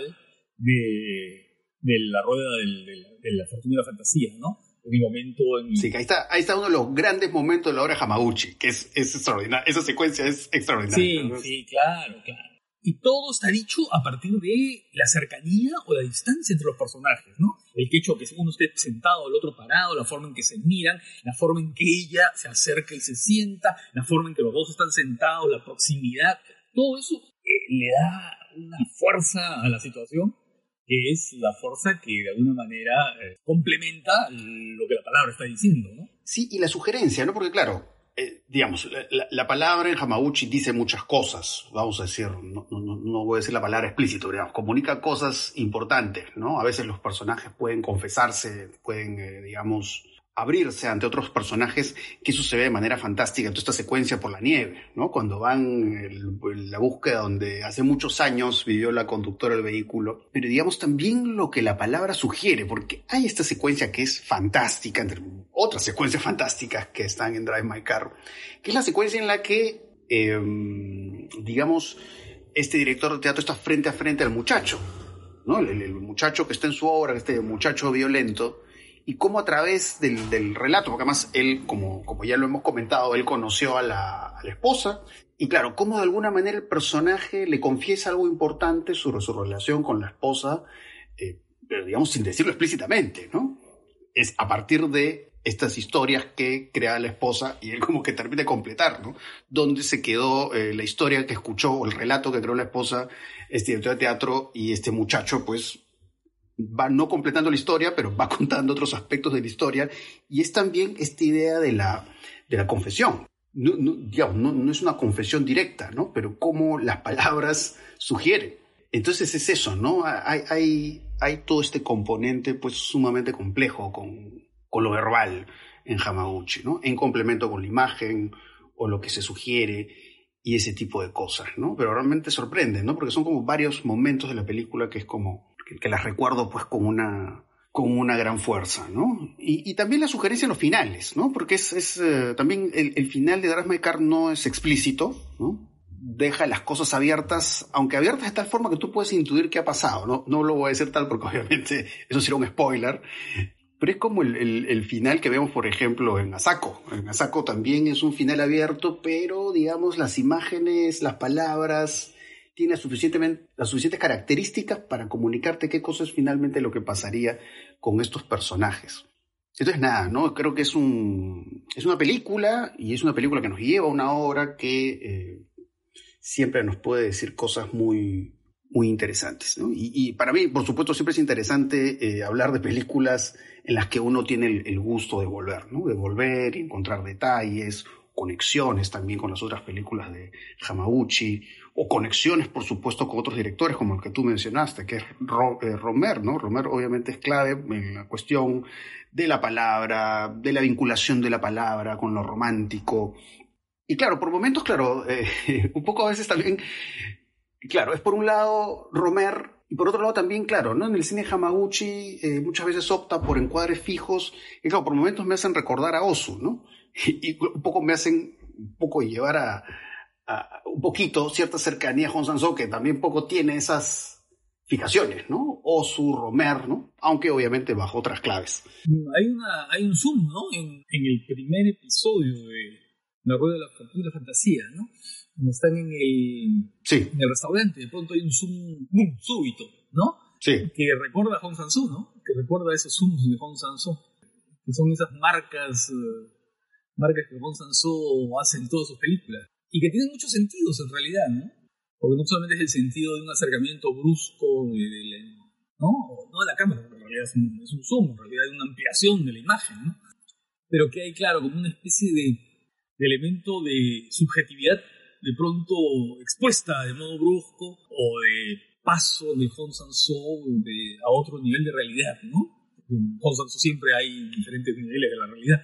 de, 0.57 1.47
de 1.81 1.99
la 2.09 2.21
rueda 2.23 2.57
del, 2.57 2.85
de 3.21 3.31
la 3.33 3.45
fortuna 3.45 3.73
y 3.73 3.77
la 3.77 3.83
fantasía, 3.83 4.29
¿no? 4.39 4.57
En 4.83 4.95
el 4.95 5.01
momento 5.01 5.43
en... 5.59 5.75
Sí, 5.75 5.91
que 5.91 5.97
ahí 5.97 6.01
está, 6.01 6.27
ahí 6.31 6.41
está 6.41 6.55
uno 6.55 6.67
de 6.67 6.71
los 6.71 6.93
grandes 6.95 7.31
momentos 7.31 7.71
de 7.71 7.75
la 7.75 7.83
obra 7.83 7.97
Hamaguchi, 7.99 8.55
que 8.55 8.69
es, 8.69 8.89
es 8.95 9.13
extraordinario, 9.15 9.65
esa 9.67 9.81
secuencia 9.81 10.25
es 10.25 10.49
extraordinaria. 10.51 11.37
Sí, 11.37 11.43
sí, 11.43 11.65
claro, 11.65 12.15
claro. 12.23 12.56
Y 12.81 12.99
todo 12.99 13.31
está 13.31 13.47
dicho 13.47 13.81
a 13.93 14.03
partir 14.03 14.31
de 14.39 14.83
la 14.93 15.05
cercanía 15.07 15.71
o 15.85 15.93
la 15.93 16.01
distancia 16.01 16.53
entre 16.53 16.67
los 16.67 16.77
personajes, 16.77 17.33
¿no? 17.37 17.57
El 17.73 17.89
hecho 17.91 18.17
que 18.17 18.25
uno 18.37 18.51
esté 18.51 18.71
sentado, 18.75 19.27
el 19.27 19.35
otro 19.35 19.55
parado, 19.55 19.95
la 19.95 20.05
forma 20.05 20.27
en 20.27 20.33
que 20.33 20.43
se 20.43 20.57
miran, 20.59 20.99
la 21.23 21.33
forma 21.33 21.59
en 21.59 21.73
que 21.73 21.85
ella 21.85 22.31
se 22.35 22.47
acerca 22.47 22.95
y 22.95 22.99
se 22.99 23.15
sienta, 23.15 23.75
la 23.93 24.03
forma 24.03 24.29
en 24.29 24.35
que 24.35 24.43
los 24.43 24.53
dos 24.53 24.69
están 24.69 24.91
sentados, 24.91 25.49
la 25.49 25.63
proximidad, 25.63 26.39
todo 26.73 26.97
eso 26.97 27.15
eh, 27.15 27.49
le 27.69 27.87
da 27.91 28.37
una 28.55 28.77
fuerza 28.97 29.61
a 29.61 29.69
la 29.69 29.79
situación 29.79 30.35
que 30.87 31.11
es 31.11 31.33
la 31.33 31.53
fuerza 31.53 31.99
que 32.01 32.23
de 32.23 32.29
alguna 32.29 32.53
manera 32.53 32.93
eh, 33.21 33.37
complementa 33.43 34.29
lo 34.31 34.87
que 34.87 34.95
la 34.95 35.03
palabra 35.03 35.33
está 35.33 35.43
diciendo, 35.43 35.89
¿no? 35.93 36.09
Sí, 36.23 36.47
y 36.49 36.59
la 36.59 36.69
sugerencia, 36.69 37.25
¿no? 37.25 37.33
Porque 37.33 37.51
claro, 37.51 37.96
eh, 38.19 38.41
digamos, 38.47 38.89
la, 39.29 39.45
palabra 39.45 39.89
en 39.89 39.97
Hamaguchi 39.97 40.47
dice 40.47 40.73
muchas 40.73 41.03
cosas, 41.03 41.65
vamos 41.71 41.99
a 41.99 42.03
decir, 42.03 42.29
no, 42.31 42.65
no, 42.71 42.79
no 42.79 43.25
voy 43.25 43.37
a 43.37 43.41
decir 43.41 43.53
la 43.53 43.61
palabra 43.61 43.89
explícito, 43.89 44.31
digamos, 44.31 44.53
comunica 44.53 44.99
cosas 44.99 45.53
importantes, 45.55 46.25
¿no? 46.35 46.59
A 46.59 46.63
veces 46.63 46.87
los 46.87 46.99
personajes 46.99 47.51
pueden 47.55 47.83
confesarse, 47.83 48.71
pueden, 48.81 49.43
digamos, 49.43 50.03
abrirse 50.37 50.87
ante 50.87 51.07
otros 51.07 51.31
personajes, 51.31 51.95
que 52.23 52.31
eso 52.31 52.43
se 52.43 52.57
ve 52.57 52.63
de 52.63 52.69
manera 52.69 52.95
fantástica, 52.95 53.49
toda 53.49 53.59
esta 53.59 53.73
secuencia 53.73 54.19
por 54.19 54.31
la 54.31 54.39
nieve, 54.39 54.91
¿no? 54.93 55.09
Cuando 55.09 55.39
van 55.39 55.97
en 55.97 56.69
la 56.71 56.77
búsqueda 56.77 57.21
donde 57.21 57.63
hace 57.63 57.81
muchos 57.81 58.21
años 58.21 58.63
vivió 58.63 58.91
la 58.91 59.07
conductora 59.07 59.55
del 59.55 59.63
vehículo, 59.63 60.29
pero 60.31 60.47
digamos 60.47 60.77
también 60.77 61.35
lo 61.35 61.49
que 61.49 61.63
la 61.63 61.75
palabra 61.75 62.13
sugiere, 62.13 62.67
porque 62.67 63.03
hay 63.07 63.25
esta 63.25 63.43
secuencia 63.43 63.91
que 63.91 64.03
es 64.03 64.21
fantástica, 64.21 65.01
entre 65.01 65.23
otras 65.53 65.83
secuencias 65.83 66.21
fantásticas 66.21 66.89
que 66.89 67.05
están 67.05 67.35
en 67.35 67.43
Drive 67.43 67.63
My 67.63 67.81
Car, 67.81 68.13
que 68.61 68.69
es 68.69 68.75
la 68.75 68.83
secuencia 68.83 69.19
en 69.19 69.25
la 69.25 69.41
que, 69.41 69.81
em, 70.07 71.27
digamos, 71.41 71.97
este 72.53 72.77
director 72.77 73.11
de 73.11 73.19
teatro 73.19 73.39
está 73.39 73.55
frente 73.55 73.89
a 73.89 73.93
frente 73.93 74.23
al 74.23 74.29
muchacho, 74.29 74.79
¿no? 75.47 75.57
El, 75.57 75.81
el 75.81 75.95
muchacho 75.95 76.45
que 76.45 76.53
está 76.53 76.67
en 76.67 76.73
su 76.73 76.87
obra, 76.87 77.17
este 77.17 77.39
muchacho 77.39 77.91
violento, 77.91 78.66
y 79.07 79.15
cómo 79.15 79.39
a 79.39 79.45
través 79.45 80.01
del, 80.01 80.53
relato, 80.53 80.91
porque 80.91 81.03
además 81.03 81.29
él, 81.31 81.63
como, 81.65 82.03
como 82.03 82.25
ya 82.25 82.35
lo 82.35 82.45
hemos 82.45 82.61
comentado, 82.61 83.15
él 83.15 83.23
conoció 83.23 83.77
a 83.77 83.81
la, 83.81 84.35
esposa, 84.43 85.01
y 85.37 85.47
claro, 85.47 85.77
cómo 85.77 85.95
de 85.95 86.03
alguna 86.03 86.29
manera 86.29 86.57
el 86.57 86.67
personaje 86.67 87.47
le 87.47 87.61
confiesa 87.61 88.09
algo 88.09 88.27
importante 88.27 88.93
sobre 88.95 89.21
su 89.21 89.31
relación 89.31 89.81
con 89.81 90.01
la 90.01 90.07
esposa, 90.07 90.65
eh, 91.17 91.39
pero 91.69 91.85
digamos 91.85 92.11
sin 92.11 92.23
decirlo 92.23 92.51
explícitamente, 92.51 93.29
¿no? 93.31 93.57
Es 94.13 94.35
a 94.37 94.45
partir 94.45 94.85
de 94.89 95.31
estas 95.45 95.77
historias 95.77 96.25
que 96.35 96.69
crea 96.73 96.99
la 96.99 97.07
esposa 97.07 97.57
y 97.61 97.71
él 97.71 97.79
como 97.79 98.03
que 98.03 98.11
termina 98.11 98.41
de 98.41 98.45
completar, 98.45 99.01
¿no? 99.01 99.15
Dónde 99.49 99.83
se 99.83 100.01
quedó 100.01 100.53
eh, 100.53 100.73
la 100.73 100.83
historia 100.83 101.25
que 101.25 101.33
escuchó 101.33 101.71
o 101.71 101.85
el 101.85 101.93
relato 101.93 102.29
que 102.33 102.41
creó 102.41 102.55
la 102.55 102.63
esposa, 102.63 103.07
este 103.47 103.71
director 103.71 103.93
de 103.93 103.99
teatro 103.99 104.51
y 104.53 104.73
este 104.73 104.91
muchacho, 104.91 105.45
pues 105.45 105.86
va 106.57 106.89
no 106.89 107.07
completando 107.07 107.49
la 107.49 107.55
historia, 107.55 107.95
pero 107.95 108.15
va 108.15 108.29
contando 108.37 108.73
otros 108.73 108.93
aspectos 108.93 109.33
de 109.33 109.41
la 109.41 109.47
historia, 109.47 109.89
y 110.29 110.41
es 110.41 110.51
también 110.51 110.95
esta 110.99 111.23
idea 111.23 111.59
de 111.59 111.71
la, 111.71 112.05
de 112.49 112.57
la 112.57 112.67
confesión. 112.67 113.27
No, 113.53 113.73
no, 113.77 113.93
digamos, 113.93 114.35
no, 114.35 114.71
es 114.71 114.81
una 114.81 114.97
confesión 114.97 115.43
directa, 115.43 115.89
¿no? 115.91 116.13
Pero 116.13 116.37
cómo 116.37 116.77
las 116.77 116.97
palabras 117.01 117.79
sugieren. 117.97 118.55
Entonces 118.91 119.33
es 119.33 119.49
eso, 119.49 119.75
¿no? 119.75 120.03
Hay, 120.05 120.41
hay, 120.49 121.01
hay 121.19 121.37
todo 121.37 121.61
este 121.61 121.81
componente 121.81 122.53
pues 122.53 122.75
sumamente 122.75 123.31
complejo 123.31 123.91
con, 123.91 124.43
con 124.69 124.83
lo 124.83 124.91
verbal 124.91 125.47
en 125.85 125.99
Hamaguchi, 125.99 126.63
¿no? 126.63 126.79
En 126.83 126.95
complemento 126.95 127.49
con 127.49 127.61
la 127.61 127.67
imagen 127.67 128.31
o 128.75 128.87
lo 128.87 129.01
que 129.01 129.09
se 129.09 129.21
sugiere 129.21 129.89
y 130.43 130.55
ese 130.55 130.73
tipo 130.73 131.01
de 131.01 131.11
cosas, 131.11 131.47
¿no? 131.57 131.75
Pero 131.75 131.93
realmente 131.93 132.31
sorprende, 132.31 132.83
¿no? 132.83 132.95
Porque 132.95 133.11
son 133.11 133.23
como 133.23 133.43
varios 133.43 133.85
momentos 133.85 134.29
de 134.29 134.35
la 134.35 134.45
película 134.45 134.89
que 134.89 134.99
es 134.99 135.05
como 135.05 135.56
que, 135.79 135.89
las 135.89 136.03
recuerdo 136.03 136.49
pues 136.49 136.65
con 136.65 136.85
una, 136.85 137.43
con 137.71 137.97
una 137.97 138.17
gran 138.17 138.39
fuerza, 138.39 138.87
¿no? 138.91 139.35
Y, 139.37 139.73
también 139.75 140.01
la 140.01 140.07
sugerencia 140.07 140.45
en 140.45 140.49
los 140.49 140.57
finales, 140.57 141.17
¿no? 141.17 141.31
Porque 141.31 141.55
es, 141.55 141.97
eh, 141.97 142.33
también 142.35 142.71
el, 142.73 143.07
final 143.07 143.41
de 143.41 143.53
My 143.65 143.79
Car 143.79 144.01
no 144.01 144.31
es 144.31 144.45
explícito, 144.45 145.15
¿no? 145.39 145.69
Deja 145.89 146.47
las 146.47 146.61
cosas 146.61 146.93
abiertas, 146.93 147.67
aunque 147.73 147.97
abiertas 147.97 148.29
de 148.29 148.35
tal 148.35 148.45
forma 148.45 148.69
que 148.69 148.77
tú 148.77 148.91
puedes 148.91 149.11
intuir 149.13 149.49
qué 149.49 149.59
ha 149.59 149.65
pasado, 149.65 150.05
¿no? 150.05 150.23
No 150.27 150.43
lo 150.43 150.55
voy 150.55 150.67
a 150.67 150.69
decir 150.69 150.91
tal 150.91 151.07
porque 151.07 151.27
obviamente 151.31 151.87
eso 152.09 152.21
sería 152.21 152.35
un 152.35 152.47
spoiler, 152.47 153.01
pero 153.79 153.91
es 153.91 153.97
como 153.97 154.23
el, 154.23 154.65
el, 154.65 154.85
final 154.85 155.21
que 155.21 155.29
vemos, 155.29 155.51
por 155.51 155.67
ejemplo, 155.67 156.17
en 156.19 156.33
Asako. 156.33 156.81
En 156.91 157.07
Asako 157.09 157.43
también 157.43 157.87
es 157.87 158.01
un 158.01 158.13
final 158.13 158.39
abierto, 158.39 159.01
pero 159.03 159.51
digamos 159.51 159.99
las 159.99 160.17
imágenes, 160.17 161.03
las 161.03 161.15
palabras, 161.15 162.15
tiene 162.57 162.75
suficientemente, 162.75 163.49
las 163.55 163.69
suficientes 163.69 163.99
características 163.99 164.79
para 164.79 165.07
comunicarte 165.07 165.69
qué 165.69 165.79
cosa 165.79 166.03
es 166.03 166.11
finalmente 166.11 166.59
lo 166.59 166.71
que 166.71 166.81
pasaría 166.81 167.37
con 167.79 168.01
estos 168.01 168.23
personajes. 168.23 169.05
Entonces, 169.59 169.79
nada, 169.79 170.09
¿no? 170.09 170.33
Creo 170.33 170.55
que 170.55 170.63
es, 170.63 170.73
un, 170.73 171.67
es 171.75 171.85
una 171.85 171.99
película 171.99 172.73
y 172.79 172.95
es 172.95 173.03
una 173.03 173.13
película 173.13 173.43
que 173.43 173.49
nos 173.49 173.59
lleva 173.59 173.85
a 173.85 173.91
una 173.91 174.11
obra 174.11 174.57
que 174.57 174.89
eh, 174.89 175.41
siempre 176.19 176.63
nos 176.63 176.77
puede 176.77 177.03
decir 177.03 177.35
cosas 177.35 177.71
muy, 177.75 178.33
muy 178.71 178.89
interesantes. 178.89 179.59
¿no? 179.59 179.69
Y, 179.71 180.13
para 180.13 180.33
mí, 180.33 180.47
por 180.47 180.65
supuesto, 180.65 180.95
siempre 180.95 181.11
es 181.11 181.19
interesante 181.19 182.07
eh, 182.07 182.23
hablar 182.23 182.51
de 182.53 182.59
películas 182.59 183.37
en 183.65 183.75
las 183.75 183.85
que 183.85 183.99
uno 183.99 184.23
tiene 184.23 184.47
el, 184.47 184.63
el, 184.65 184.79
gusto 184.79 185.19
de 185.19 185.27
volver, 185.27 185.71
¿no? 185.71 185.85
de 185.85 185.93
volver 185.93 186.55
y 186.55 186.61
encontrar 186.61 187.03
detalles 187.03 187.85
conexiones 188.17 188.89
también 188.89 189.19
con 189.19 189.29
las 189.29 189.43
otras 189.43 189.61
películas 189.61 190.11
de 190.11 190.31
Hamaguchi, 190.67 191.47
o 191.75 191.87
conexiones, 191.87 192.47
por 192.47 192.63
supuesto, 192.63 193.07
con 193.07 193.19
otros 193.19 193.37
directores, 193.37 193.77
como 193.77 193.93
el 193.93 194.01
que 194.01 194.09
tú 194.09 194.23
mencionaste, 194.23 194.87
que 194.87 194.95
es 194.95 195.03
eh, 195.03 195.75
Romer, 195.75 196.23
¿no? 196.23 196.39
Romer 196.39 196.65
obviamente 196.65 197.11
es 197.11 197.19
clave 197.19 197.51
en 197.51 197.93
la 197.93 198.07
cuestión 198.07 198.65
de 199.11 199.27
la 199.27 199.39
palabra, 199.39 200.33
de 200.35 200.51
la 200.51 200.61
vinculación 200.61 201.21
de 201.21 201.29
la 201.29 201.39
palabra 201.39 201.95
con 201.97 202.15
lo 202.15 202.23
romántico. 202.23 203.13
Y 203.85 203.95
claro, 203.95 204.19
por 204.19 204.31
momentos, 204.31 204.63
claro, 204.63 205.07
eh, 205.07 205.71
un 205.75 205.83
poco 205.83 206.07
a 206.07 206.09
veces 206.09 206.27
también, 206.27 206.57
claro, 207.69 207.93
es 207.93 208.01
por 208.01 208.15
un 208.15 208.25
lado 208.25 208.89
Romer, 208.93 209.51
y 209.69 209.75
por 209.75 209.89
otro 209.89 210.01
lado 210.01 210.15
también, 210.15 210.45
claro, 210.45 210.73
¿no? 210.73 210.87
En 210.87 210.95
el 210.95 211.03
cine 211.03 211.23
Hamaguchi 211.29 212.17
eh, 212.23 212.41
muchas 212.41 212.65
veces 212.65 212.89
opta 212.89 213.21
por 213.21 213.37
encuadres 213.37 213.79
fijos, 213.79 214.33
y 214.63 214.69
claro, 214.69 214.85
por 214.85 214.95
momentos 214.95 215.23
me 215.23 215.35
hacen 215.35 215.53
recordar 215.53 215.93
a 215.93 216.01
Osu, 216.01 216.39
¿no? 216.41 216.65
y, 217.05 217.37
un 217.39 217.61
poco 217.61 217.81
me 217.81 217.93
hacen 217.93 218.37
un 218.57 218.75
poco 218.77 219.01
llevar 219.01 219.37
a, 219.37 219.63
un 220.65 220.81
poquito 220.81 221.29
cierta 221.29 221.57
cercanía 221.57 222.07
a 222.07 222.11
Juan 222.11 222.25
Sansó, 222.25 222.53
que 222.53 222.67
también 222.67 222.99
poco 222.99 223.27
tiene 223.27 223.55
esas 223.55 224.25
fijaciones, 224.65 225.29
¿no? 225.29 225.61
Osu, 225.63 226.13
Romer, 226.13 226.67
¿no? 226.67 226.93
Aunque 226.99 227.31
obviamente 227.31 227.73
bajo 227.73 227.99
otras 227.99 228.19
claves. 228.19 228.63
Hay, 229.17 229.27
una, 229.27 229.67
hay 229.71 229.85
un 229.85 229.95
zoom, 229.95 230.27
¿no? 230.27 230.41
En, 230.51 230.83
el 230.89 231.25
primer 231.25 231.67
episodio 231.67 232.33
de 232.33 232.79
La 233.23 233.37
Rueda 233.37 233.53
de 233.53 233.59
la 233.61 233.69
Fortuna 233.77 234.01
y 234.01 234.05
la 234.05 234.11
Fantasía, 234.11 234.63
¿no? 234.75 234.89
Cuando 235.33 235.51
están 235.51 235.77
en 235.77 235.87
el, 235.87 236.73
sí. 236.83 237.09
en 237.13 237.21
el 237.21 237.29
restaurante, 237.29 237.79
de 237.79 237.87
pronto 237.87 238.13
hay 238.13 238.21
un 238.21 238.31
zoom 238.31 238.87
súbito, 239.21 239.63
¿no? 239.93 240.17
Sí. 240.41 240.51
Que 240.75 240.85
recuerda 241.01 241.37
a 241.37 241.39
Hong 241.39 241.55
Sansu, 241.55 241.89
¿no? 241.89 242.13
Que 242.25 242.33
recuerda 242.35 242.71
a 242.71 242.75
esos 242.75 242.93
zooms 242.93 243.29
de 243.29 243.37
Hong 243.37 243.55
Sansu, 243.55 243.97
que 244.65 244.73
son 244.73 244.91
esas 244.91 245.11
marcas 245.13 245.89
eh, 245.89 246.36
marcas 246.97 247.25
que 247.29 247.39
Gon 247.39 247.55
Sanso 247.55 247.93
hace 248.41 248.57
en 248.57 248.67
todas 248.67 248.87
sus 248.89 248.99
películas. 248.99 249.47
Y 249.71 249.79
que 249.79 249.89
tienen 249.89 250.09
muchos 250.11 250.31
sentidos 250.31 250.79
en 250.81 250.89
realidad, 250.89 251.27
¿no? 251.29 251.45
Porque 251.99 252.17
no 252.17 252.23
solamente 252.25 252.55
es 252.55 252.61
el 252.61 252.83
sentido 252.83 253.15
de 253.15 253.21
un 253.21 253.29
acercamiento 253.29 253.93
brusco 253.93 254.69
de, 254.69 254.85
la, 255.09 255.17
¿no? 255.79 255.89
no 256.31 256.39
de 256.39 256.45
la 256.45 256.55
cámara, 256.55 256.81
porque 256.81 256.95
en 256.95 257.09
realidad 257.09 257.25
es 257.25 257.35
un, 257.73 257.83
zoom, 257.83 258.11
en 258.11 258.17
realidad 258.17 258.45
es 258.45 258.53
una 258.53 258.69
ampliación 258.69 259.25
de 259.25 259.33
la 259.33 259.39
imagen, 259.39 259.77
¿no? 259.85 259.95
Pero 260.69 260.89
que 260.91 261.01
hay, 261.01 261.13
claro, 261.13 261.41
como 261.41 261.57
una 261.57 261.69
especie 261.69 262.13
de, 262.13 262.37
de 262.97 263.05
elemento 263.05 263.63
de 263.63 264.07
subjetividad 264.11 264.77
de 265.21 265.33
pronto 265.35 265.73
expuesta 266.21 266.85
de 266.85 266.93
modo 266.93 267.17
brusco 267.17 267.77
o 267.89 268.19
de 268.21 268.61
paso 268.83 269.33
de 269.35 269.49
Hong 269.49 269.73
Sanso 269.73 270.13
a 270.13 271.11
otro 271.11 271.41
nivel 271.41 271.63
de 271.63 271.71
realidad, 271.71 272.15
¿no? 272.23 272.56
En 272.89 273.49
siempre 273.49 273.89
hay 273.95 274.29
diferentes 274.29 274.75
niveles 274.75 275.11
de 275.11 275.17
la 275.17 275.27
realidad. 275.27 275.61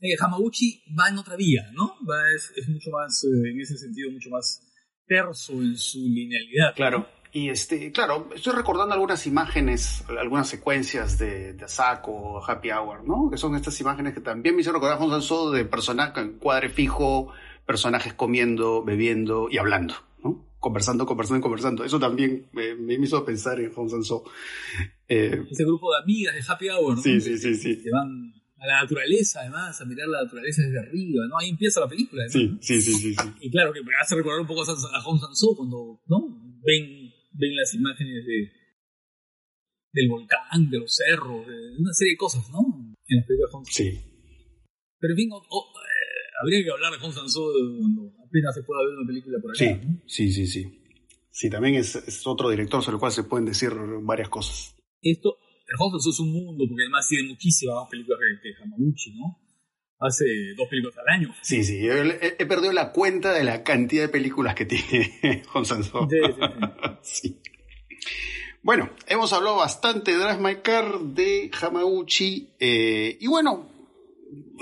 Eh, 0.00 0.16
Hamaguchi 0.18 0.82
va 0.98 1.08
en 1.08 1.18
otra 1.18 1.36
vía, 1.36 1.70
¿no? 1.72 1.94
Va, 2.08 2.16
es, 2.34 2.68
mucho 2.68 2.90
más, 2.90 3.24
eh, 3.24 3.50
en 3.50 3.60
ese 3.60 3.76
sentido, 3.76 4.10
mucho 4.10 4.30
más 4.30 4.62
terso 5.06 5.52
en 5.54 5.76
su 5.76 5.98
linealidad. 5.98 6.74
Claro. 6.74 7.08
Y 7.32 7.50
este, 7.50 7.92
claro, 7.92 8.30
estoy 8.34 8.54
recordando 8.54 8.94
algunas 8.94 9.26
imágenes, 9.26 10.04
algunas 10.08 10.48
secuencias 10.48 11.18
de, 11.18 11.52
de 11.52 11.64
Asako, 11.64 12.42
Happy 12.46 12.70
Hour, 12.70 13.06
¿no? 13.06 13.28
Que 13.30 13.36
son 13.36 13.54
estas 13.54 13.78
imágenes 13.80 14.14
que 14.14 14.20
también 14.20 14.54
me 14.54 14.60
hicieron 14.60 14.80
recordar 14.80 14.98
a 14.98 15.18
Hong 15.20 15.52
de 15.52 15.64
personajes 15.64 16.24
en 16.24 16.38
cuadre 16.38 16.70
fijo, 16.70 17.32
personajes 17.66 18.14
comiendo, 18.14 18.82
bebiendo 18.82 19.48
y 19.50 19.58
hablando 19.58 19.94
conversando, 20.58 21.06
conversando 21.06 21.42
conversando. 21.42 21.84
Eso 21.84 21.98
también 21.98 22.48
me, 22.52 22.94
hizo 22.94 23.24
pensar 23.24 23.60
en 23.60 23.72
Hong 23.72 23.88
Sanso. 23.88 24.24
Eh, 25.08 25.42
Ese 25.50 25.64
grupo 25.64 25.92
de 25.92 26.02
amigas 26.02 26.34
de 26.34 26.42
Happy 26.46 26.68
Hour, 26.68 26.96
¿no? 26.96 27.02
Sí, 27.02 27.20
sí, 27.20 27.38
sí, 27.38 27.54
sí. 27.54 27.82
Que 27.82 27.90
van 27.90 28.32
a 28.58 28.66
la 28.66 28.80
naturaleza, 28.82 29.40
además, 29.40 29.80
a 29.80 29.84
mirar 29.84 30.08
la 30.08 30.22
naturaleza 30.24 30.62
desde 30.62 30.80
arriba, 30.80 31.24
¿no? 31.28 31.38
Ahí 31.38 31.50
empieza 31.50 31.80
la 31.80 31.88
película, 31.88 32.26
Sí, 32.28 32.56
sí, 32.60 32.80
sí, 32.80 32.94
sí, 32.94 33.14
Y 33.40 33.50
claro, 33.50 33.72
que 33.72 33.82
me 33.82 33.92
hace 34.00 34.14
recordar 34.16 34.40
un 34.40 34.46
poco 34.46 34.62
a 34.62 35.00
Hong 35.02 35.18
Sanso 35.20 35.54
cuando, 35.56 36.00
¿no? 36.06 36.18
ven, 36.64 37.12
ven 37.32 37.54
las 37.54 37.72
imágenes 37.74 38.24
de, 38.26 38.50
del 39.92 40.08
volcán, 40.08 40.68
de 40.70 40.78
los 40.78 40.94
cerros, 40.94 41.46
de 41.46 41.76
una 41.78 41.92
serie 41.92 42.14
de 42.14 42.16
cosas, 42.16 42.48
¿no? 42.50 42.58
En 43.08 43.16
las 43.18 43.26
películas 43.26 43.50
de 43.50 43.52
Hong 43.52 43.64
Sí. 43.66 44.00
Pero 44.98 45.12
en 45.12 45.16
fin, 45.16 45.30
o- 45.32 45.36
o, 45.36 45.64
eh, 45.78 46.42
habría 46.42 46.64
que 46.64 46.70
hablar 46.70 46.92
de 46.92 46.98
Hong 46.98 47.12
Sang-soo 47.12 47.52
cuando 47.78 48.12
apenas 48.38 48.54
se 48.54 48.62
pueda 48.62 48.82
ver 48.84 48.96
una 48.98 49.06
película 49.06 49.38
por 49.40 49.50
acá, 49.50 49.58
Sí, 49.58 49.86
¿no? 49.86 50.00
sí, 50.06 50.32
sí, 50.32 50.46
sí. 50.46 50.82
Sí, 51.30 51.50
también 51.50 51.74
es, 51.74 51.94
es 51.96 52.26
otro 52.26 52.48
director 52.50 52.82
sobre 52.82 52.94
el 52.96 53.00
cual 53.00 53.12
se 53.12 53.24
pueden 53.24 53.46
decir 53.46 53.70
varias 54.02 54.28
cosas. 54.28 54.74
Esto, 55.02 55.36
Sang-soo 55.66 56.10
es 56.10 56.20
un 56.20 56.32
mundo, 56.32 56.64
porque 56.68 56.82
además 56.84 57.06
tiene 57.08 57.28
muchísimas 57.28 57.76
más 57.76 57.90
películas 57.90 58.20
que, 58.20 58.48
que 58.50 58.62
Hamaguchi, 58.62 59.14
¿no? 59.18 59.38
Hace 59.98 60.24
dos 60.56 60.68
películas 60.68 60.96
al 60.98 61.14
año. 61.14 61.34
Sí, 61.42 61.62
sí, 61.64 61.80
yo 61.82 61.92
he, 61.94 62.36
he 62.38 62.46
perdido 62.46 62.72
la 62.72 62.92
cuenta 62.92 63.32
de 63.32 63.44
la 63.44 63.62
cantidad 63.64 64.02
de 64.02 64.08
películas 64.10 64.54
que 64.54 64.64
tiene 64.66 65.42
Hong 65.48 65.64
Sang-soo. 65.64 66.08
Sí, 66.10 66.16
sí, 66.34 66.40
Sí. 67.02 67.40
Bueno, 68.62 68.90
hemos 69.06 69.32
hablado 69.32 69.56
bastante 69.56 70.10
de 70.12 70.18
Drive 70.18 70.38
My 70.40 70.56
Car, 70.56 70.98
de 71.00 71.50
Hamaguchi, 71.60 72.48
eh, 72.58 73.16
y 73.20 73.26
bueno, 73.28 73.70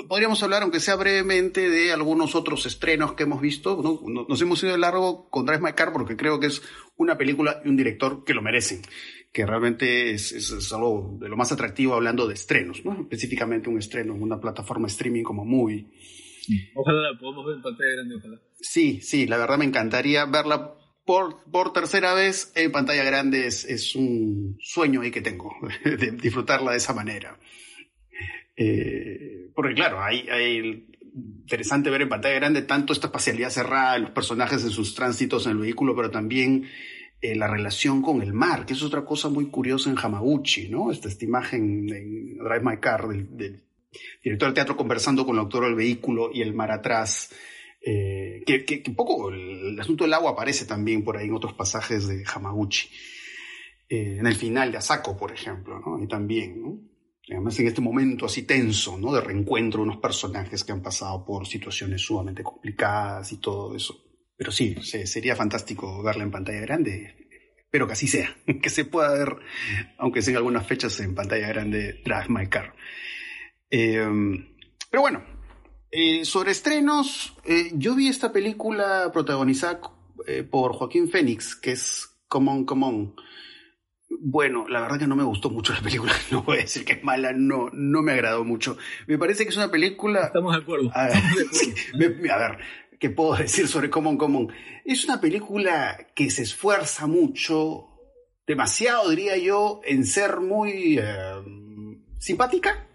podríamos 0.09 0.43
hablar, 0.43 0.63
aunque 0.63 0.81
sea 0.81 0.97
brevemente, 0.97 1.69
de 1.69 1.93
algunos 1.93 2.35
otros 2.35 2.67
estrenos 2.67 3.13
que 3.15 3.23
hemos 3.25 3.41
visto. 3.41 3.81
¿no? 3.83 4.01
No- 4.11 4.27
Nos 4.29 4.41
hemos 4.43 4.63
ido 4.63 4.73
de 4.73 4.79
largo 4.79 5.29
con 5.31 5.47
Drive 5.47 5.61
My 5.63 5.73
Car 5.73 5.93
porque 5.93 6.17
creo 6.17 6.41
que 6.41 6.47
es 6.49 6.63
una 6.97 7.17
película 7.19 7.61
y 7.65 7.69
un 7.69 7.77
director 7.77 8.25
que 8.25 8.35
lo 8.35 8.43
merecen, 8.43 8.83
que 9.33 9.47
realmente 9.47 10.13
es, 10.13 10.33
es- 10.33 10.51
es 10.51 10.73
algo 10.73 11.17
de 11.21 11.29
lo 11.29 11.37
más 11.37 11.51
atractivo 11.53 11.95
hablando 11.95 12.27
de 12.29 12.35
estrenos, 12.35 12.85
¿no? 12.85 13.01
específicamente 13.03 13.69
un 13.69 13.79
estreno 13.79 14.15
en 14.15 14.23
una 14.23 14.41
plataforma 14.41 14.87
streaming 14.89 15.23
como 15.23 15.45
Movie. 15.45 15.87
Ojalá 16.75 17.11
la 17.13 17.19
podamos 17.19 17.47
ver 17.47 17.57
en 17.57 17.63
pantalla 17.63 17.93
grande, 17.95 18.15
ojalá. 18.17 18.41
Sí, 18.61 19.01
sí, 19.01 19.27
la 19.27 19.39
verdad 19.39 19.57
me 19.59 19.65
encantaría 19.65 20.27
verla 20.27 20.75
por, 21.07 21.43
por 21.51 21.73
tercera 21.73 22.13
vez 22.15 22.53
en 22.55 22.71
pantalla 22.71 23.03
grande. 23.05 23.47
Es, 23.47 23.65
es 23.65 23.95
un 23.97 24.57
sueño 24.61 25.01
ahí 25.01 25.11
que 25.11 25.23
tengo, 25.23 25.55
de 25.85 26.11
disfrutarla 26.13 26.73
de 26.73 26.77
esa 26.77 26.93
manera. 26.93 27.39
Eh, 28.57 29.51
porque 29.55 29.75
claro, 29.75 30.03
hay, 30.03 30.29
hay 30.29 30.87
interesante 31.15 31.91
ver 31.91 32.03
en 32.03 32.09
pantalla 32.09 32.35
grande 32.35 32.63
tanto 32.63 32.93
esta 32.93 33.09
espacialidad 33.09 33.51
cerrada, 33.51 33.99
los 33.99 34.11
personajes 34.11 34.63
en 34.65 34.71
sus 34.71 34.95
tránsitos 34.95 35.47
en 35.47 35.53
el 35.53 35.59
vehículo, 35.59 35.95
pero 35.95 36.11
también 36.11 36.65
eh, 37.21 37.35
la 37.37 37.49
relación 37.49 38.03
con 38.03 38.23
el 38.23 38.33
mar, 38.33 38.67
que 38.67 38.75
es 38.75 38.83
otra 38.83 39.05
cosa 39.05 39.29
muy 39.29 39.47
curiosa 39.47 39.91
en 39.91 39.97
Hamaguchi, 39.99 40.69
¿no? 40.69 40.91
Esta, 40.91 41.09
esta 41.09 41.25
imagen 41.25 41.89
en 41.89 42.39
Drive 42.39 42.63
My 42.63 42.79
Car 42.79 43.09
del, 43.09 43.37
del 43.37 43.65
director 44.23 44.49
de 44.49 44.55
teatro 44.55 44.77
conversando 44.77 45.25
con 45.25 45.37
el 45.37 45.41
autor 45.41 45.65
del 45.65 45.75
vehículo 45.75 46.31
y 46.33 46.43
el 46.43 46.55
mar 46.55 46.71
atrás. 46.71 47.31
Eh, 47.87 48.43
que, 48.47 48.83
un 48.87 48.95
poco 48.95 49.31
el, 49.31 49.79
asunto 49.79 50.05
del 50.05 50.15
agua 50.15 50.31
aparece 50.31 50.65
también 50.65 51.05
por 51.05 51.19
ahí 51.19 51.27
en 51.27 51.35
otros 51.35 51.53
pasajes 51.53 52.09
de 52.09 52.25
Hamaguchi. 52.27 52.89
En 53.87 54.27
el 54.27 54.35
final 54.35 54.73
de 54.73 54.79
Asako, 54.79 55.17
por 55.17 55.31
ejemplo, 55.31 55.79
¿no? 55.79 56.03
Y 56.03 56.09
también, 56.09 56.61
¿no? 56.61 56.94
Además, 57.31 57.59
en 57.59 57.67
este 57.69 57.81
momento 57.81 58.27
así 58.27 58.43
tenso, 58.43 58.99
¿no? 58.99 59.13
De 59.13 59.21
reencuentro 59.21 59.83
unos 59.83 59.97
personajes 59.97 60.63
que 60.63 60.73
han 60.73 60.83
pasado 60.83 61.25
por 61.25 61.47
situaciones 61.47 62.03
sumamente 62.03 62.43
complicadas 62.43 63.33
y 63.33 63.39
todo 63.39 63.75
eso. 63.75 63.97
Pero 64.37 64.51
sí, 64.53 64.77
se- 64.83 65.07
sería 65.07 65.35
fantástico 65.35 66.03
verla 66.03 66.25
en 66.25 66.31
pantalla 66.31 66.61
grande. 66.61 67.17
Espero 67.59 67.87
que 67.87 67.95
así 67.95 68.07
sea, 68.09 68.37
que 68.63 68.69
se 68.71 68.85
pueda 68.85 69.13
ver, 69.13 69.37
aunque 69.99 70.21
sea 70.23 70.33
en 70.33 70.37
algunas 70.37 70.67
fechas 70.67 71.01
en 71.01 71.15
pantalla 71.15 71.49
grande, 71.49 72.03
Drive 72.05 72.27
My 72.29 72.47
Car. 72.49 72.75
Eh, 73.71 74.07
pero 74.91 75.01
bueno, 75.01 75.25
eh, 75.91 76.25
sobre 76.25 76.51
estrenos, 76.53 77.35
eh, 77.45 77.71
yo 77.75 77.95
vi 77.95 78.09
esta 78.09 78.33
película 78.33 79.11
protagonizada 79.13 79.81
eh, 80.27 80.43
por 80.43 80.73
Joaquín 80.75 81.09
Phoenix, 81.09 81.57
que 81.57 81.73
es 81.73 82.09
Come 82.29 82.51
On, 82.51 82.65
Come 82.65 82.87
On. 82.87 83.15
Bueno, 84.21 84.67
la 84.69 84.81
verdad 84.81 84.99
que 84.99 85.07
no 85.07 85.17
me 85.17 85.25
gustó 85.25 85.51
mucho 85.51 85.73
la 85.73 85.81
película, 85.81 86.13
no 86.31 86.43
voy 86.43 86.59
a 86.59 86.61
decir 86.63 86.85
que 86.85 86.95
es 86.95 87.05
mala, 87.05 87.33
no, 87.33 87.69
no 87.73 88.03
me 88.03 88.13
agradó 88.13 88.45
mucho. 88.45 88.77
Me 89.07 89.19
parece 89.19 89.45
que 89.45 89.51
es 89.51 89.57
una 89.57 89.71
película... 89.71 90.25
Estamos 90.27 90.55
de 90.57 90.63
acuerdo. 90.63 90.91
A 90.95 91.09
ver, 91.09 91.17
acuerdo. 91.17 91.51
sí, 91.53 91.75
me- 91.95 92.31
a 92.31 92.37
ver, 92.39 92.59
¿qué 92.99 93.11
puedo 93.11 93.35
decir 93.37 93.69
sobre 93.69 93.91
Common 93.91 94.17
Common? 94.17 94.53
Es 94.85 95.05
una 95.05 95.21
película 95.21 96.07
que 96.15 96.31
se 96.31 96.43
esfuerza 96.43 97.07
mucho, 97.07 97.87
demasiado 98.47 99.11
diría 99.11 99.37
yo, 99.37 99.81
en 99.85 100.05
ser 100.07 100.41
muy 100.41 100.99
eh, 100.99 101.05
simpática. 102.19 102.87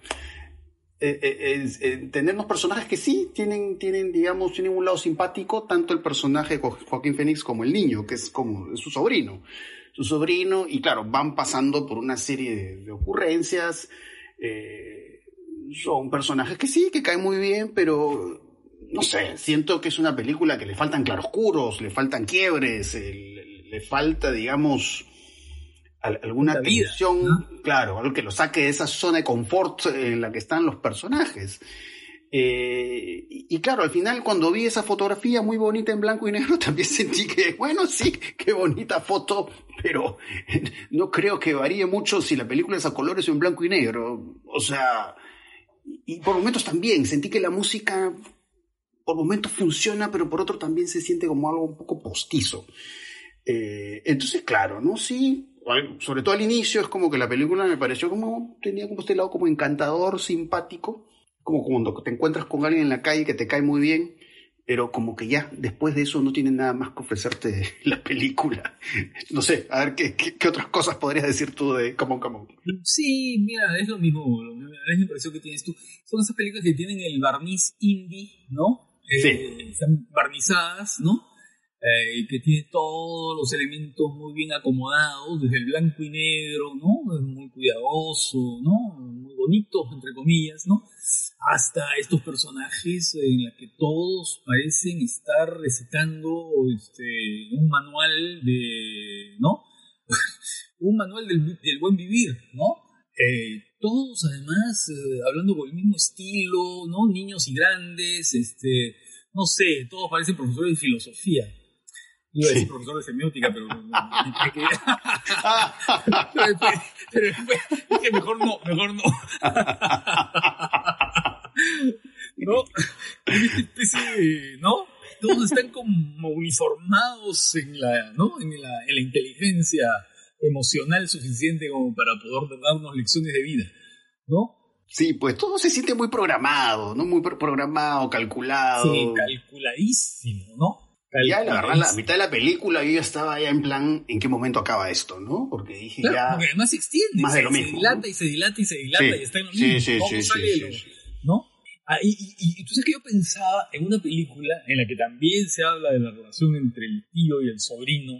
Eh, 1.01 1.65
eh, 1.81 2.09
tener 2.11 2.33
unos 2.35 2.45
personajes 2.47 2.85
que 2.85 2.97
sí 2.97 3.31
tienen, 3.33 3.79
tienen, 3.79 4.11
digamos, 4.11 4.51
tienen 4.51 4.75
un 4.75 4.83
lado 4.83 4.97
simpático, 4.97 5.63
tanto 5.63 5.93
el 5.93 6.01
personaje 6.01 6.57
de 6.57 6.61
Jo- 6.61 6.77
Joaquín 6.89 7.15
Phoenix 7.15 7.41
como 7.41 7.63
el 7.63 7.71
niño, 7.71 8.05
que 8.05 8.15
es 8.15 8.29
como 8.29 8.73
es 8.73 8.81
su 8.81 8.89
sobrino. 8.89 9.41
Su 9.99 10.05
sobrino, 10.05 10.65
y 10.65 10.79
claro, 10.79 11.03
van 11.03 11.35
pasando 11.35 11.85
por 11.85 11.97
una 11.97 12.15
serie 12.15 12.55
de, 12.55 12.75
de 12.85 12.91
ocurrencias. 12.93 13.89
eh, 14.41 15.19
son 15.73 16.09
personajes 16.09 16.57
que 16.57 16.67
sí, 16.67 16.89
que 16.91 17.03
caen 17.03 17.21
muy 17.21 17.37
bien, 17.37 17.73
pero 17.75 18.41
no 18.91 19.01
sé, 19.01 19.37
siento 19.37 19.81
que 19.81 19.89
es 19.89 19.99
una 19.99 20.15
película 20.15 20.57
que 20.57 20.65
le 20.65 20.73
faltan 20.73 21.03
claroscuros, 21.03 21.81
le 21.81 21.89
faltan 21.89 22.23
quiebres, 22.25 22.95
eh, 22.95 23.11
le, 23.13 23.69
le 23.69 23.81
falta, 23.81 24.31
digamos, 24.31 25.05
al- 26.01 26.21
alguna 26.23 26.53
tensión, 26.61 27.25
¿no? 27.27 27.61
claro, 27.61 27.99
algo 27.99 28.13
que 28.13 28.21
lo 28.21 28.31
saque 28.31 28.61
de 28.61 28.69
esa 28.69 28.87
zona 28.87 29.17
de 29.17 29.23
confort 29.25 29.85
en 29.87 30.21
la 30.21 30.31
que 30.31 30.39
están 30.39 30.65
los 30.65 30.77
personajes. 30.77 31.59
Eh, 32.31 33.25
y, 33.29 33.59
claro, 33.59 33.81
al 33.83 33.89
final 33.89 34.23
cuando 34.23 34.51
vi 34.51 34.65
esa 34.65 34.83
fotografía 34.83 35.41
muy 35.41 35.57
bonita 35.57 35.91
en 35.91 36.01
blanco 36.01 36.27
y 36.27 36.31
negro, 36.31 36.59
también 36.59 36.87
sentí 36.87 37.27
que, 37.27 37.53
bueno, 37.53 37.87
sí, 37.87 38.11
qué 38.37 38.53
bonita 38.53 38.99
foto, 38.99 39.49
pero 39.81 40.17
no 40.91 41.09
creo 41.09 41.39
que 41.39 41.53
varíe 41.53 41.85
mucho 41.85 42.21
si 42.21 42.35
la 42.35 42.47
película 42.47 42.77
es 42.77 42.85
a 42.85 42.93
colores 42.93 43.27
o 43.27 43.31
en 43.31 43.39
blanco 43.39 43.65
y 43.65 43.69
negro. 43.69 44.35
O 44.45 44.59
sea, 44.59 45.15
y 46.05 46.19
por 46.19 46.35
momentos 46.35 46.63
también 46.63 47.05
sentí 47.05 47.29
que 47.29 47.39
la 47.39 47.49
música 47.49 48.13
por 49.03 49.15
momentos 49.15 49.51
funciona, 49.51 50.11
pero 50.11 50.29
por 50.29 50.39
otro 50.39 50.59
también 50.59 50.87
se 50.87 51.01
siente 51.01 51.25
como 51.25 51.49
algo 51.49 51.63
un 51.63 51.77
poco 51.77 51.99
postizo. 51.99 52.67
Eh, 53.43 54.03
entonces, 54.05 54.43
claro, 54.43 54.79
¿no? 54.79 54.97
Sí, 54.97 55.49
sobre 55.99 56.21
todo 56.21 56.35
al 56.35 56.41
inicio 56.41 56.81
es 56.81 56.87
como 56.87 57.09
que 57.09 57.17
la 57.17 57.27
película 57.27 57.65
me 57.65 57.77
pareció 57.77 58.07
como, 58.09 58.59
tenía 58.61 58.87
como 58.87 59.01
este 59.01 59.15
lado 59.15 59.31
como 59.31 59.47
encantador, 59.47 60.19
simpático, 60.19 61.07
como 61.51 61.63
cuando 61.63 61.93
te 62.03 62.11
encuentras 62.11 62.45
con 62.45 62.65
alguien 62.65 62.83
en 62.83 62.89
la 62.89 63.01
calle 63.01 63.25
que 63.25 63.33
te 63.33 63.47
cae 63.47 63.61
muy 63.61 63.81
bien, 63.81 64.15
pero 64.65 64.91
como 64.91 65.15
que 65.15 65.27
ya 65.27 65.49
después 65.57 65.95
de 65.95 66.03
eso 66.03 66.21
no 66.21 66.31
tiene 66.31 66.51
nada 66.51 66.73
más 66.73 66.91
que 66.91 66.99
ofrecerte 67.01 67.63
la 67.85 68.03
película. 68.03 68.77
No 69.31 69.41
sé, 69.41 69.65
a 69.71 69.83
ver, 69.85 69.95
¿qué, 69.95 70.13
qué, 70.15 70.35
qué 70.37 70.47
otras 70.47 70.67
cosas 70.67 70.95
podrías 70.97 71.25
decir 71.25 71.55
tú 71.55 71.73
de 71.73 71.95
Come 71.95 72.13
On, 72.15 72.19
Come 72.19 72.35
On? 72.37 72.47
Sí, 72.83 73.43
mira, 73.45 73.63
es 73.79 73.87
lo 73.87 73.97
mismo, 73.97 74.43
lo 74.43 74.53
mismo- 74.55 74.69
la 74.87 74.95
impresión 74.95 75.33
que 75.33 75.39
tienes 75.39 75.63
tú. 75.63 75.75
Son 76.05 76.19
esas 76.21 76.35
películas 76.35 76.63
que 76.63 76.73
tienen 76.73 76.99
el 76.99 77.19
barniz 77.19 77.75
indie, 77.79 78.29
¿no? 78.49 78.87
Eh, 79.09 79.21
Sí. 79.21 79.29
Están 79.71 80.07
barnizadas, 80.11 80.99
¿no? 80.99 81.23
Eh, 81.81 82.27
que 82.27 82.39
tiene 82.41 82.67
todos 82.69 83.37
los 83.37 83.53
elementos 83.53 84.13
muy 84.13 84.33
bien 84.33 84.51
acomodados, 84.51 85.41
desde 85.41 85.59
el 85.59 85.65
blanco 85.65 86.03
y 86.03 86.09
negro, 86.09 86.75
¿no? 86.75 87.21
Muy 87.21 87.49
cuidadoso, 87.51 88.59
¿no? 88.61 88.99
Muy 88.99 89.33
bonito, 89.33 89.85
entre 89.93 90.13
comillas, 90.13 90.67
¿no? 90.67 90.83
Hasta 91.53 91.81
estos 91.97 92.21
personajes 92.21 93.15
en 93.15 93.45
los 93.45 93.53
que 93.57 93.69
todos 93.77 94.43
parecen 94.45 95.01
estar 95.01 95.57
recitando 95.57 96.51
este, 96.75 97.47
un 97.53 97.69
manual 97.69 98.41
de, 98.43 99.37
¿no? 99.39 99.63
un 100.79 100.97
manual 100.97 101.29
del, 101.29 101.45
del 101.45 101.79
buen 101.79 101.95
vivir, 101.95 102.31
¿no? 102.55 102.75
Eh, 103.17 103.63
todos 103.79 104.25
además 104.25 104.89
eh, 104.89 105.19
hablando 105.25 105.55
con 105.55 105.69
el 105.69 105.75
mismo 105.75 105.95
estilo, 105.95 106.87
¿no? 106.89 107.07
Niños 107.09 107.47
y 107.47 107.53
grandes, 107.53 108.33
este, 108.33 108.97
no 109.33 109.45
sé, 109.45 109.87
todos 109.89 110.09
parecen 110.09 110.35
profesores 110.35 110.73
de 110.73 110.79
filosofía. 110.79 111.53
Iba 112.31 112.47
a 112.47 112.53
decir 112.53 112.63
Sí. 112.63 112.69
profesores 112.69 113.05
de 113.05 113.11
semiótica, 113.11 113.49
pero... 113.53 113.67
pero, 117.11 117.27
dije, 117.99 118.11
mejor 118.11 118.39
no, 118.39 118.59
mejor 118.65 118.93
no. 118.93 119.03
¿No? 122.37 122.63
Especie 123.25 124.57
¿no? 124.59 124.85
Todos 125.21 125.51
están 125.51 125.69
como 125.71 126.29
uniformados 126.29 127.55
en 127.55 127.79
la, 127.79 128.13
¿no? 128.13 128.39
En 128.39 128.49
la, 128.61 128.69
en 128.87 128.95
la 128.95 129.01
inteligencia 129.01 129.85
emocional 130.41 131.09
suficiente 131.09 131.69
como 131.69 131.93
para 131.93 132.11
poder 132.21 132.59
darnos 132.61 132.95
lecciones 132.95 133.33
de 133.33 133.43
vida, 133.43 133.65
¿no? 134.27 134.55
Sí, 134.87 135.13
pues 135.13 135.37
todo 135.37 135.57
se 135.57 135.69
siente 135.69 135.93
muy 135.93 136.09
programado, 136.09 136.95
¿no? 136.95 137.05
Muy 137.05 137.21
pro- 137.21 137.37
programado, 137.37 138.09
calculado. 138.09 138.91
Sí, 138.93 139.09
calculadísimo, 139.15 140.45
¿no? 140.57 140.88
Ya, 141.27 141.43
la 141.43 141.61
verdad, 141.61 141.75
la 141.75 141.93
mitad 141.93 142.13
de 142.13 142.19
la 142.19 142.29
película 142.29 142.83
yo 142.83 142.91
ya 142.91 143.01
estaba 143.01 143.39
ya 143.39 143.49
en 143.49 143.61
plan, 143.63 144.05
¿en 144.07 144.19
qué 144.19 144.27
momento 144.27 144.59
acaba 144.59 144.91
esto, 144.91 145.19
no? 145.19 145.47
Porque 145.49 145.73
dije 145.73 146.01
Claro, 146.03 146.15
ya... 146.15 146.29
porque 146.33 146.45
además 146.47 146.69
se 146.69 146.75
extiende, 146.75 147.21
más 147.23 147.33
de 147.33 147.39
se, 147.39 147.43
lo 147.43 147.51
se 147.51 147.57
mismo, 147.57 147.77
dilata 147.79 148.01
¿no? 148.01 148.07
y 148.07 148.13
se 148.13 148.25
dilata 148.25 148.61
y 148.61 148.65
se 148.65 148.77
dilata 148.77 149.03
Sí, 149.05 149.11
y 149.19 149.23
está 149.23 149.39
en 149.39 149.45
lo 149.45 149.51
sí, 149.53 149.63
mismo. 149.65 149.79
sí, 149.79 149.97
¿Cómo 149.97 150.09
sí, 150.09 150.21
sale 150.23 150.47
sí, 150.53 150.59
lo- 150.61 150.67
sí, 150.71 150.77
sí. 150.77 150.91
¿no? 151.23 151.45
Ah, 151.87 151.97
y, 152.03 152.09
y, 152.09 152.61
y 152.61 152.63
tú 152.65 152.75
sabes 152.75 152.85
que 152.85 152.91
yo 152.91 153.01
pensaba 153.03 153.67
en 153.73 153.85
una 153.87 153.97
película 153.99 154.53
en 154.67 154.77
la 154.77 154.85
que 154.87 154.95
también 154.95 155.49
se 155.49 155.63
habla 155.63 155.91
de 155.91 155.99
la 155.99 156.11
relación 156.11 156.55
entre 156.55 156.85
el 156.85 157.03
tío 157.11 157.41
y 157.41 157.49
el 157.49 157.59
sobrino 157.59 158.13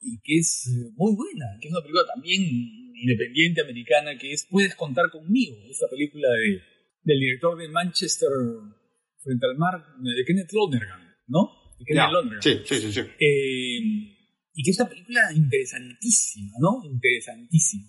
y 0.00 0.20
que 0.22 0.38
es 0.38 0.68
eh, 0.68 0.92
muy 0.94 1.16
buena, 1.16 1.46
que 1.60 1.66
es 1.66 1.72
una 1.74 1.80
película 1.82 2.04
también 2.14 2.42
independiente 2.94 3.62
americana, 3.62 4.16
que 4.16 4.32
es 4.32 4.46
Puedes 4.48 4.76
contar 4.76 5.10
conmigo, 5.10 5.56
esta 5.68 5.86
película 5.90 6.28
de, 6.30 6.62
del 7.02 7.18
director 7.18 7.58
de 7.58 7.68
Manchester 7.68 8.28
frente 9.24 9.46
al 9.46 9.58
mar, 9.58 9.84
de 9.98 10.24
Kenneth 10.24 10.52
Lonergan, 10.52 11.00
¿no? 11.26 11.65
De 11.78 11.84
Kenneth 11.84 12.10
Lonergan. 12.10 12.42
Sí, 12.42 12.60
sí, 12.64 12.80
sí. 12.80 12.92
sí. 12.92 13.00
Eh, 13.00 13.78
y 14.54 14.62
que 14.62 14.70
es 14.70 14.80
una 14.80 14.88
película 14.88 15.32
interesantísima, 15.34 16.52
¿no? 16.60 16.82
Interesantísima. 16.84 17.88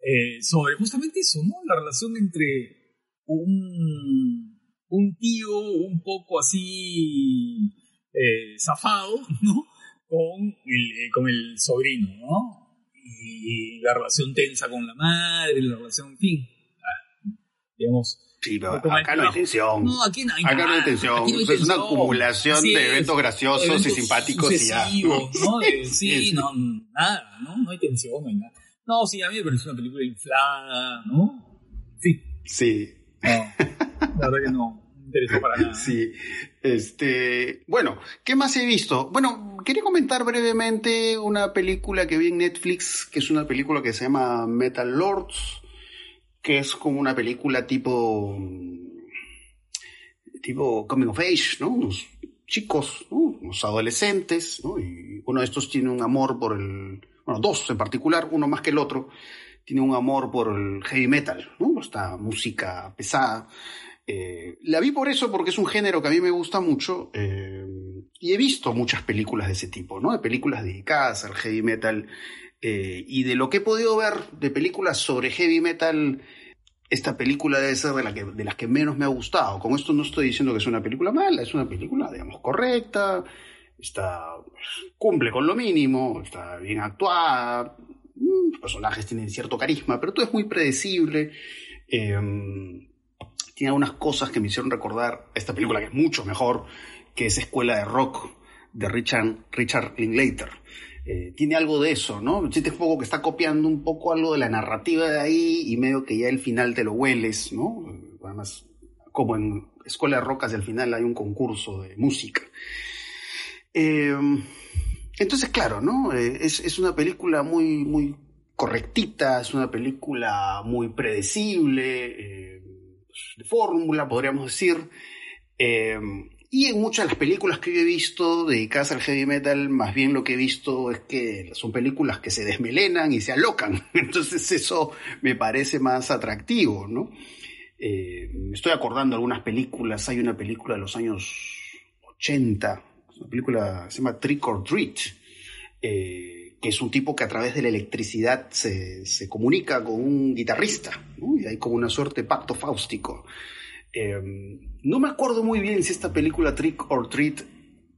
Eh, 0.00 0.42
sobre 0.42 0.74
justamente 0.76 1.20
eso, 1.20 1.40
¿no? 1.44 1.54
La 1.66 1.76
relación 1.76 2.16
entre 2.16 2.98
un, 3.26 4.58
un 4.88 5.16
tío 5.16 5.58
un 5.58 6.02
poco 6.02 6.40
así 6.40 7.72
eh, 8.12 8.56
zafado, 8.58 9.20
¿no? 9.42 9.66
Con 10.06 10.42
el, 10.66 11.10
con 11.12 11.28
el 11.28 11.58
sobrino, 11.58 12.08
¿no? 12.16 12.64
y 13.04 13.80
la 13.80 13.94
relación 13.94 14.34
tensa 14.34 14.68
con 14.68 14.86
la 14.86 14.94
madre, 14.94 15.60
la 15.62 15.76
relación, 15.76 16.12
en 16.12 16.18
fin, 16.18 16.48
ah, 16.78 17.30
digamos. 17.76 18.18
Sí, 18.44 18.58
pero 18.58 18.74
acá 18.74 19.16
no 19.16 19.22
hay 19.22 19.32
tensión. 19.32 19.84
No, 19.84 20.04
aquí 20.04 20.24
no 20.24 20.34
hay, 20.34 20.44
acá 20.44 20.66
no 20.66 20.72
hay 20.74 20.84
tensión. 20.84 21.24
es 21.26 21.62
una 21.62 21.74
acumulación 21.74 22.62
de 22.62 22.88
eventos 22.90 23.16
graciosos 23.16 23.86
y 23.86 23.90
simpáticos 23.90 24.52
y 24.52 24.68
ya. 24.68 24.86
¿no? 25.02 25.30
sí, 25.84 26.32
no, 26.32 26.52
nada, 26.92 27.38
¿no? 27.42 27.56
No 27.56 27.70
hay 27.70 27.78
tensión, 27.78 28.22
no 28.22 28.28
hay 28.28 28.34
nada. 28.34 28.52
No, 28.86 29.06
sí, 29.06 29.22
a 29.22 29.30
mí 29.30 29.36
me 29.36 29.44
parece 29.44 29.68
una 29.70 29.76
película 29.76 30.04
inflada, 30.04 31.02
¿no? 31.06 31.64
Sí. 31.98 32.22
Sí. 32.44 32.94
No, 33.22 33.30
la 34.20 34.28
verdad 34.28 34.44
que 34.44 34.52
no 34.52 34.84
interesó 35.06 35.40
para 35.40 35.56
nada. 35.56 35.74
Sí. 35.74 36.12
Este, 36.62 37.64
bueno, 37.66 37.98
¿qué 38.24 38.36
más 38.36 38.56
he 38.56 38.66
visto? 38.66 39.10
Bueno, 39.10 39.56
quería 39.64 39.82
comentar 39.82 40.24
brevemente 40.24 41.16
una 41.18 41.52
película 41.52 42.06
que 42.06 42.18
vi 42.18 42.28
en 42.28 42.38
Netflix, 42.38 43.06
que 43.06 43.20
es 43.20 43.30
una 43.30 43.46
película 43.46 43.82
que 43.82 43.92
se 43.92 44.04
llama 44.04 44.46
Metal 44.46 44.90
Lords, 44.90 45.62
que 46.44 46.58
es 46.58 46.76
como 46.76 47.00
una 47.00 47.14
película 47.14 47.66
tipo 47.66 48.38
tipo 50.42 50.86
coming 50.86 51.06
of 51.06 51.18
age, 51.18 51.56
¿no? 51.58 51.70
Unos 51.70 52.06
chicos, 52.46 53.06
¿no? 53.10 53.16
unos 53.16 53.64
adolescentes, 53.64 54.60
¿no? 54.62 54.78
Y 54.78 55.22
uno 55.24 55.40
de 55.40 55.46
estos 55.46 55.70
tiene 55.70 55.88
un 55.88 56.02
amor 56.02 56.38
por 56.38 56.52
el, 56.52 57.00
bueno, 57.24 57.40
dos 57.40 57.68
en 57.70 57.78
particular, 57.78 58.28
uno 58.30 58.46
más 58.46 58.60
que 58.60 58.68
el 58.68 58.76
otro, 58.76 59.08
tiene 59.64 59.80
un 59.80 59.94
amor 59.94 60.30
por 60.30 60.54
el 60.54 60.84
heavy 60.84 61.08
metal, 61.08 61.50
¿no? 61.58 61.80
Esta 61.80 62.18
música 62.18 62.94
pesada. 62.94 63.48
Eh, 64.06 64.58
la 64.64 64.80
vi 64.80 64.90
por 64.90 65.08
eso, 65.08 65.30
porque 65.30 65.48
es 65.48 65.56
un 65.56 65.64
género 65.64 66.02
que 66.02 66.08
a 66.08 66.10
mí 66.10 66.20
me 66.20 66.30
gusta 66.30 66.60
mucho 66.60 67.10
eh, 67.14 67.64
y 68.20 68.34
he 68.34 68.36
visto 68.36 68.74
muchas 68.74 69.00
películas 69.00 69.46
de 69.46 69.54
ese 69.54 69.68
tipo, 69.68 69.98
¿no? 69.98 70.12
De 70.12 70.18
películas 70.18 70.62
dedicadas 70.62 71.24
al 71.24 71.34
heavy 71.34 71.62
metal 71.62 72.06
eh, 72.66 73.04
y 73.06 73.24
de 73.24 73.34
lo 73.34 73.50
que 73.50 73.58
he 73.58 73.60
podido 73.60 73.94
ver 73.94 74.14
de 74.40 74.48
películas 74.48 74.96
sobre 74.96 75.30
heavy 75.30 75.60
metal, 75.60 76.22
esta 76.88 77.14
película 77.14 77.60
debe 77.60 77.76
ser 77.76 77.92
de, 77.92 78.02
la 78.02 78.14
que, 78.14 78.24
de 78.24 78.42
las 78.42 78.54
que 78.54 78.66
menos 78.66 78.96
me 78.96 79.04
ha 79.04 79.08
gustado. 79.08 79.58
Con 79.58 79.74
esto 79.74 79.92
no 79.92 80.00
estoy 80.00 80.28
diciendo 80.28 80.54
que 80.54 80.60
es 80.60 80.66
una 80.66 80.82
película 80.82 81.12
mala, 81.12 81.42
es 81.42 81.52
una 81.52 81.68
película, 81.68 82.10
digamos, 82.10 82.40
correcta, 82.40 83.22
está, 83.78 84.36
cumple 84.96 85.30
con 85.30 85.46
lo 85.46 85.54
mínimo, 85.54 86.22
está 86.22 86.56
bien 86.56 86.80
actuada, 86.80 87.76
mm, 88.14 88.52
los 88.52 88.60
personajes 88.62 89.04
tienen 89.04 89.28
cierto 89.28 89.58
carisma, 89.58 90.00
pero 90.00 90.14
todo 90.14 90.24
es 90.24 90.32
muy 90.32 90.44
predecible. 90.44 91.32
Eh, 91.86 92.18
tiene 93.54 93.68
algunas 93.68 93.92
cosas 93.92 94.30
que 94.30 94.40
me 94.40 94.46
hicieron 94.46 94.70
recordar 94.70 95.26
esta 95.34 95.52
película 95.52 95.80
que 95.80 95.86
es 95.88 95.92
mucho 95.92 96.24
mejor, 96.24 96.64
que 97.14 97.26
es 97.26 97.36
Escuela 97.36 97.76
de 97.76 97.84
Rock 97.84 98.30
de 98.72 98.88
Richard, 98.88 99.36
Richard 99.52 99.92
Linklater. 99.98 100.63
Eh, 101.06 101.32
tiene 101.36 101.54
algo 101.54 101.82
de 101.82 101.90
eso, 101.90 102.20
¿no? 102.20 102.50
Sientes 102.50 102.72
un 102.72 102.78
poco 102.78 102.98
que 102.98 103.04
está 103.04 103.20
copiando 103.20 103.68
un 103.68 103.84
poco 103.84 104.12
algo 104.12 104.32
de 104.32 104.38
la 104.38 104.48
narrativa 104.48 105.08
de 105.10 105.20
ahí 105.20 105.64
y 105.66 105.76
medio 105.76 106.04
que 106.04 106.16
ya 106.16 106.28
el 106.28 106.38
final 106.38 106.74
te 106.74 106.84
lo 106.84 106.92
hueles, 106.92 107.52
¿no? 107.52 107.84
Además, 108.24 108.64
como 109.12 109.36
en 109.36 109.68
Escuela 109.84 110.16
de 110.16 110.24
Rock 110.24 110.44
hacia 110.44 110.56
el 110.56 110.62
final 110.62 110.94
hay 110.94 111.02
un 111.02 111.14
concurso 111.14 111.82
de 111.82 111.96
música. 111.96 112.42
Eh, 113.74 114.16
entonces, 115.18 115.50
claro, 115.50 115.80
¿no? 115.80 116.12
Eh, 116.12 116.38
es, 116.40 116.60
es, 116.60 116.78
una 116.78 116.96
película 116.96 117.42
muy, 117.42 117.84
muy 117.84 118.16
correctita, 118.56 119.40
es 119.40 119.52
una 119.52 119.70
película 119.70 120.62
muy 120.64 120.88
predecible 120.88 122.62
de 123.36 123.44
fórmula, 123.44 124.08
podríamos 124.08 124.46
decir. 124.46 124.88
Eh, 125.58 125.98
y 126.56 126.66
en 126.66 126.80
muchas 126.80 127.06
de 127.06 127.08
las 127.08 127.18
películas 127.18 127.58
que 127.58 127.74
yo 127.74 127.80
he 127.80 127.84
visto 127.84 128.44
dedicadas 128.44 128.92
al 128.92 129.00
heavy 129.00 129.26
metal, 129.26 129.68
más 129.70 129.92
bien 129.92 130.12
lo 130.12 130.22
que 130.22 130.34
he 130.34 130.36
visto 130.36 130.92
es 130.92 131.00
que 131.00 131.50
son 131.52 131.72
películas 131.72 132.20
que 132.20 132.30
se 132.30 132.44
desmelenan 132.44 133.12
y 133.12 133.20
se 133.20 133.32
alocan. 133.32 133.88
Entonces 133.92 134.52
eso 134.52 134.92
me 135.20 135.34
parece 135.34 135.80
más 135.80 136.12
atractivo, 136.12 136.86
¿no? 136.86 137.10
Eh, 137.76 138.30
estoy 138.52 138.70
acordando 138.70 139.14
de 139.14 139.16
algunas 139.16 139.40
películas. 139.40 140.08
Hay 140.08 140.20
una 140.20 140.36
película 140.36 140.76
de 140.76 140.82
los 140.82 140.94
años 140.94 141.34
80, 142.20 142.84
una 143.16 143.28
película 143.28 143.90
se 143.90 143.98
llama 143.98 144.20
Trick 144.20 144.46
or 144.46 144.62
Treat. 144.62 144.98
Eh, 145.82 146.56
que 146.62 146.68
es 146.68 146.80
un 146.80 146.92
tipo 146.92 147.16
que 147.16 147.24
a 147.24 147.28
través 147.28 147.56
de 147.56 147.62
la 147.62 147.68
electricidad 147.68 148.46
se, 148.50 149.04
se 149.04 149.28
comunica 149.28 149.82
con 149.82 149.94
un 149.94 150.36
guitarrista, 150.36 150.92
y 151.36 151.46
hay 151.46 151.56
como 151.56 151.74
una 151.74 151.88
suerte 151.88 152.22
pacto 152.22 152.54
fáustico. 152.54 153.26
Eh, 153.94 154.20
no 154.82 154.98
me 154.98 155.08
acuerdo 155.08 155.42
muy 155.42 155.60
bien 155.60 155.82
si 155.82 155.92
esta 155.92 156.12
película 156.12 156.54
Trick 156.54 156.90
or 156.90 157.08
Treat 157.08 157.42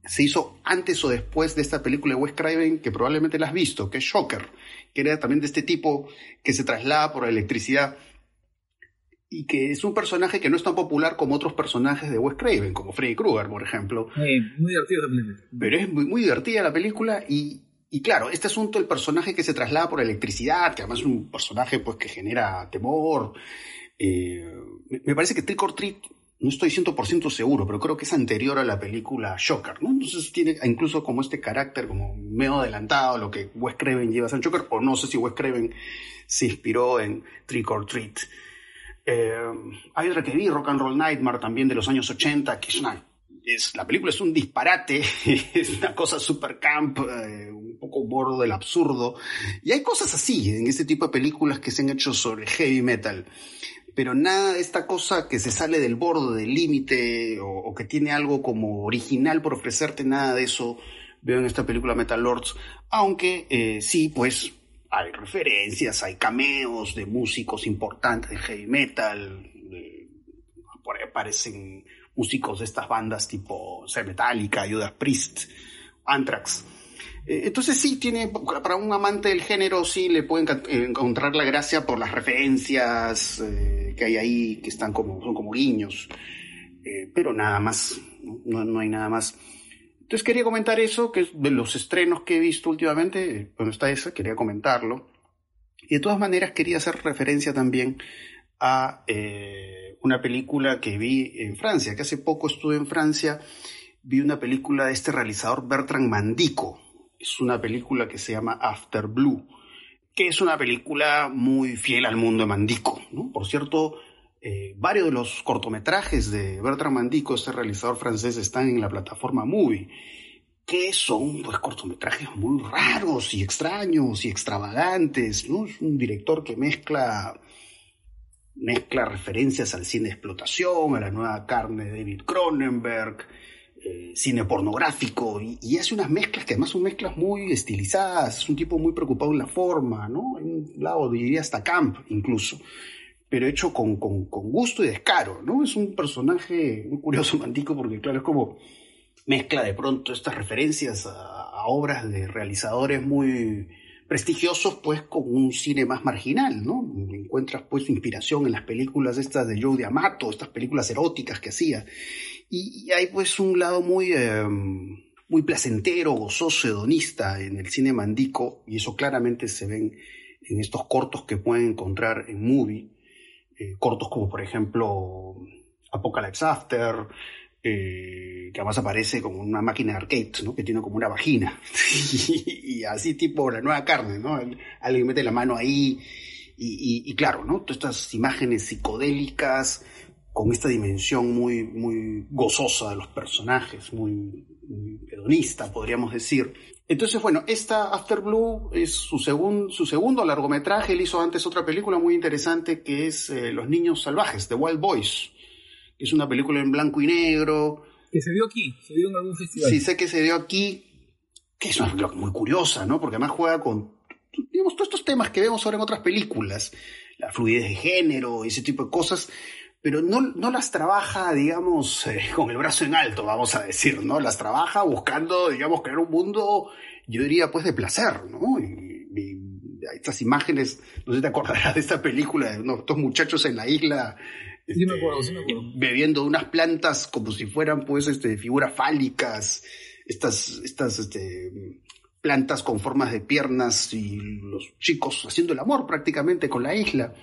se 0.05 0.23
hizo 0.23 0.59
antes 0.63 1.03
o 1.03 1.09
después 1.09 1.55
de 1.55 1.61
esta 1.61 1.83
película 1.83 2.15
de 2.15 2.21
Wes 2.21 2.33
Craven, 2.33 2.79
que 2.79 2.91
probablemente 2.91 3.39
la 3.39 3.47
has 3.47 3.53
visto, 3.53 3.89
que 3.89 3.97
es 3.97 4.03
Shocker, 4.03 4.47
que 4.93 5.01
era 5.01 5.19
también 5.19 5.41
de 5.41 5.47
este 5.47 5.63
tipo 5.63 6.07
que 6.43 6.53
se 6.53 6.63
traslada 6.63 7.11
por 7.11 7.23
la 7.23 7.29
electricidad 7.29 7.97
y 9.29 9.45
que 9.45 9.71
es 9.71 9.83
un 9.83 9.93
personaje 9.93 10.39
que 10.39 10.49
no 10.49 10.55
es 10.55 10.63
tan 10.63 10.75
popular 10.75 11.17
como 11.17 11.35
otros 11.35 11.53
personajes 11.53 12.09
de 12.09 12.17
Wes 12.17 12.37
Craven, 12.37 12.73
como 12.73 12.93
Freddy 12.93 13.15
Krueger, 13.15 13.49
por 13.49 13.63
ejemplo. 13.63 14.09
Sí, 14.15 14.39
muy 14.57 14.71
divertida 14.71 14.99
la 15.01 15.09
película. 15.09 15.37
Pero 15.59 15.77
es 15.77 15.91
muy, 15.91 16.05
muy 16.05 16.21
divertida 16.21 16.63
la 16.63 16.71
película 16.71 17.23
y, 17.27 17.61
y 17.89 18.01
claro, 18.01 18.29
este 18.29 18.47
asunto 18.47 18.79
del 18.79 18.87
personaje 18.87 19.35
que 19.35 19.43
se 19.43 19.53
traslada 19.53 19.89
por 19.89 19.99
electricidad, 19.99 20.73
que 20.73 20.83
además 20.83 20.99
es 20.99 21.05
un 21.05 21.29
personaje 21.29 21.79
pues 21.79 21.97
que 21.97 22.07
genera 22.07 22.69
temor, 22.69 23.33
eh, 23.97 24.53
me 25.05 25.15
parece 25.15 25.33
que 25.33 25.41
Trick 25.41 25.61
or 25.63 25.73
Treat, 25.73 25.97
no 26.39 26.49
estoy 26.49 26.69
100% 26.69 27.31
seguro, 27.31 27.65
pero 27.65 27.79
creo 27.79 27.97
que 27.97 28.05
es 28.05 28.13
anterior 28.13 28.59
a 28.59 28.63
la 28.63 28.79
película 28.79 29.35
Shocker, 29.39 29.81
¿no? 29.81 29.89
Entonces 29.89 30.31
tiene 30.31 30.55
incluso 30.63 31.03
como 31.03 31.21
este 31.21 31.39
carácter 31.39 31.87
como 31.87 32.15
medio 32.15 32.59
adelantado 32.59 33.17
lo 33.17 33.31
que 33.31 33.49
Wes 33.55 33.75
Craven 33.75 34.11
lleva 34.11 34.27
a 34.27 34.29
ser 34.29 34.39
Shocker, 34.39 34.67
o 34.69 34.79
no 34.79 34.95
sé 34.95 35.07
si 35.07 35.17
Wes 35.17 35.33
Craven 35.33 35.73
se 36.27 36.45
inspiró 36.45 36.99
en 36.99 37.23
Trick 37.45 37.69
or 37.71 37.85
Treat. 37.85 38.19
Eh, 39.05 39.35
hay 39.95 40.09
otra 40.09 40.23
que 40.23 40.31
vi, 40.31 40.49
Rock 40.49 40.69
and 40.69 40.79
Roll 40.79 40.97
Nightmare, 40.97 41.39
también 41.39 41.67
de 41.67 41.75
los 41.75 41.87
años 41.87 42.09
80, 42.09 42.59
que 42.59 42.69
es 42.69 42.81
la 43.75 43.87
película 43.87 44.11
es 44.11 44.19
un 44.19 44.33
disparate, 44.33 45.01
es 45.53 45.77
una 45.77 45.95
cosa 45.95 46.19
super 46.19 46.59
camp, 46.59 46.99
eh, 46.99 47.49
un 47.51 47.77
poco 47.79 48.03
bordo 48.03 48.41
del 48.41 48.51
absurdo. 48.51 49.15
Y 49.63 49.71
hay 49.71 49.81
cosas 49.81 50.13
así 50.13 50.49
en 50.49 50.67
este 50.67 50.85
tipo 50.85 51.05
de 51.05 51.11
películas 51.11 51.59
que 51.59 51.71
se 51.71 51.81
han 51.81 51.89
hecho 51.89 52.13
sobre 52.13 52.45
heavy 52.47 52.81
metal. 52.81 53.25
Pero 53.95 54.13
nada 54.13 54.53
de 54.53 54.59
esta 54.59 54.85
cosa 54.85 55.27
que 55.27 55.39
se 55.39 55.49
sale 55.49 55.79
del 55.79 55.95
borde, 55.95 56.41
del 56.41 56.53
límite, 56.53 57.39
o, 57.41 57.73
que 57.73 57.85
tiene 57.85 58.11
algo 58.11 58.43
como 58.43 58.83
original 58.83 59.41
por 59.41 59.53
ofrecerte, 59.53 60.03
nada 60.03 60.35
de 60.35 60.43
eso 60.43 60.77
veo 61.21 61.39
en 61.39 61.45
esta 61.45 61.65
película 61.65 61.95
Metal 61.95 62.21
Lords. 62.21 62.55
Aunque 62.89 63.47
eh, 63.49 63.81
sí, 63.81 64.09
pues 64.09 64.53
hay 64.91 65.11
referencias, 65.11 66.03
hay 66.03 66.15
cameos 66.15 66.95
de 66.95 67.05
músicos 67.05 67.65
importantes 67.65 68.29
de 68.29 68.37
heavy 68.37 68.67
metal, 68.67 69.51
ahí 70.95 71.03
aparecen 71.03 71.83
músicos 72.17 72.59
de 72.59 72.65
estas 72.65 72.89
bandas 72.89 73.27
tipo 73.27 73.85
Metallica, 74.05 74.67
Judas 74.67 74.91
Priest, 74.91 75.49
Anthrax. 76.05 76.65
Eh, 77.25 77.43
entonces 77.45 77.77
sí, 77.77 77.99
tiene, 77.99 78.31
para 78.63 78.75
un 78.75 78.91
amante 78.91 79.29
del 79.29 79.41
género 79.41 79.85
sí 79.85 80.09
le 80.09 80.23
pueden 80.23 80.63
encontrar 80.69 81.35
la 81.35 81.43
gracia 81.43 81.85
por 81.85 81.99
las 81.99 82.11
referencias 82.11 83.39
eh, 83.39 83.93
que 83.95 84.05
hay 84.05 84.17
ahí, 84.17 84.55
que 84.57 84.69
están 84.69 84.93
como, 84.93 85.21
son 85.21 85.33
como 85.33 85.51
guiños, 85.51 86.09
eh, 86.83 87.09
pero 87.13 87.33
nada 87.33 87.59
más, 87.59 87.99
¿no? 88.45 88.65
No, 88.65 88.79
hay 88.79 88.89
nada 88.89 89.09
más. 89.09 89.37
Entonces 90.01 90.23
quería 90.23 90.43
comentar 90.43 90.79
eso, 90.79 91.11
que 91.11 91.21
es 91.21 91.29
de 91.33 91.51
los 91.51 91.75
estrenos 91.75 92.21
que 92.21 92.37
he 92.37 92.39
visto 92.39 92.69
últimamente, 92.69 93.51
bueno, 93.57 93.71
está 93.71 93.91
esa, 93.91 94.13
quería 94.13 94.35
comentarlo. 94.35 95.09
Y 95.81 95.95
de 95.95 95.99
todas 95.99 96.17
maneras 96.17 96.51
quería 96.51 96.77
hacer 96.77 97.03
referencia 97.03 97.53
también 97.53 97.97
a 98.59 99.03
una 100.01 100.21
película 100.21 100.79
que 100.79 100.97
vi 100.97 101.33
en 101.35 101.57
Francia, 101.57 101.95
que 101.95 102.03
hace 102.03 102.17
poco 102.17 102.47
estuve 102.47 102.75
en 102.75 102.87
Francia, 102.87 103.39
vi 104.03 104.21
una 104.21 104.39
película 104.39 104.85
de 104.85 104.93
este 104.93 105.11
realizador 105.11 105.67
Bertrand 105.67 106.07
Mandico. 106.07 106.79
Es 107.19 107.41
una 107.41 107.59
película 107.59 108.07
que 108.07 108.17
se 108.17 108.31
llama 108.31 108.53
After 108.53 109.07
Blue, 109.07 109.47
que 110.15 110.27
es 110.27 110.39
una 110.39 110.57
película 110.57 111.29
muy 111.33 111.75
fiel 111.75 112.05
al 112.05 112.15
mundo 112.15 112.43
de 112.43 112.47
Mandico. 112.47 113.01
Por 113.33 113.45
cierto, 113.45 113.95
eh, 114.41 114.73
varios 114.77 115.05
de 115.05 115.11
los 115.11 115.43
cortometrajes 115.43 116.31
de 116.31 116.61
Bertrand 116.61 116.95
Mandico, 116.95 117.35
este 117.35 117.51
realizador 117.51 117.97
francés, 117.97 118.37
están 118.37 118.69
en 118.69 118.79
la 118.79 118.89
plataforma 118.89 119.45
Movie. 119.45 119.89
que 120.65 120.91
son 120.91 121.43
pues 121.43 121.59
cortometrajes 121.59 122.35
muy 122.35 122.61
raros 122.61 123.33
y 123.33 123.41
extraños 123.41 124.25
y 124.25 124.29
extravagantes, 124.29 125.49
¿no? 125.49 125.65
Es 125.65 125.79
un 125.79 125.97
director 125.97 126.43
que 126.43 126.57
mezcla 126.57 127.39
mezcla 128.57 129.05
referencias 129.05 129.73
al 129.75 129.85
cine 129.85 130.05
de 130.05 130.13
explotación, 130.15 130.95
a 130.95 130.99
la 130.99 131.11
nueva 131.11 131.45
carne 131.45 131.85
de 131.85 131.91
David 131.91 132.21
Cronenberg, 132.25 133.17
eh, 133.83 134.11
cine 134.15 134.45
pornográfico, 134.45 135.39
y, 135.41 135.77
hace 135.77 135.93
unas 135.93 136.09
mezclas 136.09 136.45
que 136.45 136.53
además 136.53 136.71
son 136.71 136.83
mezclas 136.83 137.15
muy 137.15 137.51
estilizadas, 137.51 138.39
es 138.39 138.49
un 138.49 138.55
tipo 138.55 138.79
muy 138.79 138.93
preocupado 138.93 139.31
en 139.31 139.37
la 139.37 139.47
forma, 139.47 140.09
¿no? 140.09 140.39
En 140.39 140.45
un 140.45 140.73
lado 140.77 141.09
diría 141.11 141.41
hasta 141.41 141.63
camp 141.63 141.97
incluso, 142.09 142.59
pero 143.29 143.45
hecho 143.45 143.73
con, 143.73 143.97
con, 143.97 144.25
con, 144.25 144.51
gusto 144.51 144.83
y 144.83 144.87
descaro, 144.87 145.41
¿no? 145.43 145.63
Es 145.63 145.75
un 145.75 145.95
personaje 145.95 146.85
muy 146.89 146.99
curioso, 146.99 147.37
Mantico, 147.39 147.75
porque 147.75 148.01
claro, 148.01 148.17
es 148.17 148.23
como 148.23 148.57
mezcla 149.27 149.63
de 149.63 149.73
pronto 149.73 150.13
estas 150.13 150.35
referencias 150.35 151.05
a, 151.05 151.43
obras 151.69 152.09
de 152.09 152.27
realizadores 152.27 153.05
muy 153.05 153.67
prestigiosos 154.07 154.75
pues 154.81 155.01
con 155.01 155.23
un 155.25 155.51
cine 155.51 155.85
más 155.85 156.03
marginal, 156.05 156.63
¿no? 156.63 156.89
Encuentras 157.11 157.63
pues 157.69 157.89
inspiración 157.89 158.45
en 158.45 158.53
las 158.53 158.63
películas 158.63 159.17
estas 159.17 159.47
de 159.47 159.61
Joe 159.61 159.81
D'Amato, 159.81 160.29
estas 160.29 160.49
películas 160.49 160.89
eróticas 160.89 161.39
que 161.39 161.49
hacía. 161.49 161.85
Y, 162.49 162.89
hay 162.91 163.07
pues 163.07 163.39
un 163.39 163.59
lado 163.59 163.81
muy, 163.81 164.13
em, 164.13 165.03
muy 165.27 165.41
placentero, 165.41 166.13
gozoso, 166.13 166.67
hedonista 166.67 167.41
en 167.41 167.57
el 167.57 167.69
cine 167.69 167.91
mandico, 167.91 168.63
y 168.65 168.77
eso 168.77 168.95
claramente 168.95 169.47
se 169.49 169.67
ven 169.67 169.97
en 170.41 170.59
estos 170.61 170.85
cortos 170.87 171.25
que 171.25 171.37
pueden 171.37 171.71
encontrar 171.71 172.25
en 172.29 172.47
Movie, 172.47 172.89
eh, 173.57 173.75
cortos 173.77 174.07
como 174.09 174.29
por 174.29 174.41
ejemplo 174.41 175.35
Apocalypse 175.91 176.45
After, 176.45 177.07
eh, 177.63 178.51
que 178.53 178.59
además 178.61 178.77
aparece 178.77 179.21
como 179.21 179.39
una 179.39 179.61
máquina 179.61 179.93
de 179.93 179.97
arcade, 179.97 180.31
¿no? 180.43 180.55
Que 180.55 180.63
tiene 180.63 180.81
como 180.81 180.95
una 180.95 181.07
vagina. 181.07 181.59
y, 182.27 182.83
así 182.83 183.15
tipo 183.15 183.49
la 183.51 183.61
nueva 183.61 183.83
carne, 183.83 184.19
¿no? 184.19 184.39
Alguien 184.81 185.07
mete 185.07 185.23
la 185.23 185.31
mano 185.31 185.55
ahí 185.55 185.99
y, 186.59 187.15
claro, 187.15 187.45
¿no? 187.45 187.61
Todas 187.61 187.77
estas 187.77 188.13
imágenes 188.13 188.63
psicodélicas 188.63 189.85
con 190.33 190.51
esta 190.51 190.67
dimensión 190.67 191.33
muy, 191.33 191.63
muy 191.63 192.25
gozosa 192.29 192.91
de 192.91 192.95
los 192.95 193.07
personajes, 193.07 193.91
muy, 193.93 194.45
hedonista, 195.11 195.71
podríamos 195.71 196.13
decir. 196.13 196.53
Entonces, 196.87 197.21
bueno, 197.21 197.43
esta 197.47 197.89
After 197.93 198.21
Blue 198.21 198.69
es 198.73 198.93
su, 198.93 199.19
su 199.19 199.85
segundo 199.85 200.25
largometraje. 200.25 200.93
Él 200.93 201.01
hizo 201.01 201.19
antes 201.19 201.45
otra 201.45 201.65
película 201.65 201.99
muy 201.99 202.15
interesante 202.15 202.81
que 202.81 203.07
es 203.07 203.29
eh, 203.29 203.51
Los 203.51 203.67
Niños 203.67 204.03
Salvajes, 204.03 204.47
The 204.47 204.55
Wild 204.55 204.79
Boys 204.79 205.31
es 205.99 206.13
una 206.13 206.27
película 206.27 206.61
en 206.61 206.71
blanco 206.71 207.01
y 207.01 207.07
negro. 207.07 207.83
Que 208.11 208.21
se 208.21 208.31
dio 208.31 208.45
aquí, 208.45 208.75
se 208.85 208.93
dio 208.93 209.09
en 209.09 209.15
algún 209.15 209.35
festival. 209.35 209.69
Sí, 209.69 209.79
sé 209.79 209.97
que 209.97 210.07
se 210.07 210.21
dio 210.21 210.35
aquí, 210.35 210.85
que 211.57 211.69
es 211.69 211.79
una 211.79 211.91
película 211.91 212.15
muy 212.15 212.31
curiosa, 212.31 212.85
¿no? 212.85 212.99
Porque 212.99 213.15
además 213.15 213.31
juega 213.31 213.59
con, 213.59 213.91
digamos, 214.51 214.75
todos 214.75 214.87
estos 214.87 215.05
temas 215.05 215.29
que 215.31 215.41
vemos 215.41 215.65
ahora 215.65 215.77
en 215.77 215.81
otras 215.81 215.99
películas, 215.99 216.71
la 217.17 217.31
fluidez 217.31 217.63
de 217.63 217.75
género, 217.75 218.45
ese 218.45 218.61
tipo 218.61 218.85
de 218.85 218.91
cosas, 218.91 219.29
pero 219.81 220.01
no, 220.01 220.21
no 220.21 220.51
las 220.51 220.71
trabaja, 220.71 221.33
digamos, 221.33 222.07
eh, 222.07 222.21
con 222.35 222.49
el 222.49 222.57
brazo 222.57 222.85
en 222.85 222.95
alto, 222.95 223.25
vamos 223.25 223.55
a 223.55 223.63
decir, 223.63 224.03
¿no? 224.03 224.19
Las 224.19 224.37
trabaja 224.37 224.83
buscando, 224.83 225.49
digamos, 225.49 225.81
crear 225.81 225.99
un 225.99 226.11
mundo, 226.11 226.71
yo 227.07 227.23
diría, 227.23 227.51
pues, 227.51 227.65
de 227.65 227.73
placer, 227.73 228.25
¿no? 228.29 228.59
Y, 228.59 228.95
estas 229.95 230.21
imágenes, 230.21 230.81
no 231.05 231.13
sé 231.13 231.19
si 231.19 231.21
te 231.21 231.27
acordarás 231.27 231.73
de 231.73 231.79
esta 231.79 232.01
película 232.01 232.51
de 232.51 232.59
unos, 232.59 232.79
estos 232.79 232.97
muchachos 232.97 233.45
en 233.45 233.55
la 233.55 233.67
isla 233.67 234.17
Sí 234.67 234.85
me 234.85 234.97
acuerdo, 234.97 235.23
sí 235.23 235.31
me 235.33 235.39
acuerdo. 235.39 235.61
Bebiendo 235.75 236.23
unas 236.23 236.45
plantas 236.45 237.07
como 237.07 237.31
si 237.31 237.45
fueran, 237.45 237.85
pues, 237.85 238.07
este, 238.07 238.37
figuras 238.37 238.73
fálicas, 238.73 239.63
estas, 240.05 240.59
estas, 240.63 240.99
este, 240.99 241.81
plantas 242.21 242.63
con 242.63 242.79
formas 242.79 243.11
de 243.11 243.21
piernas 243.21 243.93
y 243.93 244.17
los 244.17 244.77
chicos 244.79 245.25
haciendo 245.25 245.53
el 245.53 245.59
amor 245.59 245.87
prácticamente 245.87 246.49
con 246.49 246.63
la 246.63 246.75
isla. 246.75 247.13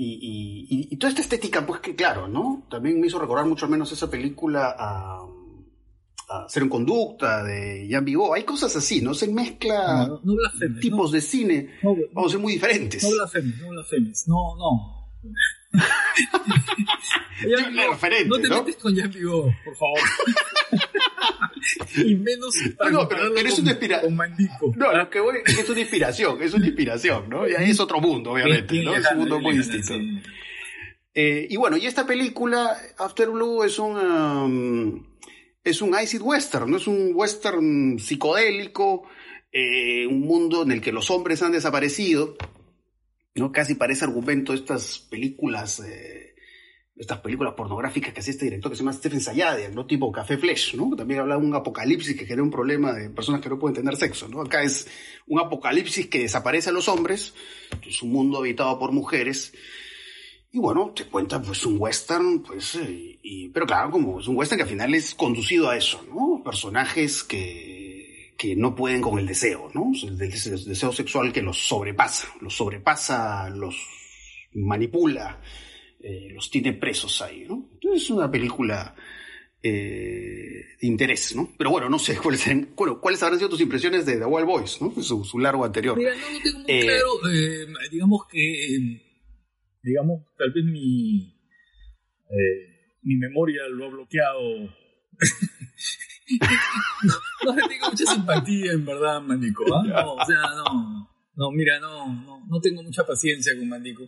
Y, 0.00 0.96
toda 0.96 1.08
esta 1.08 1.22
estética, 1.22 1.66
pues 1.66 1.80
que 1.80 1.96
claro, 1.96 2.28
¿no? 2.28 2.66
También 2.70 3.00
me 3.00 3.08
hizo 3.08 3.18
recordar 3.18 3.46
mucho 3.46 3.66
menos 3.66 3.90
esa 3.90 4.08
película 4.08 4.76
a, 4.78 5.26
a 6.28 6.48
Ser 6.48 6.62
en 6.62 6.68
Conducta 6.68 7.42
de 7.42 7.88
Jean 7.88 8.04
Vigo. 8.04 8.32
Hay 8.32 8.44
cosas 8.44 8.76
así, 8.76 9.00
¿no? 9.00 9.12
Se 9.14 9.26
mezcla 9.26 10.08
tipos 10.80 11.10
de 11.10 11.20
cine, 11.20 11.70
vamos 12.12 12.30
a 12.30 12.34
ser 12.34 12.40
muy 12.40 12.52
diferentes. 12.52 13.02
No 13.02 13.10
blasfemes, 13.10 13.60
no 13.60 13.68
blasfemes, 13.70 14.28
no, 14.28 14.56
no 14.56 14.97
no 18.26 18.38
te 18.38 18.48
metes 18.48 18.76
con 18.76 18.94
Jean 18.94 19.10
Vigo, 19.10 19.54
por 19.64 19.76
favor. 19.76 19.98
y 22.04 22.14
menos 22.14 22.54
no, 22.90 23.08
pero, 23.08 23.36
es 23.36 23.58
una 23.58 23.70
inspiración. 23.70 24.16
No, 24.76 24.92
lo 24.92 25.10
que 25.10 25.20
voy 25.20 25.36
es 25.46 25.68
una 25.68 25.80
inspiración, 25.80 26.42
es 26.42 26.54
una 26.54 26.66
inspiración, 26.66 27.28
¿no? 27.28 27.48
Y 27.48 27.54
ahí 27.54 27.70
es 27.70 27.80
otro 27.80 28.00
mundo, 28.00 28.32
obviamente, 28.32 28.82
¿no? 28.82 28.94
Es 28.94 29.04
un 29.12 29.18
mundo 29.18 29.40
muy 29.40 29.56
distinto. 29.58 29.94
Eh, 31.14 31.46
y 31.50 31.56
bueno, 31.56 31.76
y 31.76 31.86
esta 31.86 32.06
película, 32.06 32.76
After 32.98 33.28
Blue, 33.28 33.64
es 33.64 33.78
un, 33.78 33.96
um, 33.96 35.06
es 35.64 35.82
un 35.82 35.94
acid 35.94 36.22
western, 36.22 36.70
¿no? 36.70 36.76
Es 36.76 36.86
un 36.86 37.12
western 37.14 37.98
psicodélico, 37.98 39.08
eh, 39.52 40.06
un 40.06 40.20
mundo 40.20 40.62
en 40.62 40.72
el 40.72 40.80
que 40.80 40.92
los 40.92 41.10
hombres 41.10 41.42
han 41.42 41.52
desaparecido 41.52 42.36
¿no? 43.38 43.52
Casi 43.52 43.74
parece 43.74 44.04
argumento 44.04 44.52
de 44.52 44.58
estas 44.58 44.98
películas, 44.98 45.80
eh, 45.80 46.34
estas 46.96 47.20
películas 47.20 47.54
pornográficas 47.54 48.12
que 48.12 48.20
hacía 48.20 48.32
este 48.32 48.46
director 48.46 48.70
que 48.70 48.76
se 48.76 48.82
llama 48.82 48.92
Stephen 48.92 49.20
Sayadian, 49.20 49.74
¿no? 49.74 49.86
Tipo 49.86 50.10
Café 50.10 50.36
Flesh, 50.36 50.74
¿no? 50.74 50.94
También 50.96 51.20
habla 51.20 51.36
de 51.36 51.44
un 51.44 51.54
apocalipsis 51.54 52.16
que 52.16 52.26
genera 52.26 52.42
un 52.42 52.50
problema 52.50 52.92
de 52.92 53.10
personas 53.10 53.40
que 53.40 53.48
no 53.48 53.58
pueden 53.58 53.76
tener 53.76 53.96
sexo, 53.96 54.28
¿no? 54.28 54.42
Acá 54.42 54.62
es 54.62 54.88
un 55.26 55.40
apocalipsis 55.40 56.06
que 56.08 56.20
desaparece 56.20 56.70
a 56.70 56.72
los 56.72 56.88
hombres, 56.88 57.34
es 57.86 58.02
un 58.02 58.10
mundo 58.10 58.38
habitado 58.38 58.78
por 58.78 58.92
mujeres, 58.92 59.52
y 60.50 60.58
bueno, 60.58 60.92
te 60.94 61.04
cuenta 61.04 61.42
pues 61.42 61.66
un 61.66 61.76
western, 61.78 62.42
pues, 62.42 62.74
eh, 62.76 63.18
y, 63.22 63.48
pero 63.50 63.66
claro, 63.66 63.90
como 63.90 64.18
es 64.18 64.28
un 64.28 64.36
western 64.36 64.58
que 64.58 64.62
al 64.62 64.68
final 64.68 64.94
es 64.94 65.14
conducido 65.14 65.68
a 65.68 65.76
eso, 65.76 66.02
¿no? 66.08 66.42
Personajes 66.42 67.22
que 67.22 67.77
que 68.38 68.54
no 68.54 68.76
pueden 68.76 69.02
con 69.02 69.18
el 69.18 69.26
deseo, 69.26 69.68
¿no? 69.74 69.90
El 70.00 70.16
deseo 70.16 70.92
sexual 70.92 71.32
que 71.32 71.42
los 71.42 71.58
sobrepasa, 71.58 72.28
los 72.40 72.54
sobrepasa, 72.56 73.50
los 73.50 73.76
manipula, 74.54 75.42
eh, 76.00 76.30
los 76.32 76.48
tiene 76.48 76.72
presos 76.72 77.20
ahí, 77.20 77.44
¿no? 77.48 77.68
Entonces 77.74 78.04
es 78.04 78.10
una 78.10 78.30
película 78.30 78.94
eh, 79.60 80.62
de 80.80 80.86
interés, 80.86 81.34
¿no? 81.34 81.52
Pero 81.58 81.70
bueno, 81.70 81.88
no 81.88 81.98
sé 81.98 82.16
cuáles, 82.22 82.46
bueno, 82.76 83.00
cuáles 83.00 83.20
habrán 83.24 83.40
sido 83.40 83.50
tus 83.50 83.60
impresiones 83.60 84.06
de 84.06 84.18
The 84.18 84.24
Wild 84.24 84.46
Boys, 84.46 84.80
¿no? 84.80 85.02
Su, 85.02 85.24
su 85.24 85.40
largo 85.40 85.64
anterior. 85.64 85.98
Mira, 85.98 86.14
no, 86.14 86.30
no 86.30 86.40
tengo 86.40 86.58
muy 86.60 86.72
eh, 86.72 86.82
claro, 86.82 87.10
digamos 87.90 88.26
que, 88.30 89.02
digamos, 89.82 90.22
tal 90.38 90.52
vez 90.52 90.64
mi, 90.64 91.36
mi 93.02 93.16
memoria 93.16 93.62
lo 93.68 93.86
ha 93.86 93.88
bloqueado 93.88 94.40
no, 97.44 97.54
le 97.54 97.62
tengo 97.68 97.90
mucha 97.90 98.04
simpatía, 98.04 98.72
en 98.72 98.84
verdad, 98.84 99.20
Mandico. 99.22 99.64
¿ah? 99.74 99.82
No, 99.86 100.14
o 100.14 100.26
sea, 100.26 100.38
no. 100.56 101.08
No, 101.34 101.50
mira, 101.52 101.78
no, 101.78 102.12
no, 102.24 102.46
no 102.46 102.60
tengo 102.60 102.82
mucha 102.82 103.06
paciencia 103.06 103.56
con 103.56 103.68
Mandico. 103.68 104.02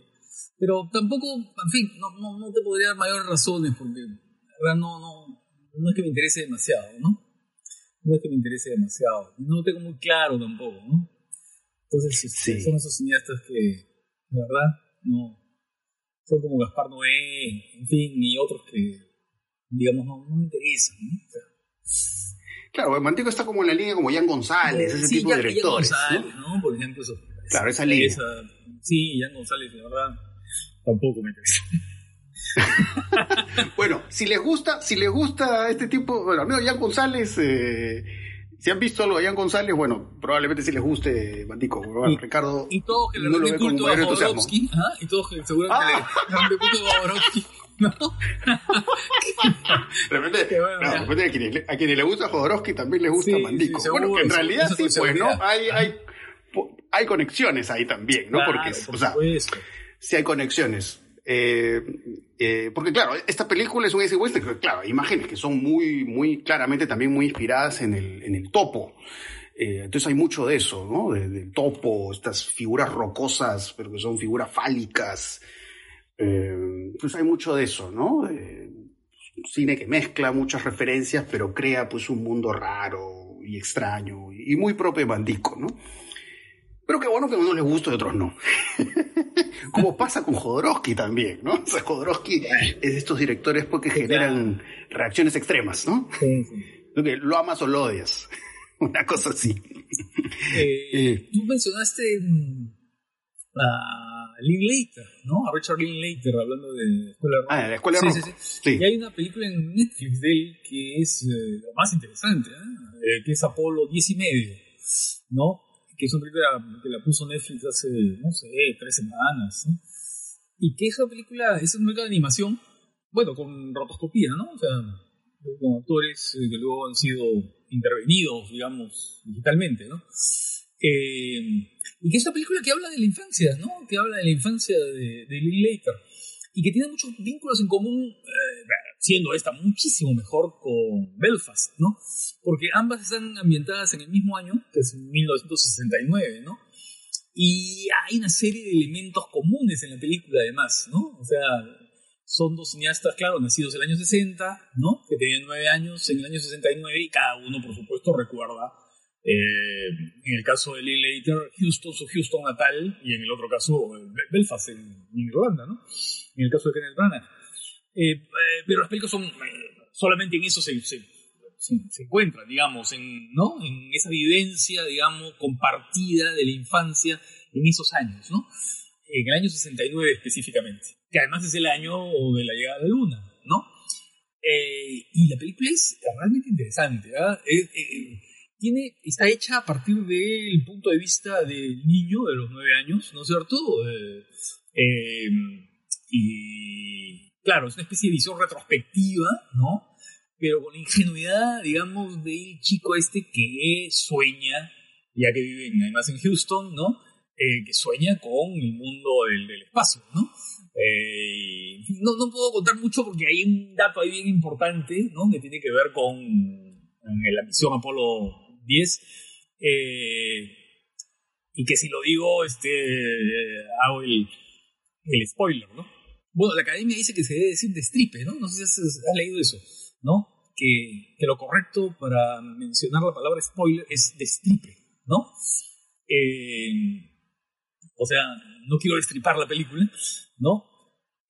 Pero 0.59 0.89
tampoco, 0.91 1.25
en 1.37 1.69
fin, 1.71 1.89
no, 1.97 2.11
no, 2.19 2.37
no 2.37 2.51
te 2.51 2.61
podría 2.61 2.89
dar 2.89 2.97
mayores 2.97 3.25
razones 3.25 3.73
porque, 3.77 4.01
verdad, 4.01 4.75
no, 4.75 4.99
no, 4.99 5.25
no 5.73 5.89
es 5.89 5.95
que 5.95 6.01
me 6.01 6.09
interese 6.09 6.41
demasiado, 6.41 6.99
¿no? 6.99 7.09
No 8.03 8.15
es 8.15 8.21
que 8.21 8.29
me 8.29 8.35
interese 8.35 8.71
demasiado. 8.71 9.33
No 9.37 9.57
lo 9.57 9.63
tengo 9.63 9.79
muy 9.79 9.97
claro 9.97 10.37
tampoco, 10.37 10.77
¿no? 10.85 11.09
Entonces, 11.89 12.63
son 12.63 12.75
esos 12.75 12.95
cineastas 12.95 13.41
que, 13.47 13.53
de 13.53 14.39
verdad, 14.39 14.69
no. 15.03 15.37
Son 16.25 16.41
como 16.41 16.57
Gaspar 16.57 16.89
Noé, 16.89 17.79
en 17.79 17.87
fin, 17.87 18.11
y 18.15 18.37
otros 18.37 18.61
que, 18.69 18.99
digamos, 19.69 20.05
no, 20.05 20.25
no 20.29 20.35
me 20.35 20.43
interesan, 20.43 20.97
¿no? 21.01 21.17
O 21.17 21.29
sea, 21.29 21.41
Claro, 22.73 23.01
Mantico 23.01 23.29
está 23.29 23.45
como 23.45 23.61
en 23.61 23.67
la 23.67 23.73
línea 23.73 23.95
como 23.95 24.09
Jan 24.09 24.25
González, 24.25 24.93
ese 24.93 25.07
tipo 25.09 25.31
de 25.31 25.37
directores. 25.37 25.91
Jan 25.91 26.23
González, 26.23 26.35
¿no? 26.35 26.61
Por 26.61 26.75
ejemplo, 26.75 27.03
eso. 27.03 27.13
Claro, 27.49 27.69
esa 27.69 27.85
línea. 27.85 28.15
sí, 28.81 29.19
Jan 29.21 29.33
González, 29.33 29.73
la 29.73 29.83
verdad, 29.83 30.19
tampoco 30.85 31.21
me 31.21 31.29
interesa. 31.29 31.63
bueno, 33.77 34.03
si 34.09 34.25
les 34.25 34.39
gusta, 34.39 34.81
si 34.81 34.95
les 34.95 35.09
gusta 35.09 35.69
este 35.69 35.87
tipo, 35.87 36.23
bueno, 36.23 36.45
no, 36.45 36.57
Jan 36.63 36.79
González, 36.79 37.37
eh, 37.39 38.03
si 38.57 38.69
han 38.69 38.79
visto 38.79 39.03
algo 39.03 39.17
de 39.17 39.25
Jan 39.25 39.35
González, 39.35 39.75
bueno, 39.75 40.17
probablemente 40.21 40.61
si 40.63 40.71
les 40.71 40.81
guste 40.81 41.45
Mantico, 41.47 41.81
bueno, 41.81 42.17
Ricardo. 42.17 42.67
Y 42.69 42.81
todos 42.81 43.11
que 43.11 43.19
le 43.19 43.29
no 43.29 43.37
lo 43.37 43.57
culto 43.57 43.87
a 43.87 43.97
Jodorowsky, 43.97 44.69
¿ah? 44.73 44.93
y 45.01 45.07
todos 45.07 45.29
que 45.29 45.43
seguramente 45.43 45.93
ah. 46.29 46.47
le 46.49 46.57
culto 46.57 46.77
a 46.87 47.01
Jodorowsky. 47.01 47.45
¿no? 47.99 48.17
de 50.09 50.19
repente, 50.19 50.57
a, 51.25 51.31
quienes, 51.31 51.63
a, 51.67 51.77
quienes, 51.77 51.97
le 51.97 52.03
gusta 52.03 52.29
Jodorowsky 52.29 52.73
también 52.73 53.03
les 53.03 53.11
gusta 53.11 53.37
Mandico. 53.39 53.81
bueno, 53.91 54.13
que 54.13 54.21
en 54.21 54.29
realidad 54.29 54.69
sí, 54.77 54.85
pues, 54.97 55.15
¿no? 55.15 55.29
Hay, 55.41 55.69
hay, 55.71 55.95
hay 56.91 57.05
conexiones 57.05 57.71
ahí 57.71 57.85
también, 57.85 58.29
¿no? 58.29 58.39
Porque, 58.45 58.69
o 58.69 58.97
sea, 58.97 59.15
si 59.99 60.15
hay 60.15 60.23
conexiones. 60.23 61.01
Eh, 61.23 61.81
eh, 62.37 62.71
porque 62.73 62.91
claro, 62.91 63.13
esta 63.27 63.47
película 63.47 63.87
es 63.87 63.93
un 63.93 64.01
ese 64.01 64.15
western, 64.15 64.57
claro, 64.59 64.81
hay 64.81 64.89
imágenes 64.89 65.27
que 65.27 65.35
son 65.35 65.61
muy, 65.61 66.03
muy 66.03 66.43
claramente 66.43 66.87
también 66.87 67.11
muy 67.11 67.25
inspiradas 67.25 67.81
en 67.81 67.93
el, 67.93 68.23
en 68.23 68.35
el 68.35 68.51
topo. 68.51 68.95
Eh, 69.55 69.83
entonces 69.83 70.07
hay 70.07 70.15
mucho 70.15 70.45
de 70.45 70.55
eso, 70.55 70.85
¿no? 70.85 71.13
Del 71.13 71.51
topo, 71.51 72.11
estas 72.11 72.45
figuras 72.45 72.91
rocosas, 72.91 73.73
pero 73.77 73.91
que 73.91 73.99
son 73.99 74.17
figuras 74.17 74.51
fálicas. 74.51 75.41
Pues 76.99 77.15
hay 77.15 77.23
mucho 77.23 77.55
de 77.55 77.63
eso, 77.63 77.91
¿no? 77.91 78.27
cine 79.45 79.77
que 79.77 79.87
mezcla 79.87 80.31
muchas 80.31 80.63
referencias, 80.63 81.25
pero 81.29 81.53
crea 81.53 81.89
pues 81.89 82.09
un 82.09 82.23
mundo 82.23 82.53
raro 82.53 83.39
y 83.43 83.57
extraño 83.57 84.31
y 84.31 84.55
muy 84.55 84.73
propio 84.73 85.01
de 85.01 85.07
Mandico, 85.07 85.55
¿no? 85.59 85.67
Pero 86.85 86.99
qué 86.99 87.07
bueno 87.07 87.29
que 87.29 87.35
a 87.35 87.37
uno 87.37 87.53
les 87.53 87.63
gusta 87.63 87.89
y 87.89 87.93
a 87.93 87.95
otros 87.95 88.15
no. 88.15 88.35
Como 89.71 89.95
pasa 89.95 90.23
con 90.23 90.33
Jodorowsky 90.33 90.93
también, 90.93 91.39
¿no? 91.41 91.53
O 91.53 91.65
sea, 91.65 91.81
Jodorowsky 91.81 92.45
es 92.81 92.91
de 92.91 92.97
estos 92.97 93.17
directores 93.17 93.65
porque 93.65 93.89
generan 93.89 94.61
reacciones 94.89 95.35
extremas, 95.35 95.87
¿no? 95.87 96.09
Sí, 96.19 96.43
sí. 96.43 96.65
Lo 96.95 97.37
amas 97.37 97.61
o 97.61 97.67
lo 97.67 97.83
odias. 97.83 98.27
Una 98.79 99.05
cosa 99.05 99.29
así. 99.29 99.51
Eh, 100.57 100.89
eh. 100.91 101.29
Tú 101.31 101.45
mencionaste 101.45 102.03
a 103.55 104.10
Linklater, 104.41 105.05
¿no? 105.25 105.47
A 105.47 105.51
Richard 105.53 105.79
Linklater 105.79 106.35
hablando 106.39 106.73
de 106.73 107.11
Escuela 107.11 107.37
Rock. 107.41 107.47
Ah, 107.49 107.63
de 107.63 107.69
la 107.69 107.75
Escuela 107.75 107.99
sí, 107.99 108.11
Sí, 108.11 108.31
sí, 108.37 108.77
Y 108.79 108.83
hay 108.83 108.97
una 108.97 109.13
película 109.13 109.47
en 109.47 109.73
Netflix 109.73 110.19
de 110.19 110.31
él 110.31 110.57
que 110.67 111.01
es 111.01 111.23
eh, 111.23 111.59
lo 111.61 111.73
más 111.75 111.93
interesante, 111.93 112.49
¿eh? 112.49 113.23
que 113.25 113.31
es 113.31 113.43
Apolo 113.43 113.87
10 113.87 114.09
y 114.09 114.15
medio, 114.15 114.55
¿no? 115.29 115.61
que 116.01 116.07
es 116.07 116.13
una 116.15 116.21
película 116.21 116.81
que 116.81 116.89
la 116.89 117.03
puso 117.03 117.27
Netflix 117.27 117.63
hace, 117.63 117.89
no 118.17 118.31
sé, 118.31 118.47
tres 118.79 118.95
semanas, 118.95 119.67
Y 120.57 120.75
que 120.75 120.87
esa 120.87 121.05
película 121.07 121.59
es 121.61 121.75
una 121.75 121.85
película 121.85 122.05
de 122.05 122.15
animación, 122.15 122.59
bueno, 123.11 123.35
con 123.35 123.71
rotoscopía, 123.75 124.31
¿no? 124.35 124.49
O 124.49 124.57
sea, 124.57 124.81
con 125.59 125.77
actores 125.77 126.35
eh, 126.41 126.49
que 126.49 126.57
luego 126.57 126.87
han 126.87 126.95
sido 126.95 127.23
intervenidos, 127.69 128.49
digamos, 128.49 129.21
digitalmente, 129.25 129.87
¿no? 129.87 130.01
Eh, 130.81 131.69
y 132.01 132.09
que 132.09 132.17
es 132.17 132.25
una 132.25 132.33
película 132.33 132.61
que 132.63 132.71
habla 132.71 132.89
de 132.89 132.97
la 132.97 133.05
infancia, 133.05 133.55
¿no? 133.59 133.85
Que 133.87 133.97
habla 133.97 134.17
de 134.17 134.23
la 134.23 134.31
infancia 134.31 134.77
de, 134.77 135.25
de 135.27 135.41
Later 135.41 135.93
y 136.53 136.63
que 136.63 136.71
tiene 136.71 136.89
muchos 136.89 137.11
vínculos 137.19 137.61
en 137.61 137.67
común, 137.67 138.09
eh, 138.09 138.67
siendo 138.99 139.33
esta 139.33 139.51
muchísimo 139.51 140.13
mejor 140.13 140.59
con 140.59 141.17
Belfast, 141.17 141.73
¿no? 141.77 141.97
Porque 142.43 142.67
ambas 142.73 143.01
están 143.01 143.37
ambientadas 143.37 143.93
en 143.93 144.01
el 144.01 144.09
mismo 144.09 144.35
año, 144.35 144.53
que 144.73 144.81
es 144.81 144.93
1969, 144.95 146.41
¿no? 146.43 146.59
Y 147.33 147.87
hay 148.05 148.17
una 148.17 148.27
serie 148.27 148.63
de 148.63 148.71
elementos 148.71 149.25
comunes 149.31 149.81
en 149.83 149.91
la 149.91 149.99
película, 149.99 150.41
además, 150.41 150.89
¿no? 150.91 151.17
O 151.17 151.23
sea, 151.23 151.39
son 152.25 152.55
dos 152.55 152.71
cineastas, 152.71 153.15
claro, 153.15 153.39
nacidos 153.39 153.73
en 153.75 153.83
el 153.83 153.89
año 153.89 153.97
60, 153.97 154.71
¿no? 154.75 155.05
Que 155.07 155.15
tenían 155.15 155.43
nueve 155.45 155.69
años 155.69 156.09
en 156.09 156.19
el 156.19 156.25
año 156.25 156.39
69 156.39 157.01
y 157.01 157.09
cada 157.09 157.37
uno, 157.37 157.61
por 157.65 157.73
supuesto, 157.73 158.13
recuerda 158.17 158.80
eh, 159.23 159.87
en 160.23 160.37
el 160.37 160.43
caso 160.43 160.73
de 160.73 160.81
Linklater, 160.81 161.51
Houston, 161.59 161.93
su 161.93 162.07
Houston 162.07 162.43
natal, 162.43 162.99
y 163.03 163.13
en 163.13 163.21
el 163.21 163.31
otro 163.31 163.47
caso, 163.47 163.91
Belfast, 164.31 164.69
en, 164.69 165.07
Irlanda, 165.13 165.65
¿no? 165.67 165.81
En 166.35 166.45
el 166.45 166.51
caso 166.51 166.69
de 166.69 166.79
Kenneth 166.79 166.95
Branagh. 166.95 167.23
Eh, 167.93 168.11
eh, 168.13 168.23
pero 168.65 168.79
las 168.79 168.89
películas 168.89 169.11
son, 169.11 169.29
solamente 169.91 170.37
en 170.37 170.43
eso 170.43 170.61
se, 170.61 170.79
se, 170.81 171.01
se, 171.57 172.03
encuentran, 172.03 172.47
digamos, 172.47 172.91
en, 172.93 173.31
¿no? 173.33 173.63
en 173.63 173.91
esa 173.93 174.09
vivencia, 174.09 174.83
digamos, 174.85 175.33
compartida 175.35 176.33
de 176.33 176.45
la 176.45 176.51
infancia 176.51 177.21
en 177.53 177.67
esos 177.67 177.93
años, 177.93 178.31
¿no? 178.31 178.47
En 179.07 179.27
el 179.27 179.33
año 179.33 179.49
69 179.49 180.13
específicamente, 180.13 180.87
que 181.11 181.19
además 181.19 181.43
es 181.43 181.53
el 181.53 181.65
año 181.67 182.07
de 182.33 182.45
la 182.45 182.53
llegada 182.53 182.79
de 182.79 182.89
Luna, 182.89 183.21
¿no? 183.45 183.67
y 184.43 185.27
la 185.27 185.37
película 185.37 185.69
es 185.69 185.99
realmente 186.17 186.49
interesante, 186.49 187.11
¿verdad? 187.11 187.39
Tiene, 188.61 188.95
está 189.01 189.27
hecha 189.27 189.57
a 189.57 189.65
partir 189.65 189.95
del 190.05 190.63
punto 190.63 190.91
de 190.91 190.99
vista 190.99 191.43
del 191.43 191.83
niño 191.83 192.25
de 192.29 192.35
los 192.35 192.51
nueve 192.51 192.69
años, 192.75 193.11
¿no 193.11 193.23
es 193.23 193.27
cierto? 193.27 193.57
Eh, 193.89 194.23
em, 194.75 195.67
y 196.11 197.31
claro, 197.41 197.67
es 197.67 197.73
una 197.73 197.83
especie 197.83 198.09
de 198.09 198.17
visión 198.17 198.39
retrospectiva, 198.39 199.27
¿no? 199.55 199.87
Pero 200.37 200.61
con 200.61 200.73
la 200.73 200.79
ingenuidad, 200.79 201.63
digamos, 201.63 202.23
del 202.23 202.59
chico 202.61 202.95
este 202.95 203.31
que 203.31 203.87
sueña, 203.89 204.71
ya 205.15 205.33
que 205.33 205.41
vive 205.41 205.71
además 205.81 206.07
en 206.09 206.19
Houston, 206.19 206.75
¿no? 206.75 206.99
Eh, 207.35 207.65
que 207.65 207.73
sueña 207.73 208.19
con 208.19 208.53
el 208.53 208.73
mundo 208.73 209.09
del, 209.27 209.63
espacio, 209.63 210.03
¿no? 210.13 210.29
Eh, 210.75 211.79
¿no? 211.99 212.15
No 212.15 212.31
puedo 212.31 212.51
contar 212.51 212.75
mucho 212.75 213.03
porque 213.03 213.25
hay 213.25 213.43
un 213.43 213.75
dato 213.75 214.01
ahí 214.01 214.11
bien 214.11 214.27
importante, 214.27 215.09
¿no? 215.13 215.31
Que 215.31 215.39
tiene 215.39 215.59
que 215.59 215.71
ver 215.71 215.91
con 215.93 216.15
la 217.03 217.43
misión 217.43 217.73
Apolo 217.73 218.50
10. 218.65 219.01
Eh, 219.59 220.57
y 221.53 221.65
que 221.65 221.75
si 221.75 221.89
lo 221.89 222.01
digo, 222.01 222.45
este, 222.45 222.69
hago 223.85 224.01
el, 224.01 224.27
el 225.05 225.27
spoiler, 225.27 225.69
¿no? 225.75 225.85
Bueno, 226.33 226.55
la 226.55 226.61
academia 226.61 226.95
dice 226.95 227.13
que 227.13 227.23
se 227.23 227.33
debe 227.33 227.47
decir 227.47 227.71
destripe, 227.71 228.23
¿no? 228.23 228.35
No 228.35 228.47
sé 228.47 228.65
si 228.65 228.81
has, 228.81 229.15
leído 229.15 229.39
eso, 229.39 229.57
¿no? 230.01 230.27
Que, 230.55 231.15
que, 231.17 231.25
lo 231.25 231.37
correcto 231.37 231.95
para 231.99 232.41
mencionar 232.41 233.03
la 233.03 233.13
palabra 233.13 233.41
spoiler 233.41 233.85
es 233.89 234.15
destripe, 234.17 234.77
¿no? 235.05 235.27
Eh, 236.07 237.11
o 237.97 238.05
sea, 238.05 238.19
no 238.67 238.77
quiero 238.77 238.95
destripar 238.95 239.37
la 239.37 239.47
película, 239.47 239.89
¿no? 240.37 240.70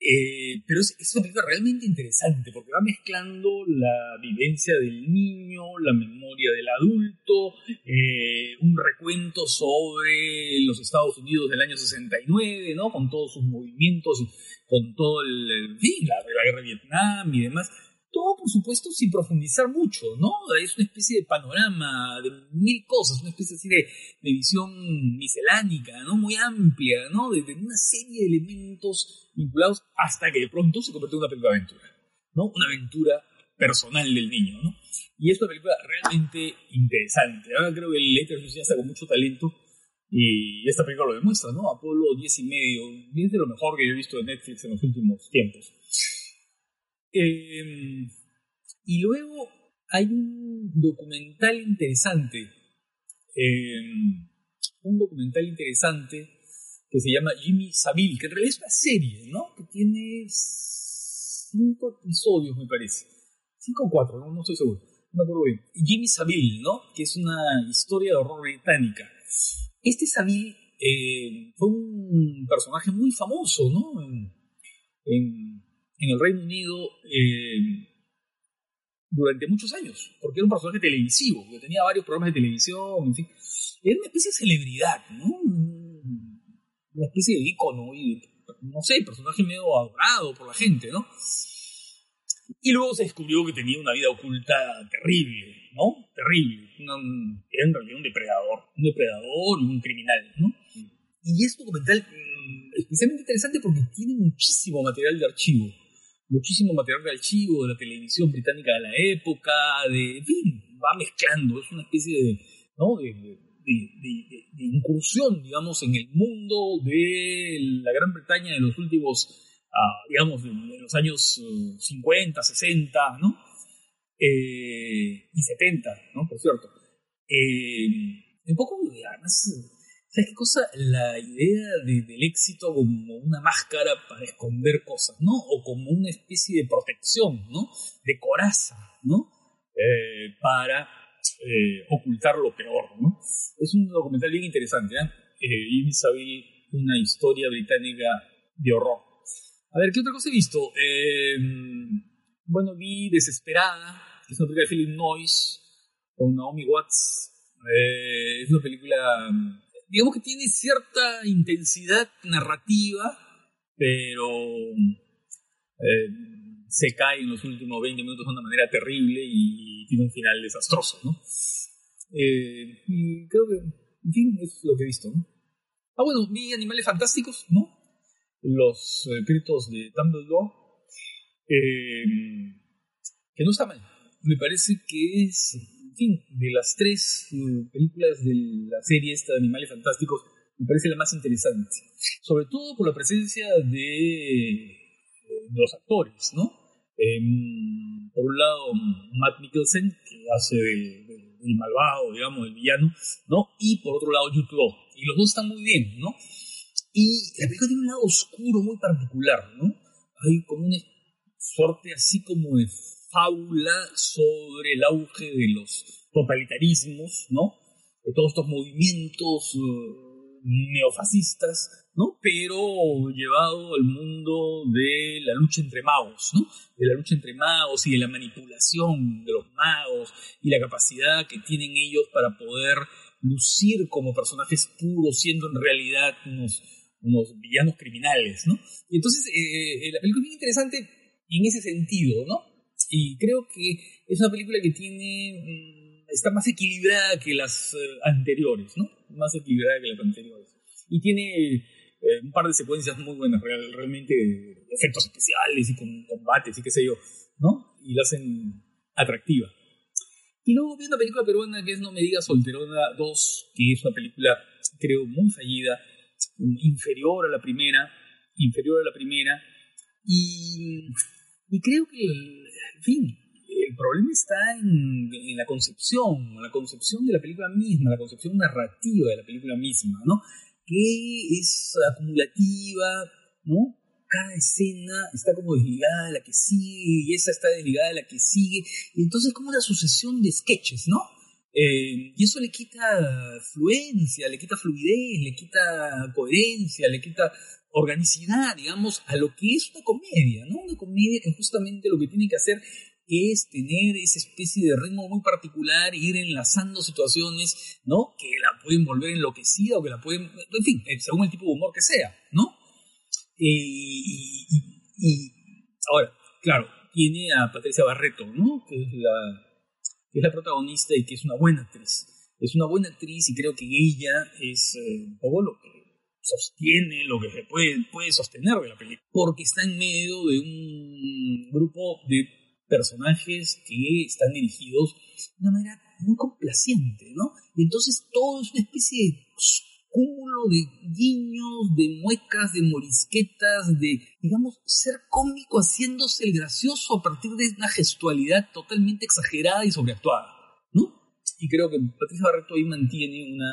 Eh, 0.04 0.64
pero 0.66 0.82
es, 0.82 0.96
es, 0.98 1.16
una 1.16 1.22
película 1.22 1.46
realmente 1.48 1.86
interesante 1.86 2.52
porque 2.52 2.72
va 2.72 2.82
mezclando 2.82 3.64
la 3.68 4.18
vivencia 4.20 4.74
del 4.80 5.14
niño, 5.14 5.78
la 5.80 5.94
memoria 5.94 6.50
del 6.54 6.68
adulto, 6.70 7.54
eh, 7.86 8.58
un 8.62 8.76
recuento 8.76 9.46
sobre 9.46 10.60
los 10.66 10.80
Estados 10.80 11.20
Unidos 11.20 11.52
del 11.52 11.62
año 11.62 11.78
69, 11.78 12.74
¿no? 12.74 12.92
Con 12.92 13.12
todos 13.12 13.34
sus 13.34 13.44
movimientos, 13.44 14.24
con 14.66 14.96
todo 14.96 15.22
el, 15.22 15.78
fin, 15.80 16.08
la, 16.08 16.16
la 16.16 16.44
guerra 16.46 16.62
de 16.62 16.68
Vietnam 16.68 17.36
y 17.36 17.42
demás 17.42 17.70
todo 18.12 18.36
por 18.38 18.50
supuesto 18.50 18.92
sin 18.92 19.10
profundizar 19.10 19.68
mucho, 19.68 20.06
¿no? 20.18 20.32
Es 20.62 20.78
una 20.78 20.86
especie 20.86 21.22
de 21.22 21.26
panorama 21.26 22.20
de 22.22 22.30
mil 22.52 22.84
cosas, 22.86 23.22
una 23.22 23.30
especie 23.30 23.56
así 23.56 23.70
de, 23.70 23.88
visión 24.22 25.18
miscelánica, 25.18 26.04
¿no? 26.04 26.18
Muy 26.18 26.36
amplia, 26.36 27.10
¿no? 27.12 27.30
De, 27.30 27.42
una 27.54 27.76
serie 27.76 28.22
de 28.22 28.28
elementos 28.28 29.32
vinculados 29.36 29.84
hasta 29.96 30.32
que 30.32 30.42
de 30.42 30.50
pronto 30.50 30.82
se 30.82 30.92
convierte 30.92 31.16
en 31.16 31.20
una 31.20 31.30
película 31.30 31.52
de 31.52 31.58
aventura, 31.58 31.84
¿no? 32.34 32.52
Una 32.54 32.66
aventura 32.66 33.24
personal 33.58 34.14
del 34.14 34.30
niño, 34.30 34.62
¿no? 34.62 34.76
Y 35.18 35.32
es 35.32 35.42
una 35.42 35.50
película 35.50 35.74
realmente 35.88 36.56
interesante. 36.72 37.50
Ahora 37.58 37.74
creo 37.74 37.92
que 37.92 37.98
el 37.98 38.28
ya 38.28 38.62
está 38.62 38.76
con 38.76 38.88
mucho 38.88 39.06
talento 39.06 39.54
y 40.10 40.68
esta 40.68 40.84
película 40.84 41.14
lo 41.14 41.20
demuestra, 41.20 41.52
¿no? 41.54 41.72
Apolo 41.72 42.16
10 42.18 42.40
y 42.40 42.44
medio, 42.44 42.82
es 43.16 43.32
de 43.32 43.38
lo 43.38 43.48
mejor 43.48 43.78
que 43.78 43.88
yo 43.88 43.94
he 43.94 43.96
visto 43.96 44.18
de 44.18 44.24
Netflix 44.24 44.66
en 44.66 44.72
los 44.72 44.84
últimos 44.84 45.30
tiempos. 45.30 45.74
Em, 47.14 48.10
y 48.86 49.02
luego 49.02 49.50
hay 49.90 50.06
un 50.06 50.72
documental 50.74 51.60
interesante, 51.60 52.50
em, 53.36 54.30
un 54.84 54.98
documental 54.98 55.46
interesante 55.46 56.30
que 56.90 57.00
se 57.00 57.12
llama 57.12 57.32
Jimmy 57.40 57.72
Savile, 57.72 58.18
que 58.20 58.28
en 58.28 58.32
realidad 58.32 58.50
es 58.50 58.58
una 58.58 58.70
serie, 58.70 59.28
¿no? 59.28 59.54
Que 59.56 59.64
tiene 59.64 60.26
cinco 60.30 62.00
episodios, 62.02 62.56
me 62.58 62.68
parece. 62.68 63.06
Cinco 63.58 63.86
o 63.86 63.90
cuatro, 63.90 64.20
no, 64.20 64.42
estoy 64.42 64.56
seguro. 64.56 64.82
No 65.14 65.18
me 65.18 65.24
acuerdo 65.24 65.44
bien. 65.44 65.62
Jimmy 65.74 66.08
Savile, 66.08 66.62
¿no? 66.62 66.82
Que 66.96 67.04
es 67.04 67.16
una 67.18 67.38
historia 67.70 68.12
de 68.12 68.18
horror 68.18 68.42
británica. 68.42 69.10
Este 69.82 70.06
Savile 70.06 70.56
eh, 70.80 71.54
fue 71.58 71.70
un 71.70 72.46
personaje 72.48 72.92
muy 72.92 73.12
famoso, 73.12 73.70
¿no? 73.70 74.02
en 75.04 75.64
el 76.10 76.20
Reino 76.20 76.42
Unido 76.42 76.90
eh, 77.04 77.88
durante 79.12 79.48
muchos 79.48 79.74
años, 79.74 80.16
porque 80.22 80.40
era 80.40 80.46
un 80.46 80.50
personaje 80.50 80.80
televisivo, 80.80 81.46
que 81.52 81.60
tenía 81.60 81.84
varios 81.84 82.06
programas 82.06 82.34
de 82.34 82.40
televisión, 82.40 83.08
en 83.08 83.16
fin. 83.16 83.28
Era 83.84 83.98
una 83.98 84.08
especie 84.08 84.30
de 84.30 84.36
celebridad, 84.36 85.10
¿no? 85.12 85.26
Una 86.94 87.06
especie 87.06 87.36
de 87.36 87.42
ícono, 87.42 87.94
y, 87.94 88.22
no 88.62 88.82
sé, 88.82 89.04
personaje 89.06 89.44
medio 89.44 89.78
adorado 89.78 90.34
por 90.34 90.48
la 90.48 90.54
gente, 90.54 90.90
¿no? 90.92 91.06
Y 92.62 92.72
luego 92.72 92.94
se 92.94 93.04
descubrió 93.04 93.46
que 93.46 93.54
tenía 93.54 93.80
una 93.80 93.94
vida 93.94 94.10
oculta 94.10 94.56
terrible, 94.90 95.56
¿no? 95.74 96.10
Terrible. 96.16 96.70
era 96.78 97.68
en 97.68 97.74
realidad 97.74 97.98
un 97.98 98.04
depredador, 98.04 98.60
un 98.78 98.84
depredador, 98.84 99.60
un 99.60 99.82
criminal, 99.82 100.32
¿no? 100.38 100.54
Y 101.24 101.46
es 101.46 101.58
un 101.60 101.66
documental 101.66 102.00
mm, 102.00 102.80
especialmente 102.80 103.22
interesante 103.22 103.60
porque 103.62 103.82
tiene 103.94 104.16
muchísimo 104.16 104.82
material 104.84 105.20
de 105.20 105.26
archivo 105.26 105.81
muchísimo 106.32 106.74
material 106.74 107.04
de 107.04 107.12
archivo 107.12 107.64
de 107.64 107.74
la 107.74 107.78
televisión 107.78 108.32
británica 108.32 108.72
de 108.74 108.80
la 108.80 108.92
época, 109.14 109.52
de, 109.90 110.24
fin, 110.26 110.64
va 110.84 110.98
mezclando, 110.98 111.60
es 111.60 111.72
una 111.72 111.84
especie 111.84 112.24
de, 112.24 112.40
¿no? 112.78 112.96
de, 112.98 113.38
incursión, 114.58 115.44
digamos, 115.44 115.84
en 115.84 115.96
el 115.96 116.08
mundo 116.14 116.82
de 116.84 117.58
la 117.84 117.92
Gran 117.92 118.14
Bretaña 118.14 118.54
de 118.54 118.60
los 118.60 118.78
últimos 118.78 119.48
digamos, 120.10 120.44
en 120.44 120.82
los 120.82 120.94
años 120.96 121.40
50, 121.80 122.42
60, 122.42 123.00
¿no? 123.20 123.38
y 124.20 125.42
70, 125.42 125.90
¿no? 126.14 126.28
Por 126.28 126.40
cierto. 126.40 126.70
un 128.46 128.56
poco, 128.56 128.78
además, 129.10 129.71
¿Sabes 130.14 130.28
qué 130.28 130.36
cosa? 130.36 130.60
La 130.76 131.18
idea 131.18 131.70
del 131.86 132.24
éxito 132.24 132.74
como 132.74 133.16
una 133.16 133.40
máscara 133.40 133.92
para 134.10 134.26
esconder 134.26 134.84
cosas, 134.84 135.16
¿no? 135.22 135.32
O 135.32 135.64
como 135.64 135.90
una 135.90 136.10
especie 136.10 136.62
de 136.62 136.68
protección, 136.68 137.48
¿no? 137.48 137.70
De 138.04 138.20
coraza, 138.20 138.76
¿no? 139.04 139.32
Eh, 139.74 140.36
para 140.42 140.84
eh, 141.48 141.88
ocultar 141.90 142.36
lo 142.36 142.54
peor, 142.54 143.00
¿no? 143.00 143.22
Es 143.58 143.74
un 143.74 143.88
documental 143.88 144.32
bien 144.32 144.44
interesante, 144.44 144.96
¿eh? 144.96 145.10
eh 145.40 146.28
una 146.74 147.00
historia 147.00 147.48
británica 147.48 148.08
de 148.58 148.74
horror. 148.74 149.00
A 149.72 149.80
ver, 149.80 149.92
¿qué 149.94 150.02
otra 150.02 150.12
cosa 150.12 150.28
he 150.28 150.34
visto? 150.34 150.60
Em, 150.76 152.04
bueno, 152.48 152.76
vi 152.76 153.10
Desesperada, 153.10 154.04
que 154.28 154.34
es 154.34 154.40
una 154.42 154.48
película 154.48 154.64
de 154.64 154.76
Philip 154.76 154.90
Noyce, 154.90 155.60
con 156.18 156.36
Naomi 156.36 156.66
Watts. 156.66 157.32
es 158.44 158.52
una 158.52 158.62
película 158.62 158.98
digamos 159.92 160.16
que 160.16 160.22
tiene 160.22 160.48
cierta 160.48 161.26
intensidad 161.26 162.10
narrativa, 162.24 163.20
pero 163.76 164.26
eh, 165.80 166.08
se 166.70 166.96
cae 166.96 167.20
en 167.20 167.30
los 167.30 167.44
últimos 167.44 167.82
20 167.82 168.02
minutos 168.02 168.26
de 168.26 168.32
una 168.32 168.42
manera 168.42 168.70
terrible 168.70 169.22
y 169.22 169.86
tiene 169.88 170.06
un 170.06 170.12
final 170.12 170.42
desastroso, 170.42 170.98
¿no? 171.04 171.22
Eh, 172.14 172.84
y 172.88 173.28
creo 173.28 173.44
que, 173.50 173.58
en 174.06 174.14
fin, 174.14 174.38
es 174.42 174.62
lo 174.64 174.78
que 174.78 174.84
he 174.84 174.88
visto, 174.88 175.12
¿no? 175.14 175.28
Ah, 175.98 176.04
bueno, 176.04 176.26
vi 176.32 176.54
Animales 176.54 176.86
Fantásticos, 176.86 177.46
¿no? 177.50 177.78
Los 178.42 179.08
escritos 179.20 179.70
de 179.70 179.92
Dumbledore, 179.94 180.54
eh, 181.50 182.06
que 183.36 183.44
no 183.44 183.52
está 183.52 183.66
mal. 183.66 183.82
Me 184.24 184.38
parece 184.38 184.76
que 184.88 185.26
es 185.26 185.58
de 185.98 186.52
las 186.52 186.76
tres 186.78 187.28
eh, 187.32 187.70
películas 187.72 188.24
de 188.24 188.34
la 188.70 188.82
serie 188.82 189.14
esta 189.14 189.34
de 189.34 189.40
Animales 189.40 189.70
Fantásticos, 189.70 190.22
me 190.58 190.68
parece 190.68 190.90
la 190.90 190.96
más 190.96 191.14
interesante. 191.14 191.76
Sobre 192.22 192.46
todo 192.46 192.76
por 192.78 192.88
la 192.88 192.94
presencia 192.94 193.48
de, 193.66 194.78
los 195.54 195.74
actores, 195.74 196.32
¿no? 196.34 196.52
Em, 196.98 198.10
por 198.14 198.26
un 198.26 198.38
lado, 198.38 198.74
Matt 198.74 199.42
Mikkelsen, 199.42 199.90
que 199.90 200.24
hace 200.36 200.56
del, 200.56 201.56
malvado, 201.58 202.14
digamos, 202.14 202.48
el 202.48 202.54
villano, 202.54 202.94
¿no? 203.28 203.50
Y 203.60 203.82
por 203.82 203.96
otro 203.96 204.12
lado, 204.12 204.30
Jude 204.30 204.48
Law. 204.52 204.76
Y 204.96 205.06
los 205.06 205.18
dos 205.18 205.30
están 205.30 205.48
muy 205.48 205.64
bien, 205.64 206.00
¿no? 206.00 206.16
Y 206.94 207.32
la 207.40 207.48
película 207.48 207.68
tiene 207.68 207.82
un 207.82 207.88
lado 207.88 208.02
oscuro 208.04 208.62
muy 208.62 208.78
particular, 208.78 209.40
¿no? 209.58 209.66
Hay 209.66 210.44
como 210.46 210.66
una 210.66 210.78
suerte 211.38 211.94
así 211.94 212.24
como 212.24 212.58
de 212.58 212.68
fábula 213.12 213.72
sobre 213.96 214.74
el 214.74 214.84
auge 214.84 215.26
de 215.26 215.54
los 215.54 216.08
totalitarismos, 216.12 217.28
¿no? 217.30 217.56
De 218.04 218.14
todos 218.16 218.32
estos 218.32 218.48
movimientos 218.48 219.56
uh, 219.56 220.12
neofascistas, 220.44 221.90
¿no? 221.96 222.18
Pero 222.22 223.10
llevado 223.10 223.76
al 223.76 223.84
mundo 223.84 224.64
de 224.74 225.22
la 225.26 225.34
lucha 225.36 225.62
entre 225.62 225.84
magos, 225.84 226.32
¿no? 226.34 226.42
De 226.78 226.88
la 226.88 226.96
lucha 226.96 227.16
entre 227.16 227.34
magos 227.34 227.86
y 227.88 227.92
de 227.92 228.00
la 228.00 228.08
manipulación 228.08 229.24
de 229.24 229.32
los 229.32 229.46
magos 229.54 230.14
y 230.42 230.50
la 230.50 230.60
capacidad 230.60 231.28
que 231.28 231.40
tienen 231.40 231.72
ellos 231.76 232.06
para 232.14 232.38
poder 232.38 232.78
lucir 233.22 233.88
como 233.90 234.14
personajes 234.14 234.70
puros, 234.80 235.20
siendo 235.20 235.48
en 235.48 235.62
realidad 235.62 236.16
unos, 236.26 236.64
unos 237.02 237.40
villanos 237.40 237.76
criminales, 237.78 238.44
¿no? 238.48 238.56
Y 238.90 238.98
entonces 238.98 239.28
eh, 239.28 239.88
eh, 239.88 239.92
la 239.94 240.02
película 240.02 240.24
es 240.24 240.28
muy 240.28 240.34
interesante 240.34 240.78
en 241.30 241.46
ese 241.46 241.62
sentido, 241.62 242.26
¿no? 242.26 242.51
Y 242.94 243.18
creo 243.18 243.48
que 243.48 243.80
es 244.06 244.20
una 244.20 244.30
película 244.30 244.60
que 244.62 244.72
tiene. 244.72 245.40
Mm, 245.40 246.12
está 246.12 246.30
más 246.30 246.46
equilibrada 246.46 247.18
que 247.18 247.34
las 247.34 247.74
eh, 247.74 247.78
anteriores, 248.04 248.74
¿no? 248.76 248.84
Más 249.16 249.34
equilibrada 249.34 249.80
que 249.82 249.88
las 249.88 250.00
anteriores. 250.00 250.50
Y 250.90 251.00
tiene 251.00 251.56
eh, 251.56 252.20
un 252.22 252.32
par 252.34 252.46
de 252.46 252.54
secuencias 252.54 252.98
muy 253.00 253.16
buenas, 253.16 253.42
realmente 253.42 254.14
efectos 254.70 255.06
especiales 255.06 255.70
y 255.70 255.76
con 255.76 256.06
combates 256.06 256.58
y 256.58 256.62
qué 256.62 256.70
sé 256.70 256.86
yo, 256.86 256.94
¿no? 257.40 257.78
Y 257.82 257.94
la 257.94 258.02
hacen 258.02 258.62
atractiva. 258.96 259.48
Y 260.44 260.54
luego 260.54 260.76
vi 260.76 260.88
una 260.88 260.98
película 260.98 261.24
peruana 261.24 261.64
que 261.64 261.72
es 261.72 261.80
No 261.80 261.94
me 261.94 262.02
digas 262.02 262.26
solterona 262.26 262.92
2, 262.98 263.52
que 263.56 263.72
es 263.72 263.86
una 263.86 263.96
película, 263.96 264.38
creo, 264.80 265.06
muy 265.06 265.32
fallida, 265.32 265.80
inferior 266.40 267.28
a 267.28 267.30
la 267.30 267.42
primera, 267.42 267.90
inferior 268.36 268.82
a 268.82 268.90
la 268.90 268.94
primera, 268.94 269.42
y, 270.04 270.90
y 271.52 271.60
creo 271.60 271.86
que 271.86 272.06
en 272.82 272.84
fin, 272.84 273.18
el 273.48 273.76
problema 273.76 274.10
está 274.12 274.58
en, 274.60 275.38
la 275.38 275.46
concepción, 275.46 276.42
la 276.42 276.50
concepción 276.50 277.06
de 277.06 277.14
la 277.14 277.22
película 277.22 277.48
misma, 277.50 277.92
la 277.92 277.98
concepción 277.98 278.36
narrativa 278.38 279.10
de 279.10 279.18
la 279.18 279.24
película 279.24 279.56
misma, 279.56 280.02
¿no? 280.06 280.22
Que 280.66 281.38
es 281.40 281.74
acumulativa, 281.94 283.06
¿no? 283.44 283.78
Cada 284.08 284.34
escena 284.34 284.94
está 285.14 285.34
como 285.36 285.56
desligada 285.56 286.08
de 286.08 286.14
la 286.14 286.24
que 286.24 286.34
sigue 286.34 287.06
y 287.06 287.14
esa 287.14 287.32
está 287.32 287.50
desligada 287.50 287.90
de 287.90 288.02
la 288.02 288.08
que 288.08 288.20
sigue. 288.20 288.64
Y 288.96 289.04
entonces 289.04 289.32
como 289.34 289.50
una 289.50 289.62
sucesión 289.62 290.22
de 290.22 290.32
sketches, 290.32 290.88
¿no? 290.88 290.98
Eh, 291.54 292.14
y 292.16 292.24
eso 292.24 292.40
le 292.40 292.50
quita 292.50 292.80
fluencia, 293.54 294.28
le 294.28 294.40
quita 294.40 294.58
fluidez, 294.58 295.22
le 295.22 295.36
quita 295.36 296.12
coherencia, 296.16 296.90
le 296.90 297.00
quita 297.00 297.32
organicidad, 297.72 298.56
digamos, 298.56 299.04
a 299.08 299.16
lo 299.18 299.36
que 299.36 299.56
es 299.56 299.72
una 299.74 299.84
comedia, 299.84 300.46
¿no? 300.48 300.60
Una 300.60 300.78
comedia 300.78 301.20
que 301.24 301.34
justamente 301.34 301.90
lo 301.90 302.00
que 302.00 302.08
tiene 302.08 302.28
que 302.28 302.36
hacer 302.36 302.62
es 303.08 303.50
tener 303.50 303.98
esa 303.98 304.20
especie 304.20 304.70
de 304.70 304.76
ritmo 304.82 305.08
muy 305.10 305.22
particular, 305.22 305.94
ir 305.94 306.16
enlazando 306.16 306.82
situaciones, 306.82 307.82
¿no? 307.84 308.16
Que 308.18 308.30
la 308.42 308.62
pueden 308.64 308.86
volver 308.86 309.12
enloquecida 309.12 309.78
o 309.78 309.84
que 309.84 309.90
la 309.90 310.00
pueden, 310.00 310.24
en 310.24 310.64
fin, 310.64 310.84
eh, 310.88 311.00
según 311.00 311.26
el 311.26 311.32
tipo 311.32 311.46
de 311.46 311.52
humor 311.52 311.72
que 311.74 311.82
sea, 311.82 312.16
¿no? 312.32 312.58
y, 313.44 314.46
ahora, 315.92 316.14
claro, 316.44 316.68
tiene 316.94 317.28
a 317.34 317.52
Patricia 317.52 317.84
Barreto, 317.84 318.26
¿no? 318.28 318.64
Que 318.68 318.84
es 318.84 318.94
la, 318.94 319.42
que 320.12 320.20
es 320.20 320.24
la 320.24 320.32
protagonista 320.32 320.94
y 320.96 321.06
que 321.06 321.16
es 321.16 321.26
una 321.26 321.36
buena 321.36 321.62
actriz. 321.62 322.08
Es 322.40 322.56
una 322.56 322.66
buena 322.66 322.90
actriz 322.90 323.30
y 323.30 323.36
creo 323.36 323.56
que 323.56 323.66
ella 323.66 324.32
es 324.42 324.76
eh, 324.76 325.06
un 325.06 325.20
poco 325.20 325.42
lo 325.42 325.52
que 325.62 325.81
sostiene 326.22 327.04
lo 327.06 327.20
que 327.20 327.32
se 327.32 327.44
puede, 327.44 327.86
puede 327.92 328.12
sostener 328.12 328.60
de 328.60 328.70
la 328.70 328.78
película, 328.78 329.08
porque 329.12 329.44
está 329.44 329.64
en 329.64 329.78
medio 329.78 330.26
de 330.26 330.40
un 330.40 331.52
grupo 331.52 332.02
de 332.08 332.28
personajes 332.68 333.62
que 333.68 334.06
están 334.06 334.32
dirigidos 334.34 334.96
de 335.38 335.48
una 335.48 335.52
manera 335.52 335.82
muy 336.00 336.16
complaciente, 336.16 337.12
¿no? 337.16 337.32
Y 337.56 337.64
entonces 337.64 338.08
todo 338.12 338.42
es 338.42 338.52
una 338.52 338.62
especie 338.62 339.12
de 339.12 339.28
cúmulo 339.92 340.48
de 340.50 340.90
guiños, 340.96 341.76
de 341.76 342.00
muecas, 342.02 342.54
de 342.54 342.62
morisquetas, 342.64 343.78
de, 343.78 344.08
digamos, 344.22 344.62
ser 344.66 344.96
cómico 345.10 345.60
haciéndose 345.60 346.24
el 346.26 346.34
gracioso 346.34 346.98
a 346.98 347.04
partir 347.04 347.32
de 347.32 347.50
una 347.58 347.68
gestualidad 347.68 348.50
totalmente 348.54 349.06
exagerada 349.06 349.66
y 349.66 349.72
sobreactuada, 349.72 350.28
¿no? 350.72 350.96
Y 351.40 351.50
creo 351.50 351.70
que 351.70 351.78
Patricia 351.78 352.24
Barreto 352.24 352.56
ahí 352.56 352.64
mantiene 352.64 353.34
una, 353.34 353.52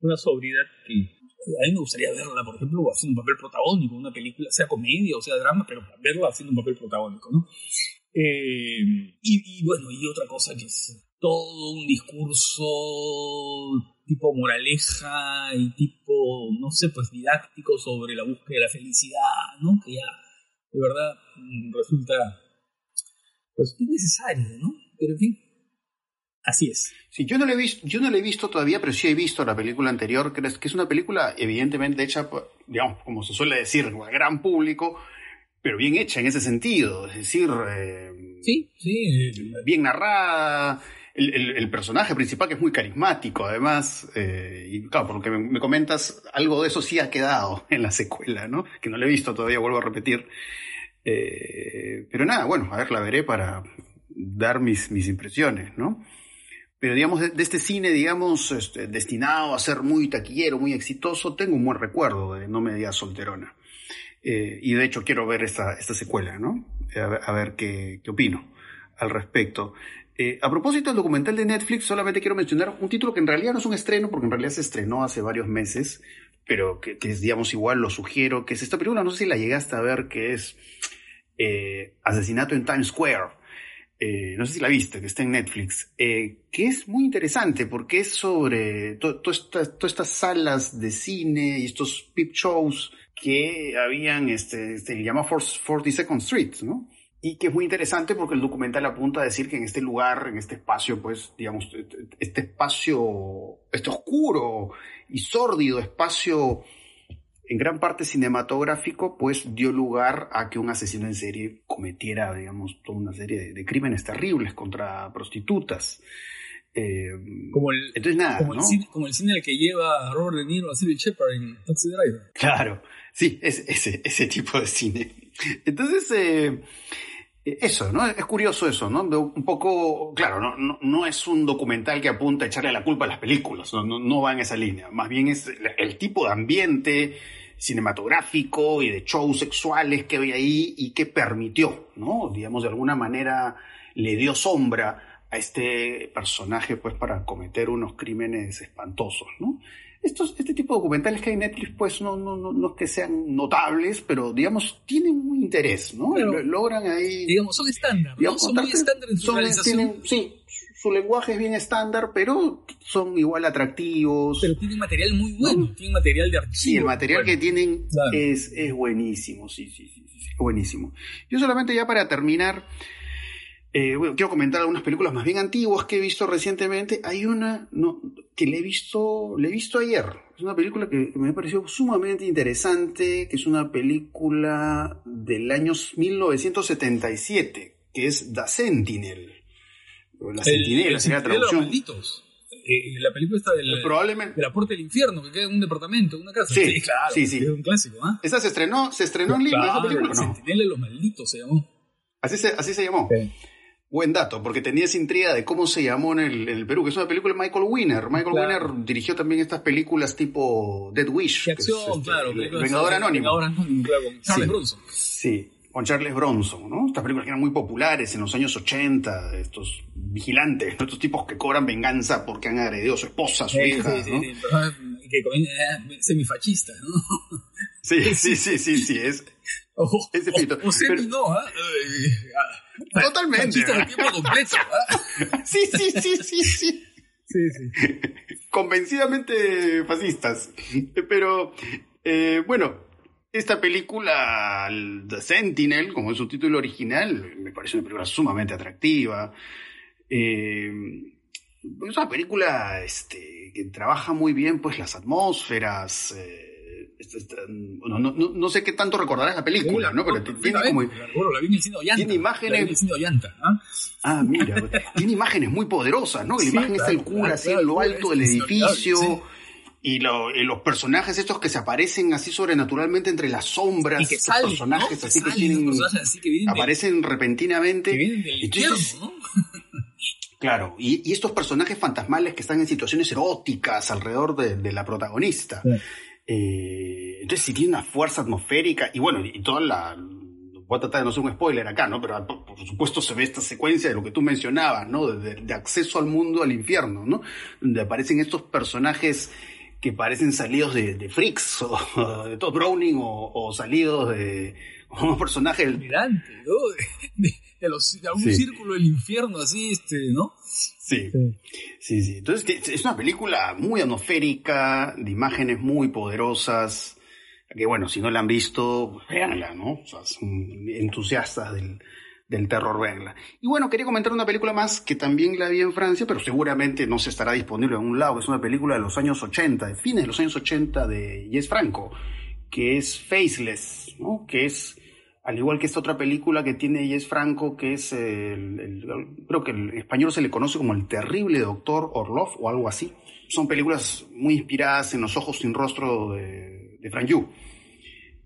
una 0.00 0.16
sobriedad 0.16 0.64
que 0.86 1.23
a 1.46 1.66
mí 1.66 1.72
me 1.72 1.80
gustaría 1.80 2.10
verla, 2.10 2.42
por 2.44 2.56
ejemplo, 2.56 2.82
haciendo 2.90 3.20
un 3.20 3.24
papel 3.24 3.36
protagónico 3.38 3.94
una 3.96 4.12
película, 4.12 4.48
sea 4.50 4.66
comedia 4.66 5.16
o 5.16 5.20
sea 5.20 5.36
drama, 5.36 5.64
pero 5.68 5.82
verla 6.02 6.28
haciendo 6.28 6.50
un 6.52 6.56
papel 6.56 6.76
protagónico, 6.76 7.30
¿no? 7.30 7.46
Eh, 8.14 9.18
y, 9.22 9.64
bueno, 9.64 9.90
y 9.90 10.06
otra 10.06 10.26
cosa 10.26 10.54
que 10.54 10.64
es 10.64 11.04
todo 11.18 11.72
un 11.72 11.86
discurso 11.86 12.62
tipo 14.06 14.34
moraleja 14.34 15.54
y 15.56 15.74
tipo, 15.74 16.50
no 16.60 16.70
sé, 16.70 16.90
pues 16.90 17.10
didáctico 17.10 17.76
sobre 17.78 18.14
la 18.14 18.24
búsqueda 18.24 18.56
de 18.56 18.60
la 18.60 18.68
felicidad, 18.68 19.58
¿no? 19.60 19.80
Que 19.84 19.94
ya, 19.94 20.06
de 20.70 20.80
verdad, 20.80 21.14
mm, 21.36 21.74
resulta, 21.74 22.14
pues, 23.56 23.74
innecesario, 23.78 24.58
¿no? 24.58 24.74
Pero 24.98 25.12
en 25.14 25.18
fin, 25.18 25.43
Así 26.44 26.70
es. 26.70 26.94
Sí, 27.08 27.24
yo 27.24 27.38
no, 27.38 27.46
le 27.46 27.54
he 27.54 27.56
visto, 27.56 27.86
yo 27.86 28.00
no 28.00 28.10
le 28.10 28.18
he 28.18 28.22
visto 28.22 28.50
todavía, 28.50 28.78
pero 28.78 28.92
sí 28.92 29.08
he 29.08 29.14
visto 29.14 29.44
la 29.44 29.56
película 29.56 29.88
anterior, 29.88 30.32
que 30.32 30.46
es, 30.46 30.58
que 30.58 30.68
es 30.68 30.74
una 30.74 30.86
película 30.86 31.34
evidentemente 31.38 32.02
hecha, 32.02 32.28
digamos, 32.66 33.02
como 33.02 33.22
se 33.22 33.32
suele 33.32 33.56
decir, 33.56 33.86
al 33.86 34.12
gran 34.12 34.42
público, 34.42 35.00
pero 35.62 35.78
bien 35.78 35.96
hecha 35.96 36.20
en 36.20 36.26
ese 36.26 36.42
sentido. 36.42 37.06
Es 37.06 37.16
decir, 37.16 37.48
eh, 37.68 38.10
sí, 38.42 38.70
sí. 38.76 39.52
bien 39.64 39.82
narrada. 39.82 40.82
El, 41.14 41.70
personaje 41.70 42.14
principal 42.16 42.48
que 42.48 42.54
es 42.54 42.60
muy 42.60 42.72
carismático, 42.72 43.46
además, 43.46 44.10
eh, 44.16 44.66
y 44.68 44.88
claro, 44.88 45.06
por 45.06 45.16
lo 45.16 45.22
que 45.22 45.30
me, 45.30 45.60
comentas, 45.60 46.24
algo 46.32 46.60
de 46.60 46.68
eso 46.68 46.82
sí 46.82 46.98
ha 46.98 47.08
quedado 47.08 47.64
en 47.70 47.82
la 47.82 47.92
secuela, 47.92 48.48
¿no? 48.48 48.64
Que 48.80 48.90
no 48.90 48.96
le 48.96 49.06
he 49.06 49.08
visto 49.08 49.32
todavía, 49.32 49.60
vuelvo 49.60 49.78
a 49.78 49.84
repetir. 49.84 50.26
Eh, 51.04 52.08
pero 52.10 52.24
nada, 52.24 52.44
bueno, 52.46 52.68
a 52.72 52.78
ver, 52.78 52.90
la 52.90 52.98
veré 52.98 53.22
para 53.22 53.62
dar 54.08 54.58
mis, 54.58 54.90
mis 54.90 55.06
impresiones, 55.06 55.78
¿no? 55.78 56.04
Pero 56.84 56.96
digamos, 56.96 57.20
de, 57.20 57.42
este 57.42 57.58
cine, 57.58 57.92
digamos, 57.92 58.52
este, 58.52 58.88
destinado 58.88 59.54
a 59.54 59.58
ser 59.58 59.80
muy 59.80 60.08
taquillero, 60.08 60.58
muy 60.58 60.74
exitoso, 60.74 61.34
tengo 61.34 61.56
un 61.56 61.64
buen 61.64 61.80
recuerdo 61.80 62.34
de 62.34 62.46
No 62.46 62.60
me 62.60 62.74
digas 62.74 62.94
solterona. 62.94 63.54
Eh, 64.22 64.58
y 64.60 64.74
de 64.74 64.84
hecho 64.84 65.02
quiero 65.02 65.26
ver 65.26 65.44
esta, 65.44 65.72
esta 65.78 65.94
secuela, 65.94 66.38
¿no? 66.38 66.62
A 66.94 67.32
ver, 67.32 67.54
qué, 67.56 68.02
qué, 68.04 68.10
opino 68.10 68.52
al 68.98 69.08
respecto. 69.08 69.72
Eh, 70.18 70.38
a 70.42 70.50
propósito 70.50 70.90
del 70.90 70.98
documental 70.98 71.34
de 71.36 71.46
Netflix, 71.46 71.84
solamente 71.84 72.20
quiero 72.20 72.34
mencionar 72.34 72.76
un 72.78 72.90
título 72.90 73.14
que 73.14 73.20
en 73.20 73.28
realidad 73.28 73.54
no 73.54 73.60
es 73.60 73.64
un 73.66 73.72
estreno, 73.72 74.10
porque 74.10 74.26
en 74.26 74.32
realidad 74.32 74.50
se 74.50 74.60
estrenó 74.60 75.04
hace 75.04 75.22
varios 75.22 75.46
meses, 75.46 76.02
pero 76.46 76.82
que, 76.82 76.98
digamos, 77.00 77.54
igual 77.54 77.78
lo 77.78 77.88
sugiero, 77.88 78.44
que 78.44 78.52
es 78.52 78.62
esta 78.62 78.76
película, 78.76 79.02
no 79.02 79.10
sé 79.10 79.20
si 79.20 79.24
la 79.24 79.38
llegaste 79.38 79.74
a 79.74 79.80
ver, 79.80 80.08
que 80.08 80.34
es 80.34 80.58
eh, 81.38 81.94
Asesinato 82.02 82.54
en 82.54 82.66
Times 82.66 82.88
Square. 82.88 83.42
Eh, 83.98 84.34
no 84.36 84.44
sé 84.44 84.54
si 84.54 84.60
la 84.60 84.68
viste, 84.68 85.00
que 85.00 85.06
está 85.06 85.22
en 85.22 85.30
Netflix, 85.30 85.92
eh, 85.96 86.38
que 86.50 86.66
es 86.66 86.88
muy 86.88 87.04
interesante 87.04 87.66
porque 87.66 88.00
es 88.00 88.10
sobre 88.10 88.96
todas 88.96 89.48
estas 89.82 90.08
salas 90.08 90.80
de 90.80 90.90
cine 90.90 91.60
y 91.60 91.66
estos 91.66 92.10
peep 92.14 92.32
shows 92.32 92.92
que 93.14 93.74
habían, 93.78 94.28
este, 94.28 94.74
este 94.74 95.02
llamado 95.02 95.28
42nd 95.28 96.18
Street, 96.18 96.54
¿no? 96.62 96.88
Y 97.22 97.36
que 97.36 97.46
es 97.46 97.54
muy 97.54 97.64
interesante 97.64 98.14
porque 98.14 98.34
el 98.34 98.40
documental 98.40 98.84
apunta 98.84 99.20
a 99.20 99.24
decir 99.24 99.48
que 99.48 99.56
en 99.56 99.64
este 99.64 99.80
lugar, 99.80 100.26
en 100.28 100.36
este 100.36 100.56
espacio, 100.56 101.00
pues, 101.00 101.32
digamos, 101.38 101.70
este 102.18 102.40
espacio, 102.42 103.60
este 103.72 103.88
oscuro 103.88 104.72
y 105.08 105.20
sórdido 105.20 105.78
espacio 105.78 106.64
en 107.48 107.58
gran 107.58 107.78
parte 107.78 108.04
cinematográfico, 108.04 109.18
pues 109.18 109.54
dio 109.54 109.70
lugar 109.72 110.28
a 110.32 110.48
que 110.48 110.58
un 110.58 110.70
asesino 110.70 111.06
en 111.06 111.14
serie 111.14 111.62
cometiera, 111.66 112.34
digamos, 112.34 112.80
toda 112.82 112.98
una 112.98 113.12
serie 113.12 113.52
de, 113.52 113.64
crímenes 113.64 114.04
terribles 114.04 114.54
contra 114.54 115.12
prostitutas. 115.12 116.02
Eh, 116.74 117.10
como 117.52 117.70
el, 117.70 117.92
entonces 117.94 118.16
nada, 118.16 118.38
como, 118.38 118.54
el 118.54 118.62
cine, 118.62 118.88
como 118.90 119.06
el 119.06 119.14
cine 119.14 119.34
al 119.34 119.42
que 119.42 119.56
lleva 119.56 120.12
Robert 120.12 120.38
De 120.38 120.44
Niro 120.44 120.70
a 120.72 120.74
Civil 120.74 120.96
Shepard 120.96 121.32
en 121.34 121.56
Taxi 121.64 121.88
Driver. 121.88 122.32
Claro, 122.34 122.82
sí, 123.12 123.38
es, 123.42 123.60
ese, 123.68 124.00
ese 124.04 124.26
tipo 124.26 124.58
de 124.58 124.66
cine. 124.66 125.14
Entonces, 125.64 126.10
eh, 126.10 126.60
eso, 127.44 127.92
¿no? 127.92 128.06
Es 128.06 128.24
curioso 128.24 128.66
eso, 128.66 128.88
¿no? 128.88 129.02
Un 129.02 129.44
poco, 129.44 130.14
claro, 130.14 130.40
no, 130.40 130.56
no, 130.56 130.78
no, 130.80 131.06
es 131.06 131.26
un 131.26 131.44
documental 131.44 132.00
que 132.00 132.08
apunta 132.08 132.44
a 132.44 132.48
echarle 132.48 132.72
la 132.72 132.82
culpa 132.82 133.04
a 133.04 133.08
las 133.08 133.18
películas, 133.18 133.72
no, 133.74 133.84
no, 133.98 134.22
va 134.22 134.32
en 134.32 134.40
esa 134.40 134.56
línea. 134.56 134.90
Más 134.90 135.08
bien 135.10 135.28
es 135.28 135.50
el, 135.76 135.98
tipo 135.98 136.24
de 136.24 136.32
ambiente 136.32 137.18
cinematográfico 137.58 138.82
y 138.82 138.88
de 138.88 139.04
shows 139.04 139.38
sexuales 139.38 140.04
que 140.04 140.16
había 140.16 140.36
ahí 140.36 140.74
y 140.78 140.90
que 140.92 141.04
permitió, 141.04 141.88
¿no? 141.96 142.30
Digamos, 142.32 142.62
de 142.62 142.70
alguna 142.70 142.96
manera 142.96 143.56
le 143.94 144.16
dio 144.16 144.34
sombra 144.34 145.20
a 145.30 145.36
este 145.36 146.10
personaje, 146.14 146.78
pues, 146.78 146.94
para 146.94 147.26
cometer 147.26 147.68
unos 147.68 147.92
crímenes 147.92 148.62
espantosos, 148.62 149.28
¿no? 149.38 149.60
Estos, 150.04 150.34
este 150.38 150.54
tipo 150.54 150.74
de 150.74 150.78
documentales 150.78 151.20
que 151.20 151.30
hay 151.30 151.34
en 151.34 151.40
Netflix, 151.40 151.72
pues 151.76 152.00
no, 152.00 152.16
no, 152.16 152.36
no, 152.36 152.52
no 152.52 152.68
es 152.68 152.74
que 152.76 152.86
sean 152.86 153.34
notables, 153.34 154.00
pero 154.00 154.32
digamos, 154.32 154.82
tienen 154.86 155.16
un 155.16 155.42
interés, 155.42 155.94
¿no? 155.94 156.16
Logran 156.16 156.86
ahí. 156.86 157.26
Digamos, 157.26 157.56
son 157.56 157.68
estándar, 157.68 158.14
¿no? 158.18 158.38
Son 158.38 158.54
muy 158.54 158.70
estándar 158.70 159.10
en 159.10 159.18
su 159.18 159.26
son, 159.26 159.44
tienen, 159.62 159.96
Sí, 160.04 160.34
su 160.74 160.92
lenguaje 160.92 161.32
es 161.32 161.38
bien 161.38 161.54
estándar, 161.54 162.10
pero 162.14 162.64
son 162.78 163.16
igual 163.16 163.44
atractivos. 163.46 164.38
Pero 164.40 164.56
tienen 164.56 164.78
material 164.78 165.14
muy 165.14 165.32
bueno, 165.32 165.72
tienen 165.74 165.94
material 165.94 166.30
de 166.30 166.38
archivo. 166.38 166.54
Sí, 166.54 166.76
el 166.76 166.84
material 166.84 167.24
que 167.24 167.36
tienen 167.36 167.86
es, 168.12 168.52
es 168.54 168.72
buenísimo, 168.72 169.48
sí, 169.48 169.70
sí, 169.70 169.88
sí, 169.88 170.04
sí, 170.06 170.28
buenísimo. 170.38 170.92
Yo 171.30 171.38
solamente 171.38 171.74
ya 171.74 171.86
para 171.86 172.06
terminar. 172.06 172.66
Eh, 173.76 173.96
bueno, 173.96 174.14
quiero 174.14 174.30
comentar 174.30 174.60
algunas 174.60 174.84
películas 174.84 175.12
más 175.12 175.24
bien 175.24 175.38
antiguas 175.38 175.84
que 175.86 175.96
he 175.96 176.00
visto 176.00 176.28
recientemente. 176.28 177.00
Hay 177.02 177.26
una 177.26 177.66
no, 177.72 178.00
que 178.36 178.46
le 178.46 178.58
he 178.58 178.62
visto, 178.62 179.34
le 179.36 179.48
he 179.48 179.50
visto 179.50 179.80
ayer. 179.80 180.04
Es 180.36 180.44
una 180.44 180.54
película 180.54 180.88
que 180.88 181.10
me 181.16 181.30
ha 181.30 181.34
parecido 181.34 181.66
sumamente 181.66 182.24
interesante, 182.24 183.26
que 183.28 183.34
es 183.34 183.46
una 183.48 183.72
película 183.72 185.02
del 185.04 185.50
año 185.50 185.72
1977, 185.96 187.76
que 187.92 188.06
es 188.06 188.32
The 188.32 188.42
Sentinel. 188.46 189.32
La 190.20 190.44
Sentinela 190.44 191.00
sería 191.00 191.18
la 191.18 191.24
traducción. 191.24 191.50
De 191.50 191.56
los 191.56 191.66
malditos. 191.66 192.24
Eh, 192.52 192.94
la 193.00 193.12
película 193.12 193.38
está 193.38 193.54
del, 193.54 193.82
Probablemente. 193.82 194.36
de 194.36 194.42
la 194.42 194.52
puerta 194.52 194.72
del 194.72 194.82
infierno, 194.82 195.20
que 195.20 195.32
queda 195.32 195.44
en 195.46 195.54
un 195.54 195.60
departamento, 195.60 196.14
en 196.14 196.22
una 196.22 196.32
casa. 196.32 196.54
Sí, 196.54 196.80
claro. 196.80 197.12
Sí, 197.12 197.26
sí. 197.26 197.38
Es 197.38 197.48
un 197.48 197.62
clásico, 197.62 197.98
¿ah? 198.04 198.20
¿Esa 198.22 198.38
se 198.40 198.46
estrenó, 198.46 198.92
se 198.92 199.02
estrenó 199.02 199.34
en 199.34 199.42
Lima? 199.42 199.64
Claro, 199.64 199.72
esa 199.72 199.82
película, 199.88 200.08
no? 200.08 200.34
Sentinela 200.34 200.62
de 200.62 200.68
los 200.68 200.78
malditos 200.78 201.28
se 201.28 201.38
llamó. 201.38 201.68
Así 202.22 202.38
se, 202.38 202.48
así 202.56 202.72
se 202.72 202.84
llamó. 202.84 203.08
Sí. 203.12 203.32
Buen 203.94 204.12
dato, 204.12 204.42
porque 204.42 204.60
tenía 204.60 204.86
esa 204.86 204.96
intriga 204.96 205.32
de 205.32 205.44
cómo 205.44 205.68
se 205.68 205.84
llamó 205.84 206.14
en 206.14 206.48
el, 206.48 206.66
Perú, 206.66 206.82
que 206.82 206.90
es 206.90 206.96
una 206.96 207.06
película 207.06 207.32
de 207.32 207.38
Michael 207.38 207.64
Winner. 207.68 208.10
Michael 208.10 208.34
Winner 208.34 208.84
dirigió 208.84 209.14
también 209.14 209.40
estas 209.40 209.60
películas 209.60 210.16
tipo 210.16 210.90
Dead 210.92 211.08
Wish. 211.08 211.48
acción, 211.48 211.78
este, 211.78 212.02
claro. 212.02 212.34
Vengador 212.34 212.94
Anónimo. 212.94 213.36
Vengador 213.38 213.44
Anónimo, 213.44 213.84
claro, 213.84 214.02
con 214.02 214.20
Charles 214.20 214.48
Bronson. 214.48 214.80
Sí, 214.90 215.48
con 215.70 215.84
Charles 215.84 216.12
Bronson, 216.12 216.68
¿no? 216.68 216.88
Estas 216.88 217.04
películas 217.04 217.24
que 217.24 217.30
eran 217.30 217.38
muy 217.38 217.50
populares 217.50 218.12
en 218.16 218.22
los 218.22 218.34
años 218.34 218.56
80, 218.56 219.36
estos 219.36 219.84
vigilantes, 219.94 220.70
estos 220.80 220.98
tipos 220.98 221.24
que 221.24 221.38
cobran 221.38 221.64
venganza 221.64 222.26
porque 222.26 222.48
han 222.48 222.58
agredido 222.58 222.94
a 222.94 222.96
su 222.96 223.06
esposa, 223.06 223.44
a 223.44 223.48
su 223.48 223.60
hija, 223.60 223.90
¿no? 223.90 224.02
Sí, 224.02 224.34
que 225.08 225.18
eh, 225.18 225.98
semifachista, 226.00 226.72
¿no? 226.82 227.38
Sí, 227.80 228.12
sí, 228.16 228.34
sí, 228.34 228.58
sí, 228.58 228.76
sí, 228.76 228.98
es... 228.98 229.24
Ojo, 229.76 229.98
o, 229.98 230.68
o 230.68 230.72
semi 230.72 231.06
no, 231.06 231.28
¿ah? 231.28 231.44
Totalmente. 232.92 233.58
de 233.60 233.64
tiempo 233.64 234.12
completo. 234.12 234.56
sí, 235.44 235.60
sí, 235.72 235.90
sí, 236.00 236.16
sí, 236.16 236.44
sí. 236.44 236.84
Sí, 237.26 237.50
sí. 237.50 238.00
Convencidamente 238.50 239.84
fascistas. 239.84 240.50
Pero, 241.08 241.54
eh, 242.04 242.42
bueno, 242.46 242.84
esta 243.32 243.60
película, 243.60 244.68
The 245.08 245.20
Sentinel, 245.20 245.92
como 245.92 246.12
es 246.12 246.18
su 246.18 246.28
título 246.28 246.58
original, 246.58 247.34
me 247.38 247.50
parece 247.50 247.78
una 247.78 247.84
película 247.84 248.06
sumamente 248.06 248.54
atractiva. 248.54 249.32
Eh, 250.08 250.70
es 251.62 251.96
una 251.96 252.08
película 252.08 252.82
este, 252.84 253.52
que 253.54 253.64
trabaja 253.64 254.12
muy 254.12 254.32
bien 254.32 254.60
pues 254.60 254.78
las 254.78 254.94
atmósferas. 254.94 256.14
Eh, 256.16 256.53
no, 257.48 257.98
no, 257.98 258.12
no, 258.12 258.48
sé 258.48 258.62
qué 258.62 258.72
tanto 258.72 258.98
recordarás 258.98 259.36
la 259.36 259.44
película, 259.44 259.92
¿no? 259.92 260.04
Pero 260.04 260.22
tiene 260.22 260.62
como. 260.62 260.82
Bueno, 260.82 261.30
la 261.32 261.40
vi 261.40 261.46
en 261.46 261.54
el 261.54 261.62
cine 261.62 261.76
Ollanta. 261.76 261.96
Tiene 261.96 262.14
imágenes. 262.14 262.82
La 262.82 262.96
vi 262.96 263.04
en 263.04 263.14
el 263.14 263.20
¿ah? 263.42 263.62
ah, 264.02 264.22
mira. 264.22 264.70
tiene 264.96 265.12
imágenes 265.12 265.50
muy 265.50 265.66
poderosas, 265.66 266.26
¿no? 266.26 266.38
La 266.38 266.44
imagen 266.44 266.76
está 266.76 266.90
el 266.90 267.02
cura 267.02 267.34
así 267.34 267.50
en 267.50 267.66
lo 267.66 267.80
alto 267.80 268.10
del 268.10 268.22
edificio. 268.22 269.22
Y, 269.86 269.98
lo, 269.98 270.34
y, 270.34 270.44
los 270.44 270.62
personajes 270.62 271.18
estos 271.18 271.38
que 271.38 271.50
se 271.50 271.58
aparecen 271.58 272.14
así 272.14 272.32
sobrenaturalmente 272.32 273.10
entre 273.10 273.28
las 273.28 273.44
sombras. 273.44 274.00
Y 274.00 274.06
que 274.06 274.18
salen, 274.18 274.48
personajes 274.48 275.02
¿no? 275.02 275.08
así 275.08 275.22
que, 275.22 275.30
tienen, 275.32 275.70
así 276.00 276.20
que 276.20 276.44
aparecen 276.48 277.02
repentinamente. 277.02 277.90
Que 277.90 277.96
vienen 277.98 278.22
del 278.22 278.44
infierno, 278.44 278.76
¿no? 279.00 279.12
Claro, 280.38 280.76
y, 280.78 281.08
y, 281.08 281.12
estos 281.14 281.32
personajes 281.32 281.78
fantasmales 281.78 282.34
que 282.34 282.42
están 282.42 282.60
en 282.60 282.66
situaciones 282.66 283.10
eróticas 283.10 283.90
alrededor 283.90 284.36
de, 284.36 284.56
de 284.56 284.72
la 284.72 284.84
protagonista. 284.84 285.62
Sí. 285.62 285.70
Eh, 286.26 287.18
entonces, 287.22 287.44
si 287.44 287.54
tiene 287.54 287.70
una 287.70 287.82
fuerza 287.82 288.22
atmosférica, 288.22 288.90
y 288.92 288.98
bueno, 288.98 289.24
y 289.24 289.42
toda 289.42 289.60
la. 289.60 289.96
Voy 290.66 290.78
a 290.78 290.80
tratar 290.80 291.02
de 291.02 291.04
no 291.04 291.12
ser 291.12 291.22
un 291.22 291.32
spoiler 291.32 291.68
acá, 291.68 291.86
¿no? 291.86 292.00
Pero 292.00 292.26
por, 292.26 292.58
supuesto 292.66 293.02
se 293.02 293.12
ve 293.12 293.22
esta 293.22 293.42
secuencia 293.42 293.90
de 293.90 293.94
lo 293.94 294.02
que 294.02 294.10
tú 294.10 294.22
mencionabas, 294.22 294.88
¿no? 294.88 295.06
De, 295.08 295.52
acceso 295.52 295.98
al 295.98 296.06
mundo, 296.06 296.42
al 296.42 296.52
infierno, 296.52 297.04
¿no? 297.04 297.20
Donde 297.60 297.82
aparecen 297.82 298.18
estos 298.20 298.42
personajes 298.42 299.30
que 299.80 299.92
parecen 299.92 300.32
salidos 300.32 300.72
de, 300.72 301.08
Freaks 301.10 301.62
o 301.96 302.24
de 302.28 302.38
Todd 302.38 302.54
Browning 302.54 302.96
o, 302.98 303.52
salidos 303.52 304.16
de 304.16 304.54
¿no? 304.90 306.54
De, 307.16 307.30
de, 307.68 308.08
algún 308.08 308.32
círculo 308.32 308.74
del 308.74 308.86
infierno, 308.86 309.38
así, 309.38 309.70
este, 309.72 310.12
¿no? 310.12 310.32
Sí. 310.44 311.10
sí, 311.80 312.02
sí, 312.02 312.18
Entonces 312.18 312.68
es 312.68 312.84
una 312.84 312.96
película 312.96 313.54
muy 313.58 313.80
atmosférica, 313.80 314.94
de 314.96 315.10
imágenes 315.10 315.58
muy 315.60 315.88
poderosas, 315.88 316.96
que 317.48 317.66
bueno, 317.66 317.88
si 317.88 318.00
no 318.00 318.10
la 318.10 318.20
han 318.20 318.26
visto, 318.26 319.00
véanla, 319.08 319.54
¿no? 319.54 319.80
O 319.82 319.86
sea, 319.86 320.04
son 320.04 320.68
entusiastas 320.68 321.54
del, 321.54 321.78
del 322.28 322.48
terror, 322.48 322.80
véanla. 322.80 323.14
Y 323.40 323.46
bueno, 323.46 323.70
quería 323.70 323.86
comentar 323.86 324.12
una 324.12 324.26
película 324.26 324.52
más 324.52 324.80
que 324.80 324.94
también 324.94 325.38
la 325.38 325.48
vi 325.48 325.60
en 325.60 325.72
Francia, 325.72 326.06
pero 326.06 326.20
seguramente 326.20 326.86
no 326.86 326.98
se 326.98 327.10
estará 327.10 327.32
disponible 327.32 327.76
en 327.76 327.82
un 327.82 327.98
lado. 327.98 328.18
Es 328.18 328.28
una 328.28 328.40
película 328.40 328.74
de 328.74 328.80
los 328.80 328.98
años 328.98 329.22
80, 329.22 329.66
de 329.66 329.74
fines 329.76 330.04
de 330.04 330.08
los 330.08 330.20
años 330.20 330.36
80 330.36 330.86
de 330.86 331.28
Jess 331.30 331.48
Franco, 331.48 331.92
que 332.50 332.76
es 332.76 332.98
Faceless, 333.00 333.96
¿no? 333.98 334.24
Que 334.26 334.46
es 334.46 334.76
al 335.24 335.38
igual 335.38 335.58
que 335.58 335.64
esta 335.66 335.80
otra 335.80 335.96
película 335.96 336.44
que 336.44 336.52
tiene 336.52 336.86
Jess 336.86 337.08
Franco, 337.08 337.56
que 337.56 337.72
es, 337.72 337.94
el, 337.94 338.86
creo 339.26 339.42
que 339.42 339.52
en 339.52 339.70
español 339.76 340.12
se 340.12 340.20
le 340.20 340.30
conoce 340.30 340.58
como 340.58 340.74
El 340.74 340.86
terrible 340.86 341.38
doctor 341.38 341.90
Orlov 341.94 342.36
o 342.38 342.50
algo 342.50 342.68
así. 342.68 342.92
Son 343.28 343.48
películas 343.48 344.06
muy 344.12 344.34
inspiradas 344.34 344.92
en 344.92 345.00
Los 345.00 345.16
ojos 345.16 345.38
sin 345.38 345.54
rostro 345.54 346.12
de, 346.12 346.76
de 346.78 346.90
Frank 346.90 347.06
Yu. 347.06 347.26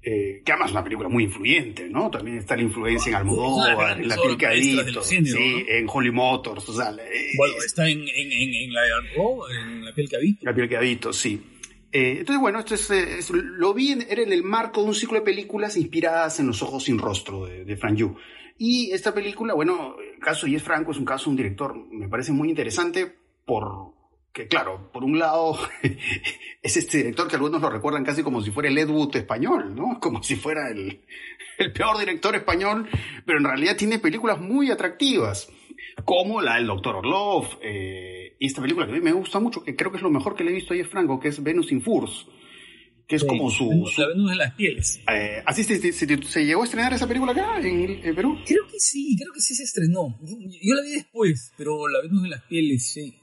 Eh, 0.03 0.43
que 0.45 0.53
además 0.53 0.71
es 0.71 0.73
una 0.73 0.85
película 0.85 1.09
muy 1.09 1.25
influyente, 1.25 1.89
¿no? 1.89 2.11
También 2.11 2.39
está 2.39 2.57
la 2.57 2.63
influencia 2.63 3.11
en 3.11 3.17
Almodóvar, 3.17 4.01
en 4.01 4.09
La 4.09 4.17
piel 4.17 4.37
que 4.37 4.61
sí, 5.03 5.65
en 5.69 5.87
Holly 5.89 6.11
Motors, 6.11 6.69
o 6.69 6.73
sea... 6.73 6.91
bueno, 7.37 7.55
está 7.65 7.89
en, 7.89 8.01
en, 8.01 8.33
en, 8.33 8.73
la 8.73 8.81
de 8.83 9.61
en 9.61 9.85
La 9.85 9.95
piel 9.95 10.09
que 10.09 10.17
habito. 10.17 10.47
La 10.47 10.55
piel 10.55 10.69
que 10.69 10.77
habito, 10.77 11.13
sí. 11.13 11.41
Eh, 11.91 12.17
entonces, 12.19 12.41
bueno, 12.41 12.59
esto 12.59 12.75
es, 12.75 13.31
lo 13.31 13.73
vi, 13.73 13.93
en, 13.93 14.07
era 14.09 14.23
en 14.23 14.33
el 14.33 14.43
marco 14.43 14.83
de 14.83 14.89
un 14.89 14.95
ciclo 14.95 15.19
de 15.19 15.25
películas 15.25 15.77
inspiradas 15.77 16.39
en 16.39 16.47
Los 16.47 16.63
Ojos 16.63 16.85
Sin 16.85 16.99
Rostro 16.99 17.47
de, 17.47 17.77
Frank 17.77 17.97
Yu. 17.97 18.17
Y 18.59 18.91
esta 18.93 19.15
película, 19.15 19.55
bueno, 19.55 19.97
el 19.99 20.19
caso 20.21 20.47
de 20.47 20.53
Yes 20.53 20.63
Franco 20.63 20.91
es 20.91 20.99
un 20.99 21.05
caso, 21.05 21.31
un 21.31 21.37
director, 21.37 21.75
me 21.91 22.09
parece 22.09 22.33
muy 22.33 22.51
interesante 22.51 23.17
por 23.45 23.97
que 24.33 24.47
claro, 24.47 24.91
por 24.93 25.05
un 25.05 25.19
lado 25.19 25.59
es 26.63 26.77
este 26.77 26.99
director 26.99 27.27
que 27.27 27.37
algunos 27.37 27.63
lo 27.63 27.71
recuerdan 27.71 28.05
casi 28.05 28.23
como 28.23 28.43
si 28.43 28.51
fuera 28.51 28.69
el 28.69 28.77
Ed 28.77 28.91
Wood 28.91 29.17
español, 29.17 29.75
¿no? 29.75 29.99
Como 30.01 30.23
si 30.23 30.37
fuera 30.37 30.69
el 30.71 31.03
peor 31.73 31.99
director 31.99 32.37
español, 32.37 32.89
pero 33.25 33.39
en 33.39 33.45
realidad 33.45 33.77
tiene 33.77 33.99
películas 33.99 34.39
muy 34.39 34.71
atractivas, 34.71 35.49
como 36.05 36.41
la 36.41 36.57
del 36.57 36.67
Doctor 36.67 36.97
Orlov, 36.97 37.59
eh, 37.63 38.37
y 38.39 38.47
esta 38.47 38.63
película 38.63 38.87
que 38.87 38.93
a 38.93 38.95
mí 38.95 39.01
me 39.01 39.13
gusta 39.13 39.41
mucho, 39.41 39.63
que 39.63 39.77
creo 39.77 39.91
que 39.91 39.97
es 39.99 40.03
lo 40.03 40.11
mejor 40.11 40.37
que 40.37 40.45
le 40.45 40.51
he 40.51 40.55
visto 40.55 40.75
a 40.75 40.77
Jeff 40.77 40.91
Franco, 40.91 41.19
que 41.19 41.29
es 41.29 41.43
Venus 41.43 41.73
in 41.73 41.83
Furs, 41.83 42.27
que 43.07 43.17
es 43.17 43.25
como 43.25 43.51
su, 43.51 43.71
La 43.97 44.09
Venus 44.09 44.31
de 44.31 44.37
las 44.37 44.55
pieles. 44.55 45.01
Eh, 45.11 45.43
¿Así 45.47 45.65
se, 45.65 45.81
se, 45.81 46.23
se, 46.23 46.45
llegó 46.45 46.63
a 46.63 46.65
estrenar 46.65 46.93
esa 46.93 47.09
película 47.09 47.33
acá 47.33 47.59
en, 47.61 48.05
en, 48.05 48.15
Perú? 48.15 48.37
Creo 48.47 48.67
que 48.71 48.79
sí, 48.79 49.17
creo 49.19 49.33
que 49.33 49.41
sí 49.41 49.55
se 49.55 49.63
estrenó. 49.63 50.19
Yo, 50.23 50.37
yo 50.39 50.75
la 50.75 50.83
vi 50.83 50.91
después, 50.91 51.53
pero 51.57 51.89
La 51.89 52.03
Venus 52.03 52.23
de 52.23 52.29
las 52.29 52.43
pieles, 52.45 52.93
sí. 52.93 53.19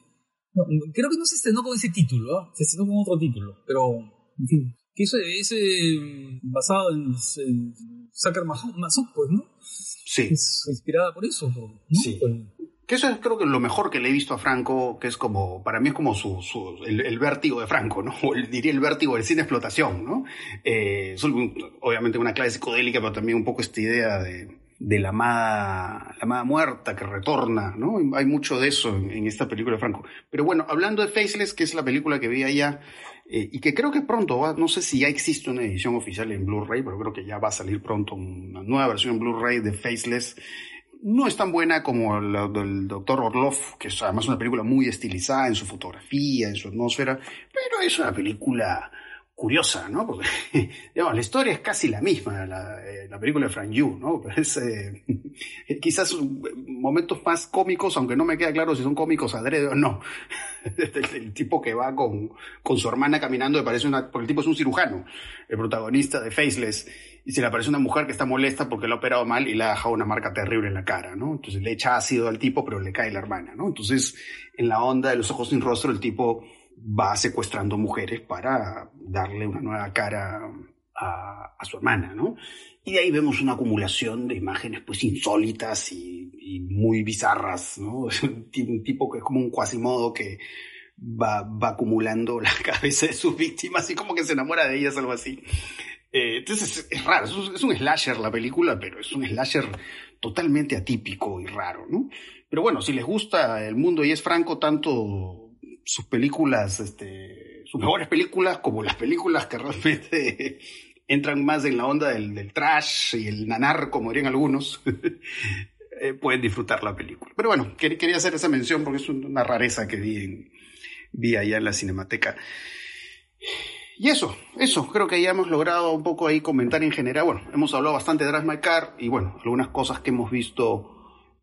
No, 0.56 0.64
creo 0.94 1.10
que 1.10 1.18
no 1.18 1.26
se 1.26 1.36
estrenó 1.36 1.62
con 1.62 1.76
ese 1.76 1.90
título, 1.90 2.42
¿eh? 2.42 2.50
se 2.54 2.64
estrenó 2.64 2.88
con 2.88 3.02
otro 3.02 3.20
título, 3.20 3.58
pero, 3.68 4.00
en 4.40 4.48
fin. 4.48 4.76
Que 4.96 5.04
eso 5.04 5.18
es 5.18 5.52
eh, 5.52 6.40
basado 6.42 6.92
en, 6.92 7.14
en 7.46 7.74
Sacar 8.12 8.46
Mason, 8.46 9.12
pues, 9.14 9.30
¿no? 9.30 9.46
Sí. 9.60 10.30
Es 10.32 10.66
inspirada 10.70 11.14
por 11.14 11.26
eso, 11.26 11.50
¿no? 11.50 11.82
Sí. 11.92 12.18
Pues, 12.20 12.32
que 12.88 12.96
eso 12.96 13.10
es 13.10 13.18
creo 13.18 13.38
que 13.38 13.46
lo 13.46 13.60
mejor 13.60 13.90
que 13.90 14.00
le 14.00 14.10
he 14.10 14.12
visto 14.12 14.36
a 14.36 14.38
Franco, 14.38 15.00
que 15.00 15.08
es 15.08 15.18
como, 15.18 15.64
para 15.64 15.80
mí 15.80 15.90
es 15.90 15.96
como 15.96 16.14
su, 16.14 16.42
su 16.44 16.84
el, 16.86 17.02
el, 17.02 17.18
vértigo 17.18 17.60
de 17.60 17.68
Franco, 17.68 18.04
¿no? 18.04 18.14
O 18.24 18.36
el, 18.36 18.50
diría 18.50 18.72
el 18.72 18.80
vértigo 18.80 19.16
del 19.16 19.24
cine 19.24 19.42
explotación, 19.42 20.06
¿no? 20.06 20.24
Eh, 20.64 21.16
obviamente 21.82 22.18
una 22.18 22.34
clase 22.34 22.52
psicodélica, 22.52 23.00
pero 23.00 23.12
también 23.12 23.38
un 23.38 23.44
poco 23.44 23.62
esta 23.62 23.82
idea 23.82 24.20
de, 24.22 24.56
de 24.78 25.00
la 25.00 25.10
amada, 25.10 26.16
la 26.18 26.24
amada 26.24 26.44
muerta 26.44 26.96
que 26.96 27.06
retorna, 27.06 27.74
¿no? 27.76 27.98
Hay 28.16 28.26
mucho 28.26 28.60
de 28.60 28.68
eso 28.68 28.96
en, 28.96 29.10
en, 29.10 29.26
esta 29.26 29.48
película 29.48 29.78
de 29.78 29.80
Franco. 29.80 30.04
Pero 30.30 30.44
bueno, 30.44 30.66
hablando 30.70 31.02
de 31.02 31.08
Faceless, 31.08 31.56
que 31.56 31.64
es 31.64 31.74
la 31.74 31.84
película 31.84 32.20
que 32.20 32.28
vi 32.28 32.44
allá, 32.44 32.82
eh, 33.28 33.50
y 33.52 33.60
que 33.60 33.74
creo 33.74 33.92
que 33.92 34.02
pronto 34.02 34.40
va, 34.40 34.54
no 34.54 34.68
sé 34.68 34.82
si 34.82 35.00
ya 35.00 35.08
existe 35.08 35.50
una 35.50 35.64
edición 35.64 35.96
oficial 35.96 36.32
en 36.32 36.46
Blu-ray, 36.46 36.84
pero 36.84 37.00
creo 37.00 37.14
que 37.14 37.26
ya 37.26 37.40
va 37.40 37.48
a 37.48 37.52
salir 37.52 37.82
pronto 37.82 38.16
una 38.16 38.62
nueva 38.62 38.90
versión 38.90 39.16
en 39.16 39.20
Blu-ray 39.20 39.60
de 39.62 39.74
Faceless. 39.74 40.36
No 41.02 41.28
es 41.28 41.36
tan 41.36 41.52
buena 41.52 41.82
como 41.82 42.20
la 42.22 42.48
del 42.48 42.88
Dr. 42.88 43.20
Orlov, 43.20 43.78
que 43.80 43.88
es 43.88 44.02
además 44.04 44.28
una 44.28 44.38
película 44.38 44.64
muy 44.64 44.88
estilizada 44.88 45.48
en 45.48 45.56
su 45.56 45.66
fotografía, 45.66 46.50
en 46.50 46.56
su 46.56 46.68
atmósfera, 46.68 47.20
pero 47.52 47.82
es 47.84 47.98
una 47.98 48.14
película 48.14 48.92
curiosa, 49.36 49.90
¿no? 49.90 50.08
Porque, 50.08 50.26
digamos, 50.96 51.14
la 51.14 51.22
historia 51.22 51.54
es 51.54 51.60
casi 51.60 51.90
la 51.90 52.02
misma, 52.02 52.46
la, 52.46 52.80
la 53.10 53.20
película 53.20 53.48
de 53.48 53.54
Frank 53.54 53.70
Yu, 53.70 53.98
¿no? 54.00 54.24
Es, 54.38 54.58
eh, 54.58 55.04
quizás 55.82 56.16
momentos 56.68 57.22
más 57.26 57.48
cómicos, 57.48 57.98
aunque 57.98 58.16
no 58.16 58.24
me 58.24 58.38
queda 58.38 58.54
claro 58.54 58.76
si 58.76 58.84
son 58.84 58.96
cómicos 58.96 59.36
adrede 59.36 59.68
o 59.68 59.76
no. 59.76 60.00
El, 60.78 61.06
el, 61.14 61.34
tipo 61.34 61.62
que 61.62 61.76
va 61.76 61.96
con, 61.96 62.32
con 62.64 62.78
su 62.80 62.90
hermana 62.90 63.20
caminando, 63.20 63.60
me 63.60 63.64
parece 63.64 63.88
una, 63.88 64.10
porque 64.10 64.24
el 64.24 64.28
tipo 64.28 64.42
es 64.42 64.48
un 64.48 64.56
cirujano, 64.56 65.06
el 65.48 65.58
protagonista 65.60 66.20
de 66.20 66.32
Faceless, 66.32 66.88
y 67.24 67.32
se 67.34 67.42
le 67.42 67.48
aparece 67.48 67.70
una 67.70 67.78
mujer 67.78 68.08
que 68.08 68.14
está 68.14 68.26
molesta 68.26 68.68
porque 68.68 68.88
lo 68.88 68.96
ha 68.96 68.98
operado 68.98 69.26
mal 69.26 69.48
y 69.48 69.54
le 69.54 69.64
ha 69.64 69.70
dejado 69.70 69.94
una 69.94 70.06
marca 70.06 70.34
terrible 70.34 70.70
en 70.70 70.74
la 70.74 70.84
cara, 70.84 71.16
¿no? 71.16 71.34
Entonces 71.34 71.62
le 71.62 71.72
echa 71.72 71.98
ácido 71.98 72.28
al 72.28 72.40
tipo, 72.40 72.66
pero 72.66 72.80
le 72.80 72.92
cae 72.92 73.12
la 73.12 73.20
hermana, 73.20 73.54
¿no? 73.56 73.68
Entonces, 73.68 74.16
en 74.58 74.68
la 74.68 74.82
onda 74.82 75.12
de 75.12 75.18
los 75.18 75.30
ojos 75.30 75.50
sin 75.50 75.62
rostro, 75.62 75.92
el 75.92 76.00
tipo 76.00 76.44
va 76.78 77.16
secuestrando 77.16 77.78
mujeres 77.78 78.22
para 78.22 78.92
darle 78.96 79.48
una 79.48 79.62
nueva 79.62 79.94
cara 79.94 80.42
a, 80.96 81.58
su 81.64 81.78
hermana, 81.78 82.14
¿no? 82.14 82.36
Y 82.84 82.94
de 82.94 83.00
ahí 83.00 83.12
vemos 83.12 83.42
una 83.42 83.54
acumulación 83.54 84.28
de 84.28 84.36
imágenes 84.36 84.82
pues 84.86 85.04
insólitas 85.04 85.92
y, 85.92 86.14
muy 86.70 87.04
bizarras, 87.04 87.80
¿no? 87.80 88.08
Un 88.24 88.84
tipo 88.84 89.10
que 89.10 89.18
es 89.18 89.24
como 89.24 89.40
un 89.40 89.50
cuasimodo 89.50 90.14
que 90.14 90.38
va, 90.98 91.40
acumulando 91.70 92.40
la 92.40 92.52
cabeza 92.64 93.08
de 93.08 93.14
sus 93.14 93.36
víctimas 93.36 93.90
y 93.90 93.96
como 93.96 94.14
que 94.14 94.24
se 94.24 94.34
enamora 94.34 94.68
de 94.68 94.78
ellas, 94.78 94.96
algo 94.98 95.12
así. 95.12 95.42
Eh, 96.12 96.38
entonces 96.38 96.78
es, 96.78 96.88
es 96.92 97.04
raro, 97.04 97.26
es 97.26 97.34
un, 97.34 97.56
es 97.56 97.64
un 97.64 97.76
slasher 97.76 98.18
la 98.20 98.30
película, 98.30 98.80
pero 98.80 99.00
es 99.00 99.12
un 99.12 99.26
slasher 99.26 99.66
totalmente 100.20 100.76
atípico 100.76 101.42
y 101.42 101.48
raro, 101.48 101.88
¿no? 101.90 102.10
Pero 102.48 102.62
bueno, 102.62 102.82
si 102.82 102.94
les 102.94 103.04
gusta 103.04 103.68
el 103.68 103.76
mundo 103.76 104.06
y 104.06 104.12
es 104.12 104.22
franco 104.22 104.60
tanto 104.60 105.45
sus 105.86 106.06
películas, 106.06 106.80
este, 106.80 107.62
sus 107.66 107.80
mejores 107.80 108.08
películas, 108.08 108.58
como 108.58 108.84
las 108.84 108.96
películas 108.96 109.46
que 109.46 109.58
realmente 109.60 110.60
entran 111.08 111.46
más 111.46 111.64
en 111.64 111.78
la 111.78 111.86
onda 111.86 112.10
del, 112.10 112.34
del 112.34 112.52
trash 112.52 113.16
y 113.16 113.28
el 113.28 113.48
nanar, 113.48 113.92
como 113.92 114.10
dirían 114.10 114.28
algunos, 114.28 114.82
eh, 116.02 116.14
pueden 116.14 116.42
disfrutar 116.42 116.84
la 116.84 116.96
película. 116.96 117.32
Pero 117.36 117.50
bueno, 117.50 117.78
quería 117.78 118.18
hacer 118.18 118.34
esa 118.34 118.50
mención 118.50 118.84
porque 118.84 118.98
es 119.02 119.08
una 119.08 119.44
rareza 119.44 119.88
que 119.88 119.98
vi, 119.98 120.24
en, 120.24 120.52
vi 121.12 121.36
allá 121.36 121.58
en 121.58 121.64
la 121.64 121.74
Cinemateca. 121.74 122.36
Y 123.98 124.10
eso, 124.10 124.36
eso, 124.58 124.88
creo 124.88 125.08
que 125.08 125.22
ya 125.22 125.30
hemos 125.30 125.48
logrado 125.48 125.92
un 125.92 126.04
poco 126.04 126.28
ahí 126.28 126.42
comentar 126.42 126.84
en 126.84 126.92
general. 126.92 127.26
Bueno, 127.26 127.42
hemos 127.54 127.74
hablado 127.76 127.94
bastante 127.94 128.26
de 128.26 128.32
Drive 128.32 128.46
My 128.46 128.58
Car 128.58 128.96
y 128.98 129.08
bueno, 129.08 129.40
algunas 129.44 129.70
cosas 129.70 130.00
que 130.00 130.10
hemos 130.10 130.32
visto 130.32 130.96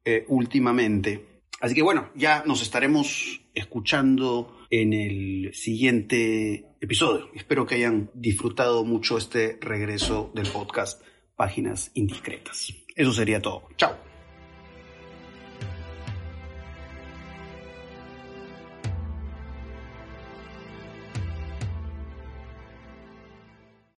eh, 0.04 0.26
últimamente. 0.28 1.44
Así 1.60 1.74
que 1.76 1.82
bueno, 1.82 2.10
ya 2.16 2.42
nos 2.44 2.60
estaremos 2.60 3.41
escuchando 3.54 4.56
en 4.70 4.92
el 4.92 5.54
siguiente 5.54 6.66
episodio. 6.80 7.30
Espero 7.34 7.66
que 7.66 7.76
hayan 7.76 8.10
disfrutado 8.14 8.84
mucho 8.84 9.18
este 9.18 9.58
regreso 9.60 10.30
del 10.34 10.48
podcast 10.48 11.02
Páginas 11.36 11.90
Indiscretas. 11.94 12.72
Eso 12.94 13.12
sería 13.12 13.40
todo. 13.40 13.68
Chao. 13.76 14.11